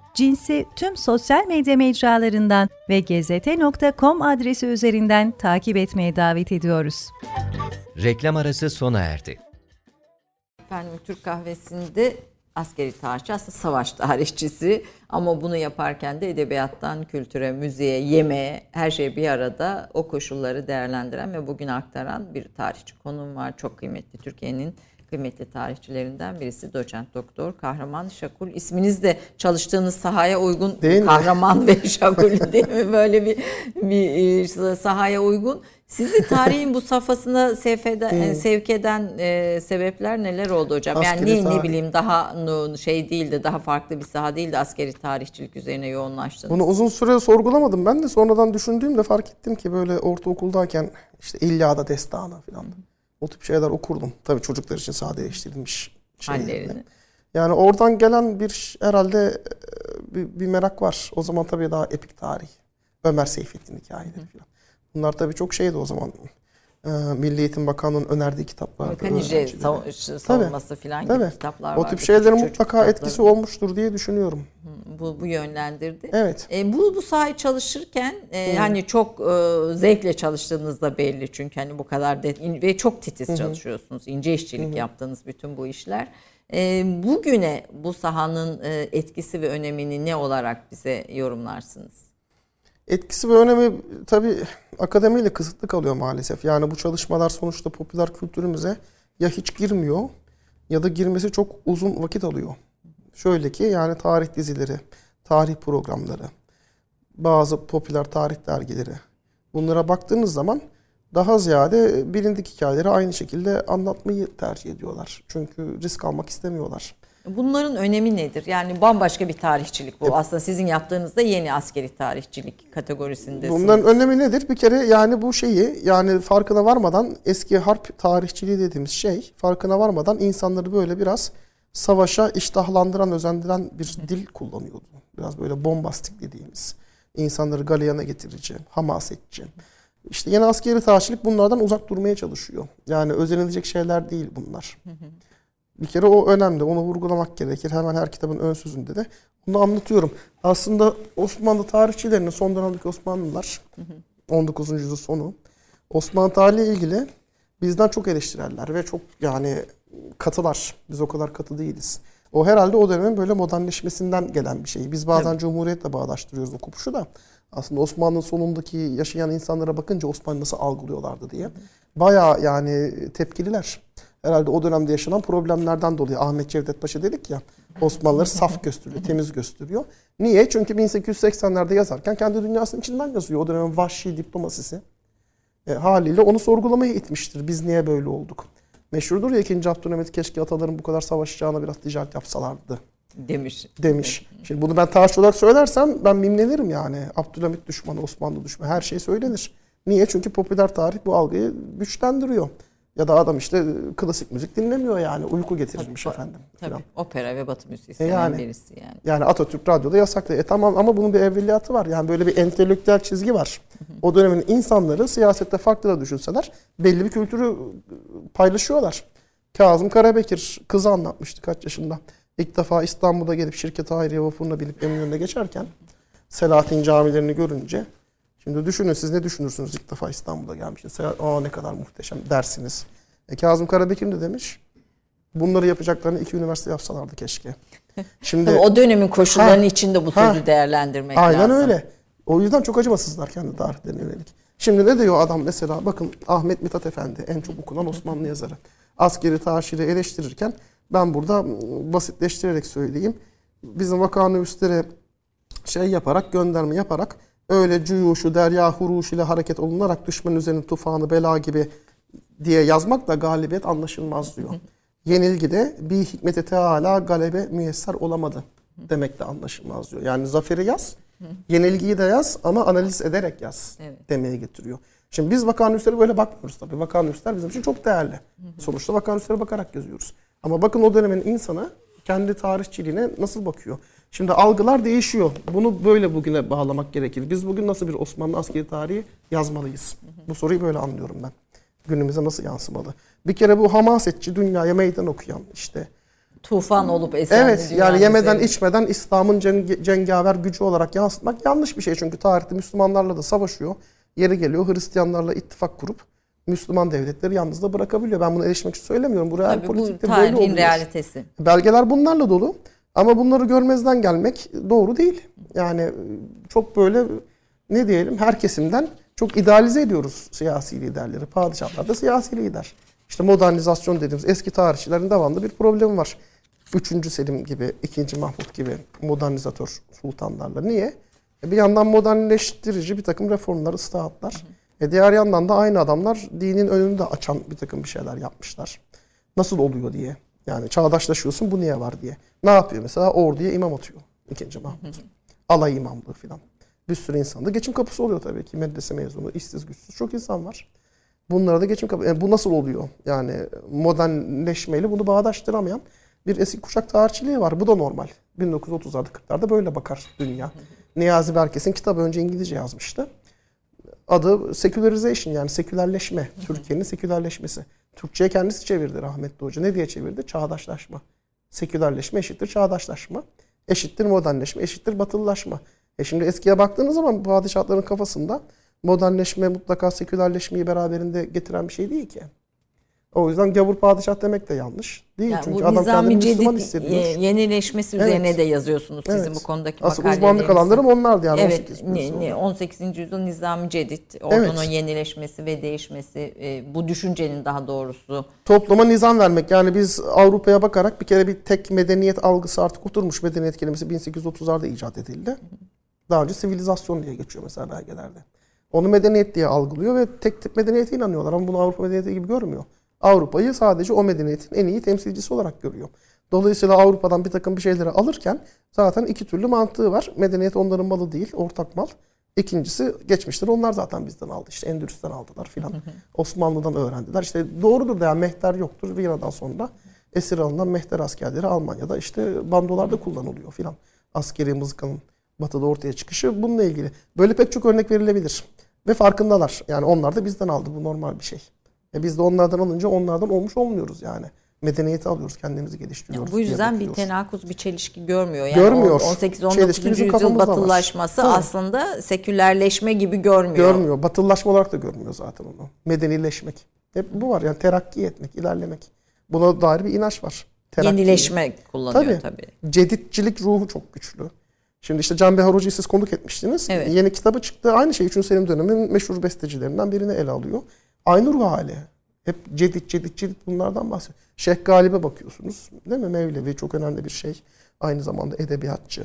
[0.13, 7.09] Cins'i tüm sosyal medya mecralarından ve gezete.com adresi üzerinden takip etmeye davet ediyoruz.
[8.03, 9.39] Reklam arası sona erdi.
[10.65, 12.15] Efendim Türk kahvesinde
[12.55, 19.15] askeri tarihçi aslında savaş tarihçisi ama bunu yaparken de edebiyattan kültüre, müziğe, yemeğe her şey
[19.15, 23.57] bir arada o koşulları değerlendiren ve bugün aktaran bir tarihçi konum var.
[23.57, 24.75] Çok kıymetli Türkiye'nin
[25.11, 28.47] kıymetli tarihçilerinden birisi doçent doktor Kahraman Şakul.
[28.47, 31.07] İsminiz de çalıştığınız sahaya uygun Değil mi?
[31.07, 32.93] Kahraman ve Şakul değil mi?
[32.93, 33.37] Böyle bir,
[33.81, 34.09] bir
[34.71, 35.61] e, sahaya uygun.
[35.87, 41.01] Sizi tarihin bu safhasına sevk eden, sevk eden e, sebepler neler oldu hocam?
[41.01, 41.63] yani Askeri ne, ne tarih.
[41.63, 42.35] bileyim daha
[42.77, 46.53] şey değildi, daha farklı bir saha değildi askeri tarihçilik üzerine yoğunlaştınız.
[46.53, 47.85] Bunu uzun süre sorgulamadım.
[47.85, 50.89] Ben de sonradan düşündüğümde fark ettim ki böyle ortaokuldayken
[51.19, 52.65] işte İlyada Destanı falan
[53.21, 54.13] o tip şeyler okurdum.
[54.23, 56.83] Tabii çocuklar için sadeleştirilmiş şeylerle.
[57.33, 61.11] Yani oradan gelen bir herhalde e, bir, bir merak var.
[61.15, 62.47] O zaman tabii daha epik tarih.
[63.03, 64.45] Ömer Seyfettin hikayeleri falan.
[64.95, 66.13] Bunlar tabii çok şeydi o zaman.
[66.85, 68.97] Ee, Milli Eğitim Bakanlığı'nın önerdiği kitaplar.
[68.97, 71.29] Kanice sav- savunması falan gibi Tabii.
[71.31, 71.89] kitaplar O vardı.
[71.89, 72.89] tip şeylerin mutlaka kitapları.
[72.89, 74.43] etkisi olmuştur diye düşünüyorum.
[74.99, 76.09] bu, bu yönlendirdi.
[76.13, 76.47] Evet.
[76.53, 79.23] E, bu bu sahayı çalışırken e, hani çok e,
[79.75, 84.03] zevkle çalıştığınız da belli çünkü hani bu kadar de, in- ve çok titiz çalışıyorsunuz.
[84.07, 86.07] ince işçilik yaptığınız bütün bu işler.
[86.53, 92.10] E, bugüne bu sahanın e, etkisi ve önemini ne olarak bize yorumlarsınız?
[92.87, 94.37] Etkisi ve önemi tabii
[94.79, 96.45] akademiyle kısıtlı kalıyor maalesef.
[96.45, 98.77] Yani bu çalışmalar sonuçta popüler kültürümüze
[99.19, 100.09] ya hiç girmiyor
[100.69, 102.55] ya da girmesi çok uzun vakit alıyor.
[103.13, 104.79] Şöyle ki yani tarih dizileri,
[105.23, 106.23] tarih programları,
[107.17, 108.93] bazı popüler tarih dergileri.
[109.53, 110.61] Bunlara baktığınız zaman
[111.13, 115.23] daha ziyade bilindik hikayeleri aynı şekilde anlatmayı tercih ediyorlar.
[115.27, 116.95] Çünkü risk almak istemiyorlar.
[117.25, 118.45] Bunların önemi nedir?
[118.45, 120.15] Yani bambaşka bir tarihçilik bu.
[120.15, 123.63] Aslında sizin yaptığınızda yeni askeri tarihçilik kategorisindesiniz.
[123.63, 124.49] Bunların önemi nedir?
[124.49, 130.19] Bir kere yani bu şeyi yani farkına varmadan eski harp tarihçiliği dediğimiz şey farkına varmadan
[130.19, 131.31] insanları böyle biraz
[131.73, 134.87] savaşa iştahlandıran, özendiren bir dil kullanıyordu.
[135.17, 136.75] Biraz böyle bombastik dediğimiz.
[137.15, 139.43] insanları galeyana getirici, hamasetçi.
[140.09, 142.67] İşte yeni askeri tarihçilik bunlardan uzak durmaya çalışıyor.
[142.87, 144.77] Yani özenilecek şeyler değil bunlar.
[145.79, 146.63] Bir kere o önemli.
[146.63, 147.71] Onu vurgulamak gerekir.
[147.71, 149.05] Hemen her kitabın ön sözünde de
[149.47, 150.11] bunu anlatıyorum.
[150.43, 153.61] Aslında Osmanlı tarihçilerinin son dönemdeki Osmanlılar
[154.29, 154.69] 19.
[154.69, 155.33] yüzyıl sonu
[155.89, 157.07] Osmanlı tarihiyle ilgili
[157.61, 159.65] bizden çok eleştirerler ve çok yani
[160.17, 160.75] katılar.
[160.89, 161.99] Biz o kadar katı değiliz.
[162.33, 164.91] O herhalde o dönemin böyle modernleşmesinden gelen bir şey.
[164.91, 167.07] Biz bazen Cumhuriyet'le bağdaştırıyoruz o kopuşu da.
[167.51, 171.49] Aslında Osmanlı'nın sonundaki yaşayan insanlara bakınca Osmanlı nasıl algılıyorlardı diye.
[171.95, 173.81] Bayağı yani tepkililer.
[174.23, 177.41] Herhalde o dönemde yaşanan problemlerden dolayı Ahmet Cevdet Paşa dedik ya
[177.81, 179.85] Osmanlıları saf gösteriyor, temiz gösteriyor.
[180.19, 180.49] Niye?
[180.49, 183.41] Çünkü 1880'lerde yazarken kendi dünyasının içinden yazıyor.
[183.41, 184.81] O dönemin vahşi diplomasisi.
[185.67, 187.47] E, haliyle onu sorgulamaya itmiştir.
[187.47, 188.45] Biz niye böyle olduk?
[188.91, 189.69] Meşhurdur ya 2.
[189.69, 192.79] Abdülhamit keşke ataların bu kadar savaşacağına biraz ticaret yapsalardı
[193.15, 193.67] demiş.
[193.83, 194.27] demiş.
[194.43, 196.99] Şimdi bunu ben tarihçi olarak söylersem ben mimlenirim yani.
[197.15, 199.53] Abdülhamit düşmanı, Osmanlı düşmanı her şey söylenir.
[199.87, 200.05] Niye?
[200.05, 202.49] Çünkü popüler tarih bu algıyı güçlendiriyor.
[202.95, 203.65] Ya da adam işte
[203.97, 205.25] klasik müzik dinlemiyor yani.
[205.25, 206.39] Uyku getirirmiş Tabii, efendim.
[206.59, 206.69] Tabii.
[206.69, 206.81] falan.
[206.95, 208.37] Opera ve Batı müziği E yani.
[208.37, 208.95] birisi yani.
[209.05, 210.39] Yani Atatürk radyoda yasakladı.
[210.39, 211.85] E tamam ama bunun bir evveliyatı var.
[211.85, 213.61] Yani böyle bir entelektüel çizgi var.
[214.01, 217.55] O dönemin insanları siyasette farklı da düşünseler belli bir kültürü
[218.33, 219.03] paylaşıyorlar.
[219.57, 221.99] Kazım Karabekir kızı anlatmıştı kaç yaşında.
[222.37, 225.65] İlk defa İstanbul'da gelip şirket Hayriye vapuruna binip Eminönü'ne geçerken
[226.29, 227.85] Selahattin camilerini görünce
[228.43, 230.99] şimdi düşünün siz ne düşünürsünüz ilk defa İstanbul'a gelmişsiniz.
[231.19, 232.85] Aa ne kadar muhteşem dersiniz.
[233.29, 234.59] E, Kazım Karabekir ne demiş?
[235.35, 237.55] Bunları yapacaklarını iki üniversite yapsalardı keşke.
[238.21, 239.65] Şimdi Tabii o dönemin koşullarının Ha.
[239.65, 240.33] içinde bu Ha.
[240.33, 241.55] sözü değerlendirmek Aynen lazım.
[241.55, 241.87] öyle.
[242.25, 244.27] O yüzden çok acımasızlar kendi tarihlerine yönelik.
[244.57, 248.53] Şimdi ne diyor adam mesela bakın Ahmet Mithat Efendi en çok okunan Osmanlı yazarı.
[248.97, 250.53] Askeri tarihçiliği eleştirirken
[250.93, 251.43] ben burada
[251.93, 253.17] basitleştirerek söyleyeyim.
[253.63, 254.83] Bizim vakanüvislere
[255.65, 257.15] şey yaparak gönderme yaparak
[257.51, 261.69] öyle cüyuşu derya huruş ile hareket olunarak düşmanın üzerine tufanı bela gibi
[262.43, 264.49] diye yazmakla galibiyet anlaşılmaz diyor.
[265.05, 268.43] Yenilgide bir hikmete teala galebe müyesser olamadı
[268.77, 270.01] demekle anlaşılmaz diyor.
[270.01, 270.95] Yani zaferi yaz,
[271.49, 274.09] yenilgiyi de yaz ama analiz ederek yaz Evet.
[274.09, 274.77] demeye getiriyor.
[275.11, 276.79] Şimdi biz vakanüslere böyle bakmıyoruz tabii.
[276.79, 278.19] Vakanüsler bizim için çok değerli.
[278.59, 280.13] Sonuçta vakanüslere bakarak yazıyoruz.
[280.43, 281.69] Ama bakın o dönemin insanı
[282.05, 283.77] kendi tarihçiliğine nasıl bakıyor?
[284.11, 285.31] Şimdi algılar değişiyor.
[285.53, 287.29] Bunu böyle bugüne bağlamak gerekir.
[287.29, 289.95] Biz bugün nasıl bir Osmanlı askeri tarihi yazmalıyız?
[290.27, 291.31] Bu soruyu böyle anlıyorum ben.
[291.87, 292.93] Günümüze nasıl yansımalı?
[293.27, 295.87] Bir kere bu hamasetçi dünyaya meydan okuyan işte.
[296.43, 301.81] Tufan olup esen Evet yani yemeden içmeden İslam'ın ceng- cengaver gücü olarak yansıtmak yanlış bir
[301.81, 301.95] şey.
[301.95, 303.75] Çünkü tarihte Müslümanlarla da savaşıyor.
[304.15, 306.01] Yeri geliyor Hristiyanlarla ittifak kurup
[306.47, 308.21] Müslüman devletleri yalnız da bırakabiliyor.
[308.21, 309.31] Ben bunu eleştirmek için söylemiyorum.
[309.31, 310.57] Bu real Tabii bu politikte böyle oluyor.
[310.57, 311.25] realitesi.
[311.39, 312.55] Belgeler bunlarla dolu.
[312.95, 315.21] Ama bunları görmezden gelmek doğru değil.
[315.55, 315.91] Yani
[316.49, 317.03] çok böyle
[317.69, 321.25] ne diyelim her kesimden çok idealize ediyoruz siyasi liderleri.
[321.25, 322.73] Padişahlar da siyasi lider.
[323.09, 326.17] İşte modernizasyon dediğimiz eski tarihçilerin devamlı bir problemi var.
[326.73, 330.61] Üçüncü Selim gibi, ikinci Mahmut gibi modernizatör sultanlarla.
[330.61, 330.93] Niye?
[331.43, 334.45] E bir yandan modernleştirici bir takım reformlar, ıslahatlar.
[334.81, 338.81] E diğer yandan da aynı adamlar dinin önünü de açan bir takım bir şeyler yapmışlar.
[339.37, 340.17] Nasıl oluyor diye.
[340.47, 342.17] Yani çağdaşlaşıyorsun bu niye var diye.
[342.43, 343.11] Ne yapıyor mesela?
[343.13, 344.01] Orduya imam atıyor.
[344.29, 345.01] ikinci Mahmut.
[345.49, 346.39] Alay imamlığı filan.
[346.89, 348.57] Bir sürü insan da geçim kapısı oluyor tabii ki.
[348.57, 350.67] Medrese mezunu, işsiz güçsüz çok insan var.
[351.29, 352.07] Bunlara da geçim kapısı.
[352.07, 352.89] Yani bu nasıl oluyor?
[353.05, 353.35] Yani
[353.71, 355.81] modernleşmeyle bunu bağdaştıramayan
[356.27, 357.59] bir eski kuşak tarihçiliği var.
[357.59, 358.07] Bu da normal.
[358.39, 360.51] 1930'larda 40'larda böyle bakar dünya.
[360.95, 363.07] Niyazi Berkes'in kitabı önce İngilizce yazmıştı.
[364.07, 366.29] Adı secularization yani sekülerleşme.
[366.47, 367.65] Türkiye'nin sekülerleşmesi.
[367.95, 369.61] Türkçe'ye kendisi çevirdi rahmetli hoca.
[369.61, 370.27] Ne diye çevirdi?
[370.27, 371.01] Çağdaşlaşma.
[371.49, 373.23] Sekülerleşme eşittir çağdaşlaşma.
[373.67, 375.59] Eşittir modernleşme, eşittir batılılaşma.
[375.99, 378.41] E şimdi eskiye baktığınız zaman padişahların kafasında
[378.83, 382.21] modernleşme mutlaka sekülerleşmeyi beraberinde getiren bir şey değil ki.
[383.15, 385.03] O yüzden gavur padişah demek de yanlış.
[385.19, 386.91] Değil Yani çünkü adam kendini Müslüman cedid hissediyor.
[386.91, 388.07] e, yenileşmesi Evet.
[388.07, 389.35] üzerine de yazıyorsunuz sizin Evet.
[389.35, 390.25] bu konudaki Asıl makalelerinizde.
[390.41, 391.41] uzmanlık alanlarım onlardı yani.
[391.41, 392.99] Evet, 18 ne- ne- 18.
[392.99, 394.69] yüzyıl Nizami Cedid, oradan Evet.
[394.71, 398.25] yenileşmesi ve değişmesi, e, bu düşüncenin daha doğrusu.
[398.45, 399.51] topluma nizam vermek.
[399.51, 403.23] Yani biz Avrupa'ya bakarak bir kere bir tek medeniyet algısı artık oturmuş.
[403.23, 405.35] Medeniyet kelimesi 1830'larda icat edildi.
[406.09, 408.19] Daha önce sivilizasyon diye geçiyor mesela belgelerde.
[408.71, 412.63] Onu medeniyet diye algılıyor ve tek tip medeniyete inanıyorlar ama bunu Avrupa medeniyeti gibi görmüyor.
[413.01, 415.89] Avrupa'yı sadece o medeniyetin en iyi temsilcisi olarak görüyor.
[416.31, 418.39] Dolayısıyla Avrupa'dan bir takım bir şeyleri alırken
[418.71, 420.11] zaten iki türlü mantığı var.
[420.17, 421.87] Medeniyet onların malı değil, ortak mal.
[422.37, 424.45] İkincisi geçmişleri onlar zaten bizden aldı.
[424.49, 425.73] İşte Endülüs'ten aldılar filan.
[426.13, 427.23] Osmanlı'dan öğrendiler.
[427.23, 428.97] İşte doğrudur da yani mehter yoktur.
[428.97, 429.69] Viyana'dan sonra
[430.13, 433.75] esir alınan mehter askerleri Almanya'da işte bandolarda kullanılıyor filan.
[434.13, 435.01] Askeri mızıkanın
[435.39, 436.91] batıda ortaya çıkışı bununla ilgili.
[437.17, 438.43] Böyle pek çok örnek verilebilir.
[438.87, 439.61] Ve farkındalar.
[439.67, 440.69] Yani onlar da bizden aldı.
[440.75, 441.41] Bu normal bir şey.
[441.95, 444.25] E biz de onlardan alınca onlardan olmuş olmuyoruz yani.
[444.61, 446.33] Medeniyeti alıyoruz, kendimizi geliştiriyoruz.
[446.33, 448.45] Bu yüzden bir tenakuz, bir çelişki görmüyor.
[448.45, 448.99] Yani Görmüyor.
[448.99, 449.53] 18-19.
[449.55, 450.47] Çelişki bizim yüzyıl var.
[450.47, 451.27] batılılaşması Tabii.
[451.27, 453.55] aslında sekülerleşme gibi görmüyor.
[453.55, 454.03] Görmüyor.
[454.03, 455.69] Batılılaşma olarak da görmüyor zaten onu.
[455.85, 456.55] Medenileşmek.
[456.93, 458.91] Hep bu var yani terakki etmek, ilerlemek.
[459.29, 460.45] Buna dair bir inanç var.
[460.71, 460.99] Terakki.
[460.99, 462.19] Yenileşme kullanıyor Tabii.
[462.21, 462.71] tabii.
[462.71, 464.29] Ceditçilik ruhu çok güçlü.
[464.81, 466.67] Şimdi işte Can Behar Hoca'yı siz konuk etmiştiniz.
[466.69, 466.93] Evet.
[466.93, 467.73] Yeni kitabı çıktı.
[467.73, 468.25] Aynı şey 3.
[468.25, 470.61] Selim döneminin meşhur bestecilerinden birini ele alıyor.
[471.05, 471.75] Aynı ruh hali.
[472.23, 474.19] Hep cedit, cedit, cedit bunlardan bahsediyor.
[474.37, 475.69] Şeyh Galip'e bakıyorsunuz.
[475.89, 476.09] Değil mi?
[476.09, 477.43] Mevlevi çok önemli bir şey.
[477.79, 479.03] Aynı zamanda edebiyatçı.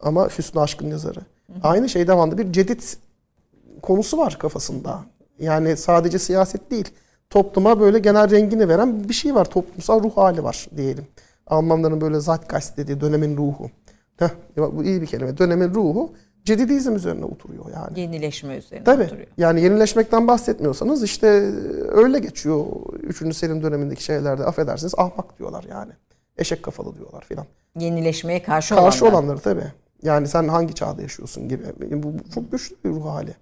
[0.00, 1.20] Ama Hüsnü Aşk'ın yazarı.
[1.62, 2.98] Aynı şey devamlı bir cedit
[3.82, 5.04] konusu var kafasında.
[5.38, 6.88] Yani sadece siyaset değil.
[7.30, 9.44] Topluma böyle genel rengini veren bir şey var.
[9.44, 11.06] Toplumsal ruh hali var diyelim.
[11.46, 13.70] Almanların böyle Zeitgeist dediği dönemin ruhu.
[14.16, 15.38] Heh, bu iyi bir kelime.
[15.38, 16.12] Dönemin ruhu
[16.44, 18.00] cedidizm üzerine oturuyor yani.
[18.00, 19.02] Yenileşme üzerine Tabii.
[19.04, 19.26] oturuyor.
[19.38, 21.26] Yani yenileşmekten bahsetmiyorsanız işte
[21.92, 22.66] öyle geçiyor.
[23.02, 25.92] Üçüncü Selim dönemindeki şeylerde affedersiniz ahmak diyorlar yani.
[26.38, 27.46] Eşek kafalı diyorlar filan.
[27.78, 29.18] Yenileşmeye karşı, Karşı olanlar.
[29.18, 29.72] olanları tabii.
[30.02, 31.62] Yani sen hangi çağda yaşıyorsun gibi.
[32.02, 33.34] Bu bu çok güçlü bir ruh hali.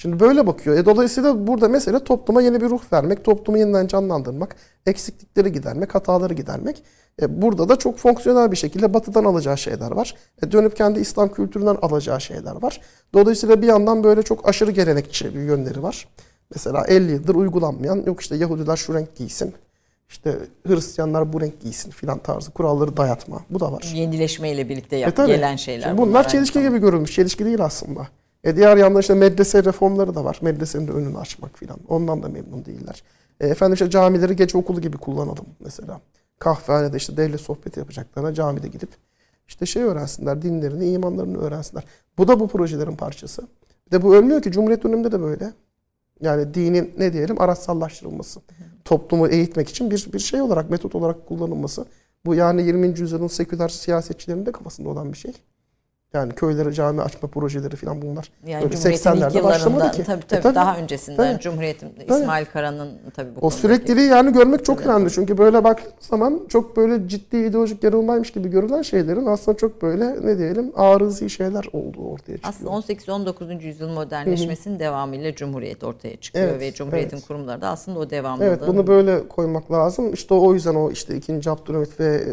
[0.00, 0.76] Şimdi böyle bakıyor.
[0.76, 4.56] E dolayısıyla burada mesele topluma yeni bir ruh vermek, toplumu yeniden canlandırmak,
[4.86, 6.82] eksiklikleri gidermek, hataları gidermek.
[7.22, 10.14] E burada da çok fonksiyonel bir şekilde batıdan alacağı şeyler var.
[10.42, 12.80] E dönüp kendi İslam kültüründen alacağı şeyler var.
[13.14, 16.08] Dolayısıyla bir yandan böyle çok aşırı gelenekçi bir yönleri var.
[16.54, 19.54] Mesela 50 yıldır uygulanmayan yok işte Yahudiler şu renk giysin.
[20.08, 23.40] işte Hristiyanlar bu renk giysin filan tarzı kuralları dayatma.
[23.50, 23.92] Bu da var.
[23.94, 25.26] Yenileşmeyle birlikte yap, E tabii.
[25.26, 25.88] gelen şeyler.
[25.88, 27.12] Şimdi bunlar aynı çelişki gibi görülmüş.
[27.12, 28.08] Çelişki değil aslında.
[28.44, 30.38] E diğer yandan işte medrese reformları da var.
[30.42, 31.78] Medresenin de önünü açmak filan.
[31.88, 33.02] Ondan da memnun değiller.
[33.40, 36.00] E efendim işte camileri gece okulu gibi kullanalım mesela.
[36.38, 38.90] Kahvehanede işte devlet sohbeti yapacaklarına camide gidip
[39.48, 41.84] işte şey öğrensinler, dinlerini, imanlarını öğrensinler.
[42.18, 43.42] Bu da bu projelerin parçası.
[43.86, 45.52] Bir de bu ölmüyor ki Cumhuriyet döneminde de böyle.
[46.20, 48.40] Yani dinin ne diyelim araçsallaştırılması.
[48.84, 51.84] Toplumu eğitmek için bir, bir şey olarak, metot olarak kullanılması.
[52.26, 53.00] Bu yani 20.
[53.00, 55.32] yüzyılın seküler siyasetçilerinin de kafasında olan bir şey.
[56.14, 58.30] Yani köylere cami açma projeleri falan bunlar.
[58.46, 60.04] Yani Böyle Cumhuriyet'in ilk 80'lerde başlamadı yıllarında ki.
[60.04, 60.54] tabii E tabii, tabii.
[60.54, 61.42] daha öncesinden Tabii.
[61.42, 62.20] Cumhuriyet'in Tabii.
[62.20, 65.10] İsmail Kara'nın tabii bu O sürekliliği yani görmek çok önemli.
[65.10, 70.26] Çünkü böyle baktığınız zaman çok böyle ciddi ideolojik yarılmaymış gibi görülen şeylerin aslında çok böyle
[70.26, 72.72] ne diyelim arızi şeyler olduğu ortaya çıkıyor.
[72.74, 73.62] Aslında 18-19.
[73.62, 77.26] yüzyıl modernleşmesinin devamıyla Cumhuriyet ortaya çıkıyor Evet, ve Cumhuriyet'in evet.
[77.26, 78.48] kurumları da aslında o devamlılığı.
[78.48, 80.12] Evet bunu böyle koymak lazım.
[80.12, 81.50] İşte o yüzden o işte 2.
[81.50, 82.32] Abdülhamit ve e,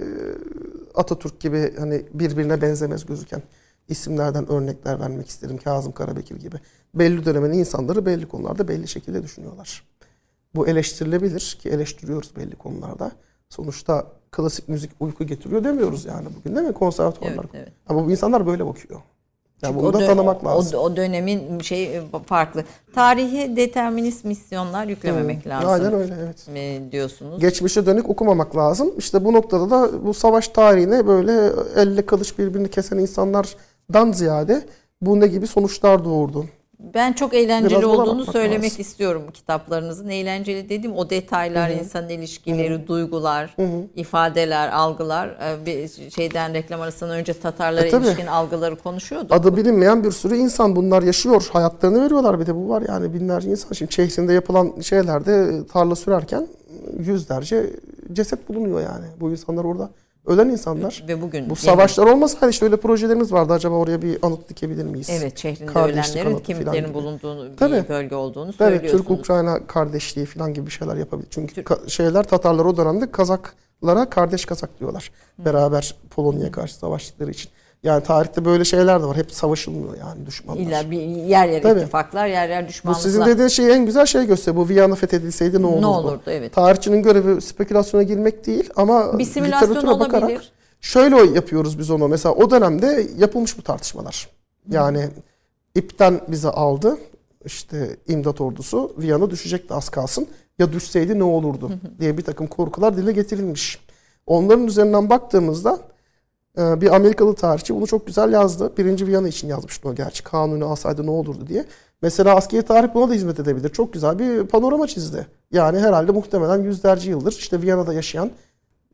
[0.95, 3.41] Atatürk gibi hani birbirine benzemez gözüken
[3.89, 5.57] isimlerden örnekler vermek isterim.
[5.57, 6.55] Kazım Karabekir gibi.
[6.93, 9.83] Belli dönemin insanları belli konularda belli şekilde düşünüyorlar.
[10.55, 13.11] Bu eleştirilebilir ki eleştiriyoruz belli konularda.
[13.49, 17.43] Sonuçta klasik müzik uyku getiriyor demiyoruz yani bugün değil mi konservatuvarlar?
[17.43, 17.73] Evet, evet.
[17.87, 19.01] Ama bu insanlar böyle bakıyor.
[19.61, 20.79] Yani Çünkü bunu da tanımak o- lazım.
[20.79, 22.63] O, dönemin şey farklı.
[22.95, 25.49] Tarihe determinist misyonlar yüklememek Hı.
[25.49, 25.69] lazım.
[25.69, 26.47] Aynen öyle evet.
[26.55, 27.39] e, diyorsunuz.
[27.39, 28.93] geçmişe dönük okumamak lazım.
[28.97, 32.97] İşte bu noktada da bu savaş tarihine böyle elle kılıç birbirini kesen
[33.89, 34.65] insanlardan ziyade
[35.01, 36.45] bu ne gibi sonuçlar doğurdu.
[36.93, 38.81] Ben çok eğlenceli Biraz olduğunu söylemek lazım.
[38.81, 40.09] istiyorum kitaplarınızın.
[40.09, 43.55] Eğlenceli dediğim o detaylar, insan ilişkileri, duygular,
[43.95, 45.27] ifadeler, algılar.
[45.27, 48.05] Ee, Bir şeyden reklam arasından önce Tatarlara E, tabii.
[48.05, 49.31] ilişkin algıları konuşuyorduk.
[49.33, 51.49] Adı bilinmeyen bir sürü insan bunlar yaşıyor.
[51.53, 53.73] Hayatlarını veriyorlar bir de bu var yani binlerce insan.
[53.73, 56.47] Şimdi şehrinde yapılan şeylerde tarla sürerken
[56.99, 57.69] yüzlerce
[58.13, 59.05] ceset bulunuyor yani.
[59.19, 59.89] Bu insanlar orada
[60.25, 61.03] ölen insanlar.
[61.07, 63.53] Ve bugün Bu savaşlar olmasaydı işte öyle projelerimiz vardı.
[63.53, 65.09] Acaba oraya bir anıt dikebilir miyiz?
[65.09, 66.93] Evet şehrinde Kardeşlik ölenlerin kimliklerin gibi.
[66.93, 67.85] bulunduğunu bir Tabii.
[67.89, 68.91] bölge olduğunu Evet söylüyorsunuz.
[69.07, 71.27] Türk-Ukrayna kardeşliği falan gibi bir şeyler yapabilir.
[71.31, 75.11] Çünkü Türk- şeyler Tatarlar o dönemde Kazaklara kardeş Kazak diyorlar.
[75.39, 77.51] Beraber Polonya'ya karşı savaştıkları için.
[77.85, 79.17] Yani tarihte böyle şeyler de var.
[79.17, 80.61] Hep savaşılmıyor yani düşmanlar.
[80.61, 81.79] İlla bir yer yer Tabii.
[81.79, 83.03] ittifaklar, yer yer Bu düşmanlıklar.
[83.03, 84.65] sizin dediğiniz şey en güzel şey gösteriyor.
[84.65, 85.81] Bu Viyana fethedilseydi ne olurdu?
[85.81, 86.53] ne olurdu evet.
[86.53, 90.51] Tarihçinin görevi spekülasyona girmek değil ama Bir simülasyon literatüre bakarak olabilir.
[90.81, 92.07] şöyle yapıyoruz biz onu.
[92.07, 94.29] Mesela o dönemde yapılmış bu tartışmalar.
[94.69, 95.09] Yani
[95.75, 96.97] ipten bize aldı.
[97.45, 100.27] İşte imdat ordusu Viyana düşecekti az kalsın.
[100.59, 103.79] Ya düşseydi ne olurdu diye bir takım korkular dile getirilmiş.
[104.27, 105.79] Onların üzerinden baktığımızda
[106.57, 108.73] bir Amerikalı tarihçi bunu çok güzel yazdı.
[108.77, 110.23] Birinci Viyana için yazmıştı o gerçi.
[110.23, 111.65] Kanuni alsaydı ne olurdu diye.
[112.01, 113.69] Mesela askeri tarih buna da hizmet edebilir.
[113.69, 115.27] Çok güzel bir panorama çizdi.
[115.51, 118.31] Yani herhalde muhtemelen yüzlerce yıldır işte Viyana'da yaşayan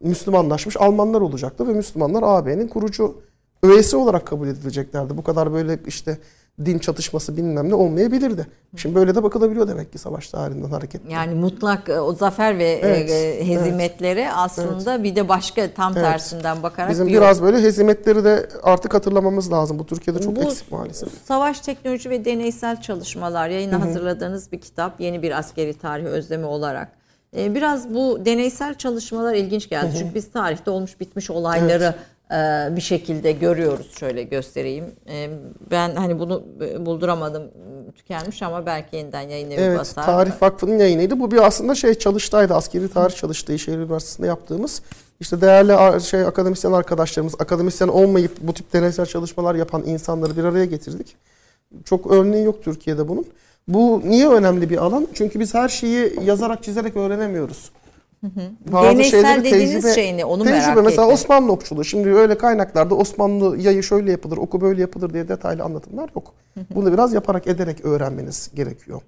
[0.02, 3.16] Müslümanlaşmış Almanlar olacaktı ve Müslümanlar AB'nin kurucu
[3.64, 5.18] üyesi olarak kabul edileceklerdi.
[5.18, 6.18] Bu kadar böyle işte
[6.66, 8.48] din çatışması bilmem ne olmayabilirdi.
[8.76, 11.14] Şimdi böyle de bakılabiliyor demek ki savaş tarihinden hareketle.
[11.14, 16.04] Yani mutlak e, o zafer ve Evet, e, hezimetlere aslında bir de başka tam Evet.
[16.04, 19.80] tersinden bakarak Bizim bir biraz böyle hezimetleri de artık hatırlamamız lazım.
[19.80, 21.10] Bu Türkiye'de çok Bu eksik maalesef.
[21.26, 26.92] Savaş teknoloji ve deneysel çalışmalar yayına hazırladığınız bir kitap yeni bir askeri tarih özlemi olarak.
[27.38, 29.96] Ee, Biraz bu deneysel çalışmalar ilginç geldi.
[30.00, 31.96] Çünkü biz tarihte olmuş bitmiş olayları e,
[32.76, 33.92] bir şekilde görüyoruz.
[34.00, 34.86] Şöyle göstereyim.
[35.10, 35.30] E,
[35.72, 37.44] Ben hani bunu e, bulduramadım
[37.96, 40.06] tükenmiş ama belki yeniden yayın evi Evet, basar.
[40.06, 41.20] Tarih Vakfı'nın yayınıydı.
[41.20, 42.54] Bu bir aslında şey çalıştaydı.
[42.54, 44.82] Askeri tarih çalıştığı Şehir Üniversitesi'nde yaptığımız.
[45.20, 50.66] İşte değerli şey akademisyen arkadaşlarımız, akademisyen olmayıp bu tip deneysel çalışmalar yapan insanları bir araya
[50.66, 51.16] getirdik.
[51.86, 53.26] Çok örneği yok Türkiye'de bunun.
[53.68, 55.08] Bu niye önemli bir alan?
[55.14, 57.72] Çünkü biz her şeyi yazarak çizerek öğrenemiyoruz.
[58.72, 60.26] Bazı Deneysel dediğiniz şey ne?
[60.26, 60.82] Onu merak tecrübe.
[60.82, 61.14] Mesela ettim.
[61.14, 61.84] Osmanlı okçuluğu.
[61.84, 66.34] Şimdi öyle kaynaklarda Osmanlı yayı şöyle yapılır, oku böyle yapılır diye detaylı anlatımlar yok.
[66.76, 69.02] Bunu biraz yaparak ederek öğrenmeniz gerekiyor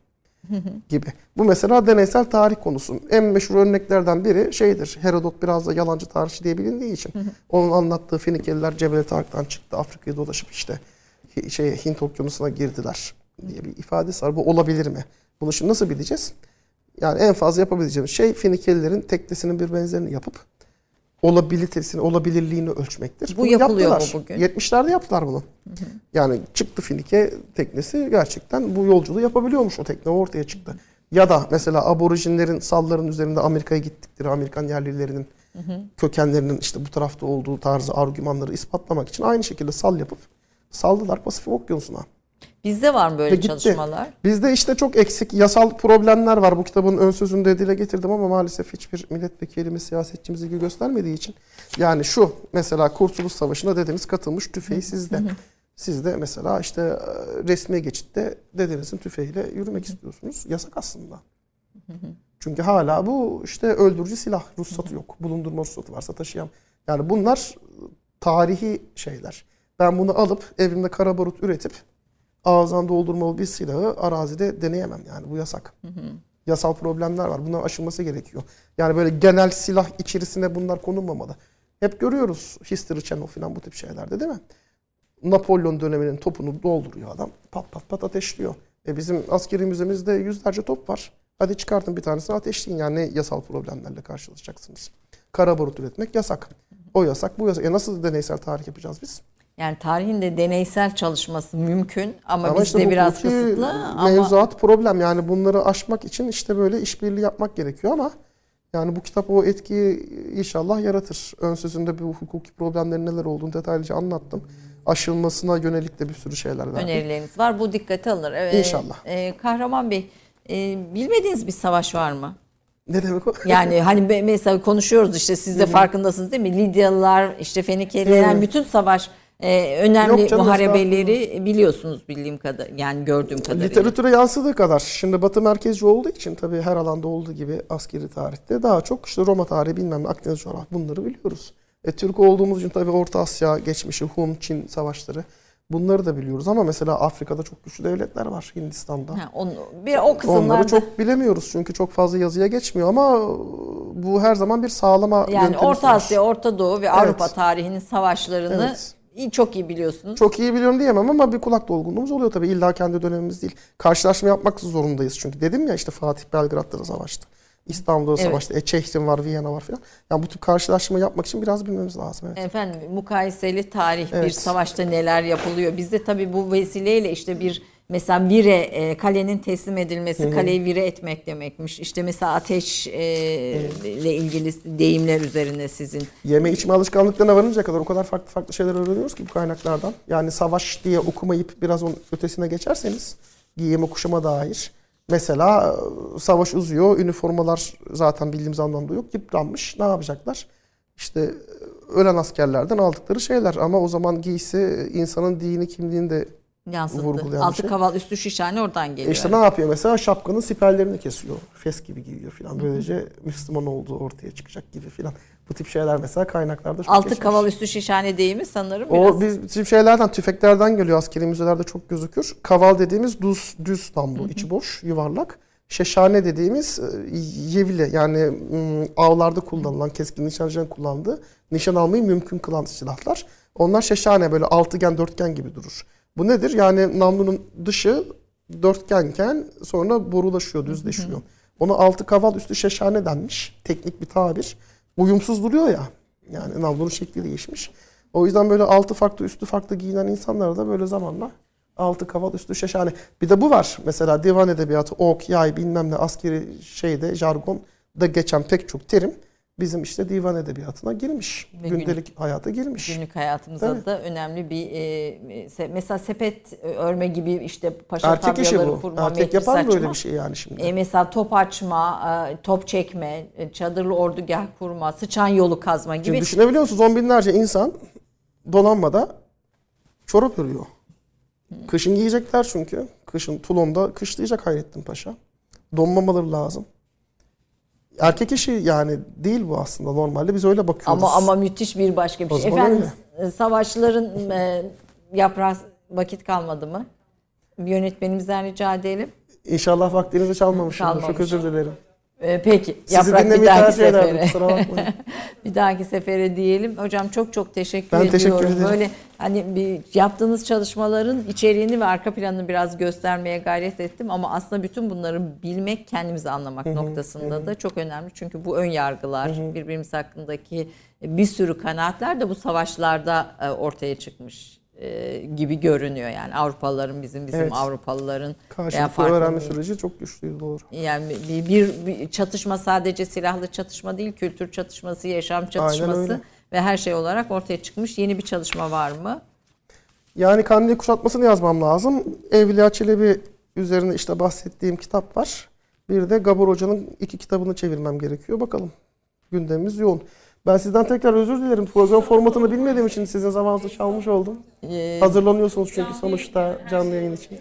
[0.90, 1.06] gibi.
[1.38, 2.99] Bu mesela deneysel tarih konusu.
[3.10, 4.98] En meşhur örneklerden biri şeydir.
[5.02, 7.14] Herodot biraz da yalancı tarihçi diye bilindiği için.
[7.49, 9.77] Onun anlattığı Fenikeliler Cebel Tarık'tan çıktı.
[9.77, 10.80] Afrika'ya dolaşıp işte
[11.49, 13.14] şey Hint okyanusuna girdiler
[13.48, 14.35] diye bir ifadesi var.
[14.35, 15.06] Bu olabilir mi?
[15.41, 16.34] Bunu şimdi nasıl bileceğiz?
[17.02, 20.40] Yani en fazla yapabileceğimiz şey Fenikelilerin teknesinin bir benzerini yapıp
[21.22, 23.34] olabilitesini, olabilirliğini ölçmektir.
[23.38, 24.24] Bu Bunu yapılıyor mu yaptılar.
[24.24, 24.36] bugün?
[24.36, 25.44] 70'lerde yaptılar bunu.
[26.14, 30.76] Yani çıktı Finike teknesi gerçekten bu yolculuğu yapabiliyormuş o tekne ortaya çıktı.
[31.11, 35.28] Ya da mesela aborjinlerin salların üzerinde Amerika'ya gittikleri Amerikan yerlilerinin
[35.98, 40.20] kökenlerinin işte bu tarafta olduğu tarzı argümanları ispatlamak için aynı şekilde sal yapıp
[40.72, 41.99] saldılar Pasifik Okyanusu'na.
[42.64, 43.48] Bizde var mı böyle gitti.
[43.48, 44.14] çalışmalar?
[44.23, 46.57] Bizde işte çok eksik yasal problemler var.
[46.57, 51.35] Bu kitabın ön sözünde dile getirdim ama maalesef hiçbir milletvekilimiz, siyasetçimiz ilgi göstermediği için.
[51.77, 55.22] Yani şu mesela Kurtuluş Savaşı'na dedeniz katılmış tüfeği sizde.
[55.76, 56.98] Siz de mesela işte e,
[57.48, 60.45] resmi geçitte dedenizin tüfeğiyle yürümek istiyorsunuz.
[60.49, 61.19] Yasak aslında.
[62.40, 65.15] Çünkü hala bu işte öldürücü silah ruhsatı yok.
[65.19, 66.49] Bulundurma ruhsatı varsa taşıyan.
[66.88, 67.56] Yani bunlar
[68.19, 69.45] tarihi şeyler.
[69.80, 71.73] Ben bunu alıp evimde kara barut üretip
[72.44, 75.74] ağızdan doldurmalı bir silahı arazide deneyemem yani bu yasak.
[76.48, 77.45] Yasal problemler var.
[77.45, 78.44] Bunların aşılması gerekiyor.
[78.78, 81.36] Yani böyle genel silah içerisine bunlar konulmamalı.
[81.80, 84.40] Hep görüyoruz History Channel falan bu tip şeylerde değil mi?
[85.24, 87.30] Napolyon döneminin topunu dolduruyor adam.
[87.52, 88.56] Pat pat pat ateşliyor.
[88.88, 91.11] E bizim askeri müzemizde yüzlerce top var.
[91.40, 92.80] Hadi çıkartın bir tanesini ateşleyin.
[92.80, 94.91] Yani ne yasal problemlerle karşılaşacaksınız.
[95.32, 96.49] Kara barut üretmek yasak.
[96.94, 97.65] O yasak, bu yasak.
[97.65, 99.22] E nasıl deneysel tarih yapacağız biz?
[99.57, 104.59] Yani tarihin de deneysel çalışması mümkün ama, Ama işte bizde bu biraz kısıtlı ama Mevzuat
[104.59, 105.01] problem.
[105.01, 108.11] Yani bunları aşmak için işte böyle işbirliği yapmak gerekiyor ama
[108.73, 111.34] yani bu kitap o etkiyi inşallah yaratır.
[111.39, 114.43] Ön sözünde bu hukuki problemlerin neler olduğunu detaylıca anlattım.
[114.85, 116.88] Aşılmasına yönelik de bir sürü şeyler verdim.
[116.88, 117.59] önerileriniz var.
[117.59, 118.31] Bu dikkate alınır.
[118.31, 118.53] Evet.
[118.53, 118.95] İnşallah.
[119.05, 120.09] Ee, Kahraman Bey,
[120.49, 122.35] e, bilmediğiniz bir savaş var mı?
[122.88, 123.34] Ne demek o?
[123.45, 126.57] Yani hani mesela konuşuyoruz işte siz de farkındasınız değil mi?
[126.57, 128.41] Lidyalılar, işte Fenikeliler, Evet.
[128.41, 129.09] bütün savaş
[129.44, 133.68] e, önemli Yok canım, muharebeleri biliyorsunuz bildiğim kadar yani gördüğüm kadarıyla.
[133.68, 134.80] Literatüre yansıdığı kadar.
[134.80, 139.26] Şimdi Batı merkezci olduğu için tabii her alanda olduğu gibi askeri tarihte daha çok işte
[139.26, 141.53] Roma tarihi bilmem ne Akdeniz coğrafya bunları biliyoruz.
[141.84, 145.24] E, Türk olduğumuz için tabii Orta Asya geçmişi, Hun, Çin savaşları
[145.72, 149.11] bunları da biliyoruz ama mesela Afrika'da çok güçlü devletler var Hindistan'da.
[149.11, 149.52] Ha, onu,
[149.86, 153.20] bir o kısımlarda Onları çok bilemiyoruz çünkü çok fazla yazıya geçmiyor ama
[153.94, 155.90] bu her zaman bir sağlama yani Orta.
[155.90, 158.95] Asya, Orta Doğu ve Avrupa tarihinin savaşlarını Evet.
[159.15, 160.19] İyi- çok iyi biliyorsunuz.
[160.19, 162.48] Çok iyi biliyorum diyemem ama bir kulak dolgunluğumuz oluyor tabii.
[162.48, 163.56] İlla kendi dönemimiz değil.
[163.77, 165.41] Karşılaşma yapmak zorundayız çünkü.
[165.41, 167.27] Dedim ya işte Fatih Belgrad'da da savaştı.
[167.68, 168.30] İstanbul'da da Evet.
[168.31, 168.53] savaştı.
[168.57, 169.81] E, Çehrin var, Viyana var filan.
[170.11, 172.27] Yani bu tür karşılaşma yapmak için biraz bilmemiz lazım.
[172.35, 172.45] Evet.
[172.45, 174.35] Efendim mukayeseli tarih bir Evet.
[174.35, 175.77] savaşta neler yapılıyor.
[175.77, 181.27] Bizde tabii bu vesileyle işte bir mesela vire e, kalenin teslim edilmesi kaleyi vire etmek
[181.27, 181.80] demekmiş.
[181.80, 182.91] İşte mesela ateş e,
[183.84, 186.07] ile ilgili deyimler üzerine sizin.
[186.23, 189.93] Yeme içme alışkanlıklarına varıncaya kadar o kadar farklı farklı şeyler öğreniyoruz ki bu kaynaklardan.
[190.07, 193.15] Yani savaş diye okumayıp biraz onun ötesine geçerseniz
[193.57, 194.72] giyime kuşama dair.
[195.10, 195.76] Mesela
[196.15, 199.80] e, savaş uzuyor, üniformalar zaten bildiğimiz anlamda yok, yıpranmış.
[199.80, 200.47] Ne yapacaklar?
[200.97, 206.27] İşte e, ölen askerlerden aldıkları şeyler ama o zaman giysi insanın dini kimliğini de
[206.72, 207.40] Yansıttı.
[207.40, 207.69] Altı şey.
[207.69, 209.07] kaval üstü şişhane oradan geliyor.
[209.10, 211.35] E işte ne yapıyor mesela şapkanın siperlerini kesiyor.
[211.53, 212.60] Fes gibi giyiyor filan.
[212.60, 215.14] Böylece Müslüman olduğu ortaya çıkacak gibi filan.
[215.49, 217.19] Bu tip şeyler mesela kaynaklarda çok Altı geçmiş.
[217.19, 219.15] kaval üstü şişhane deyimi sanırım biraz.
[219.15, 222.35] O biz bizim şeylerden tüfeklerden geliyor askeri müzelerde çok gözükür.
[222.44, 225.40] Kaval dediğimiz düz düz namlu, içi boş, yuvarlak.
[225.69, 227.18] Şeşhane dediğimiz e,
[227.57, 228.38] yevle yani
[228.98, 233.26] avlarda kullanılan keskin nişancının kullandığı nişan almayı mümkün kılan silahlar.
[233.56, 235.85] Onlar şeşhane böyle altıgen dörtgen gibi durur.
[236.18, 236.52] Bu nedir?
[236.52, 238.03] Yani namlunun dışı
[238.61, 241.22] dörtgenken sonra borulaşıyor, düzleşiyor.
[241.60, 243.61] Ona altı kaval üstü şeşhane denmiş.
[243.64, 244.57] Teknik bir tabir.
[244.98, 245.90] Uyumsuz duruyor ya.
[246.31, 247.72] Yani namlunun şekli değişmiş.
[248.14, 251.31] O yüzden böyle altı farklı üstü farklı giyinen insanlara da böyle zamanla
[251.77, 252.94] altı kaval üstü şeşhane.
[253.22, 253.77] Bir de bu var.
[253.85, 257.61] Mesela divan edebiyatı, ok, yay bilmem ne askeri şeyde jargon
[257.99, 259.15] da geçen pek çok terim
[259.59, 261.51] bizim işte divan edebiyatına girmiş.
[261.63, 262.95] Ve Gündelik hayata girmiş.
[262.95, 263.85] Günlük hayatımıza Evet.
[263.85, 264.77] da önemli bir e,
[265.47, 268.81] se- mesela sepet örme gibi işte paşa Erkek işi bu.
[268.81, 269.73] kurma, Erkek yapar saçma.
[269.73, 270.61] böyle bir şey yani şimdi.
[270.61, 272.01] E, mesela top açma,
[272.31, 276.05] e, top çekme, e, çadırlı ordugah kurma, sıçan yolu kazma gibi.
[276.05, 276.81] Şimdi düşünebiliyor musunuz?
[276.81, 277.73] On binlerce insan
[278.53, 279.15] donanmada
[280.05, 280.65] çorap örüyor.
[281.67, 282.88] Kışın giyecekler çünkü.
[283.05, 285.13] Kışın Tulon'da kışlayacak Hayrettin Paşa.
[285.77, 286.65] Donmamaları lazım.
[287.99, 290.36] Erkek işi yani değil bu aslında normalde.
[290.36, 291.03] Biz öyle bakıyoruz.
[291.03, 292.52] ama ama müthiş bir başka bir şey.
[292.52, 292.86] Efendim
[293.18, 294.61] e, savaşların e,
[295.14, 295.53] yaprağı
[295.91, 296.86] vakit kalmadı mı?
[297.57, 299.11] Yönetmenimizden rica edelim.
[299.45, 300.86] İnşallah vaktinizi çalmamışım.
[300.86, 301.07] Çalmamış.
[301.07, 301.74] Çok özür dilerim.
[302.24, 302.78] E, peki.
[302.86, 304.28] Sizi Yaprak bir dahaki sefere.
[305.45, 306.78] Bir dahaki sefere diyelim.
[306.78, 308.20] Hocam çok çok teşekkür Ben ediyorum.
[308.20, 308.64] teşekkür ederim.
[308.72, 314.64] Böyle hani bir yaptığınız çalışmaların içeriğini ve arka planını biraz göstermeye gayret ettim ama aslında
[314.64, 318.12] bütün bunları bilmek, kendimizi anlamak noktasında da çok önemli.
[318.14, 320.70] Çünkü bu ön yargılar, birbirimiz hakkındaki
[321.02, 327.28] bir sürü kanaatler de bu savaşlarda e, ortaya çıkmış e, gibi görünüyor yani Avrupalıların bizim
[327.28, 327.52] bizim Evet.
[327.54, 330.58] Avrupalıların Karşılıklı öğrenme süreci çok güçlüydü doğru.
[330.72, 336.22] yani bir, bir, bir çatışma sadece silahlı çatışma değil, kültür çatışması, yaşam çatışması
[336.52, 339.22] ve her şey olarak ortaya çıkmış yeni bir çalışma var mı?
[340.16, 342.04] Yani Kandil kuşatmasını yazmam lazım.
[342.32, 343.22] Evliya Çelebi
[343.56, 345.50] üzerine işte bahsettiğim kitap var.
[345.90, 348.40] Bir de Gabor Hoca'nın iki kitabını çevirmem gerekiyor.
[348.40, 348.72] Bakalım.
[349.32, 350.02] Gündemimiz yoğun.
[350.45, 351.65] Ben sizden tekrar özür dilerim.
[351.65, 354.38] Program formatını bilmediğim için sizin zamanınızı çalmış oldum.
[354.72, 357.38] Ee, Hazırlanıyorsunuz çünkü sonuçta canlı yayın için.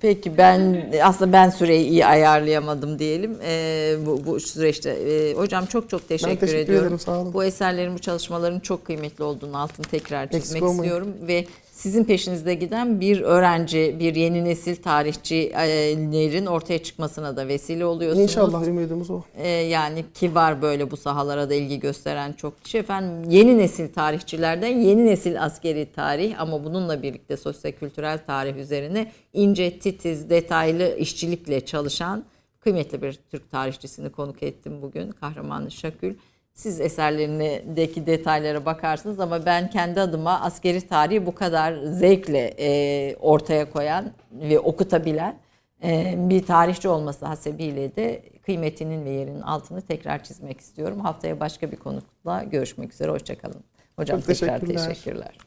[0.00, 4.90] Peki ben aslında ben süreyi iyi ayarlayamadım diyelim Ee, bu, bu süreçte.
[4.90, 6.86] Ee, hocam çok çok teşekkür, teşekkür ediyorum.
[6.86, 7.32] ederim, sağ olun.
[7.34, 11.44] Bu eserlerin bu çalışmaların çok kıymetli olduğunu altını tekrar çizmek istiyorum ve
[11.76, 18.22] sizin peşinizde giden bir öğrenci, bir yeni nesil tarihçilerin ortaya çıkmasına da vesile oluyorsunuz.
[18.22, 19.22] İnşallah ümidimiz o.
[19.36, 22.78] Ee, yani ki var böyle bu sahalara da ilgi gösteren çok kişi.
[22.78, 29.78] Efendim yeni nesil tarihçilerden yeni nesil askeri tarih ama bununla birlikte sosyokültürel tarih üzerine ince,
[29.78, 32.24] titiz, detaylı işçilikle çalışan
[32.60, 35.10] kıymetli bir Türk tarihçisini konuk ettim bugün.
[35.10, 36.14] Kahraman Şakül.
[36.56, 43.70] Siz eserlerindeki detaylara bakarsınız ama ben kendi adıma askeri tarihi bu kadar zevkle e, ortaya
[43.70, 45.36] koyan ve okutabilen
[45.84, 51.00] e, bir tarihçi olması hasebiyle de kıymetinin ve yerinin altını tekrar çizmek istiyorum.
[51.00, 53.10] Haftaya başka bir konukla görüşmek üzere.
[53.10, 53.64] Hoşçakalın.
[53.96, 54.88] Hocam Çok tekrar teşekkürler.
[54.88, 55.38] teşekkürler.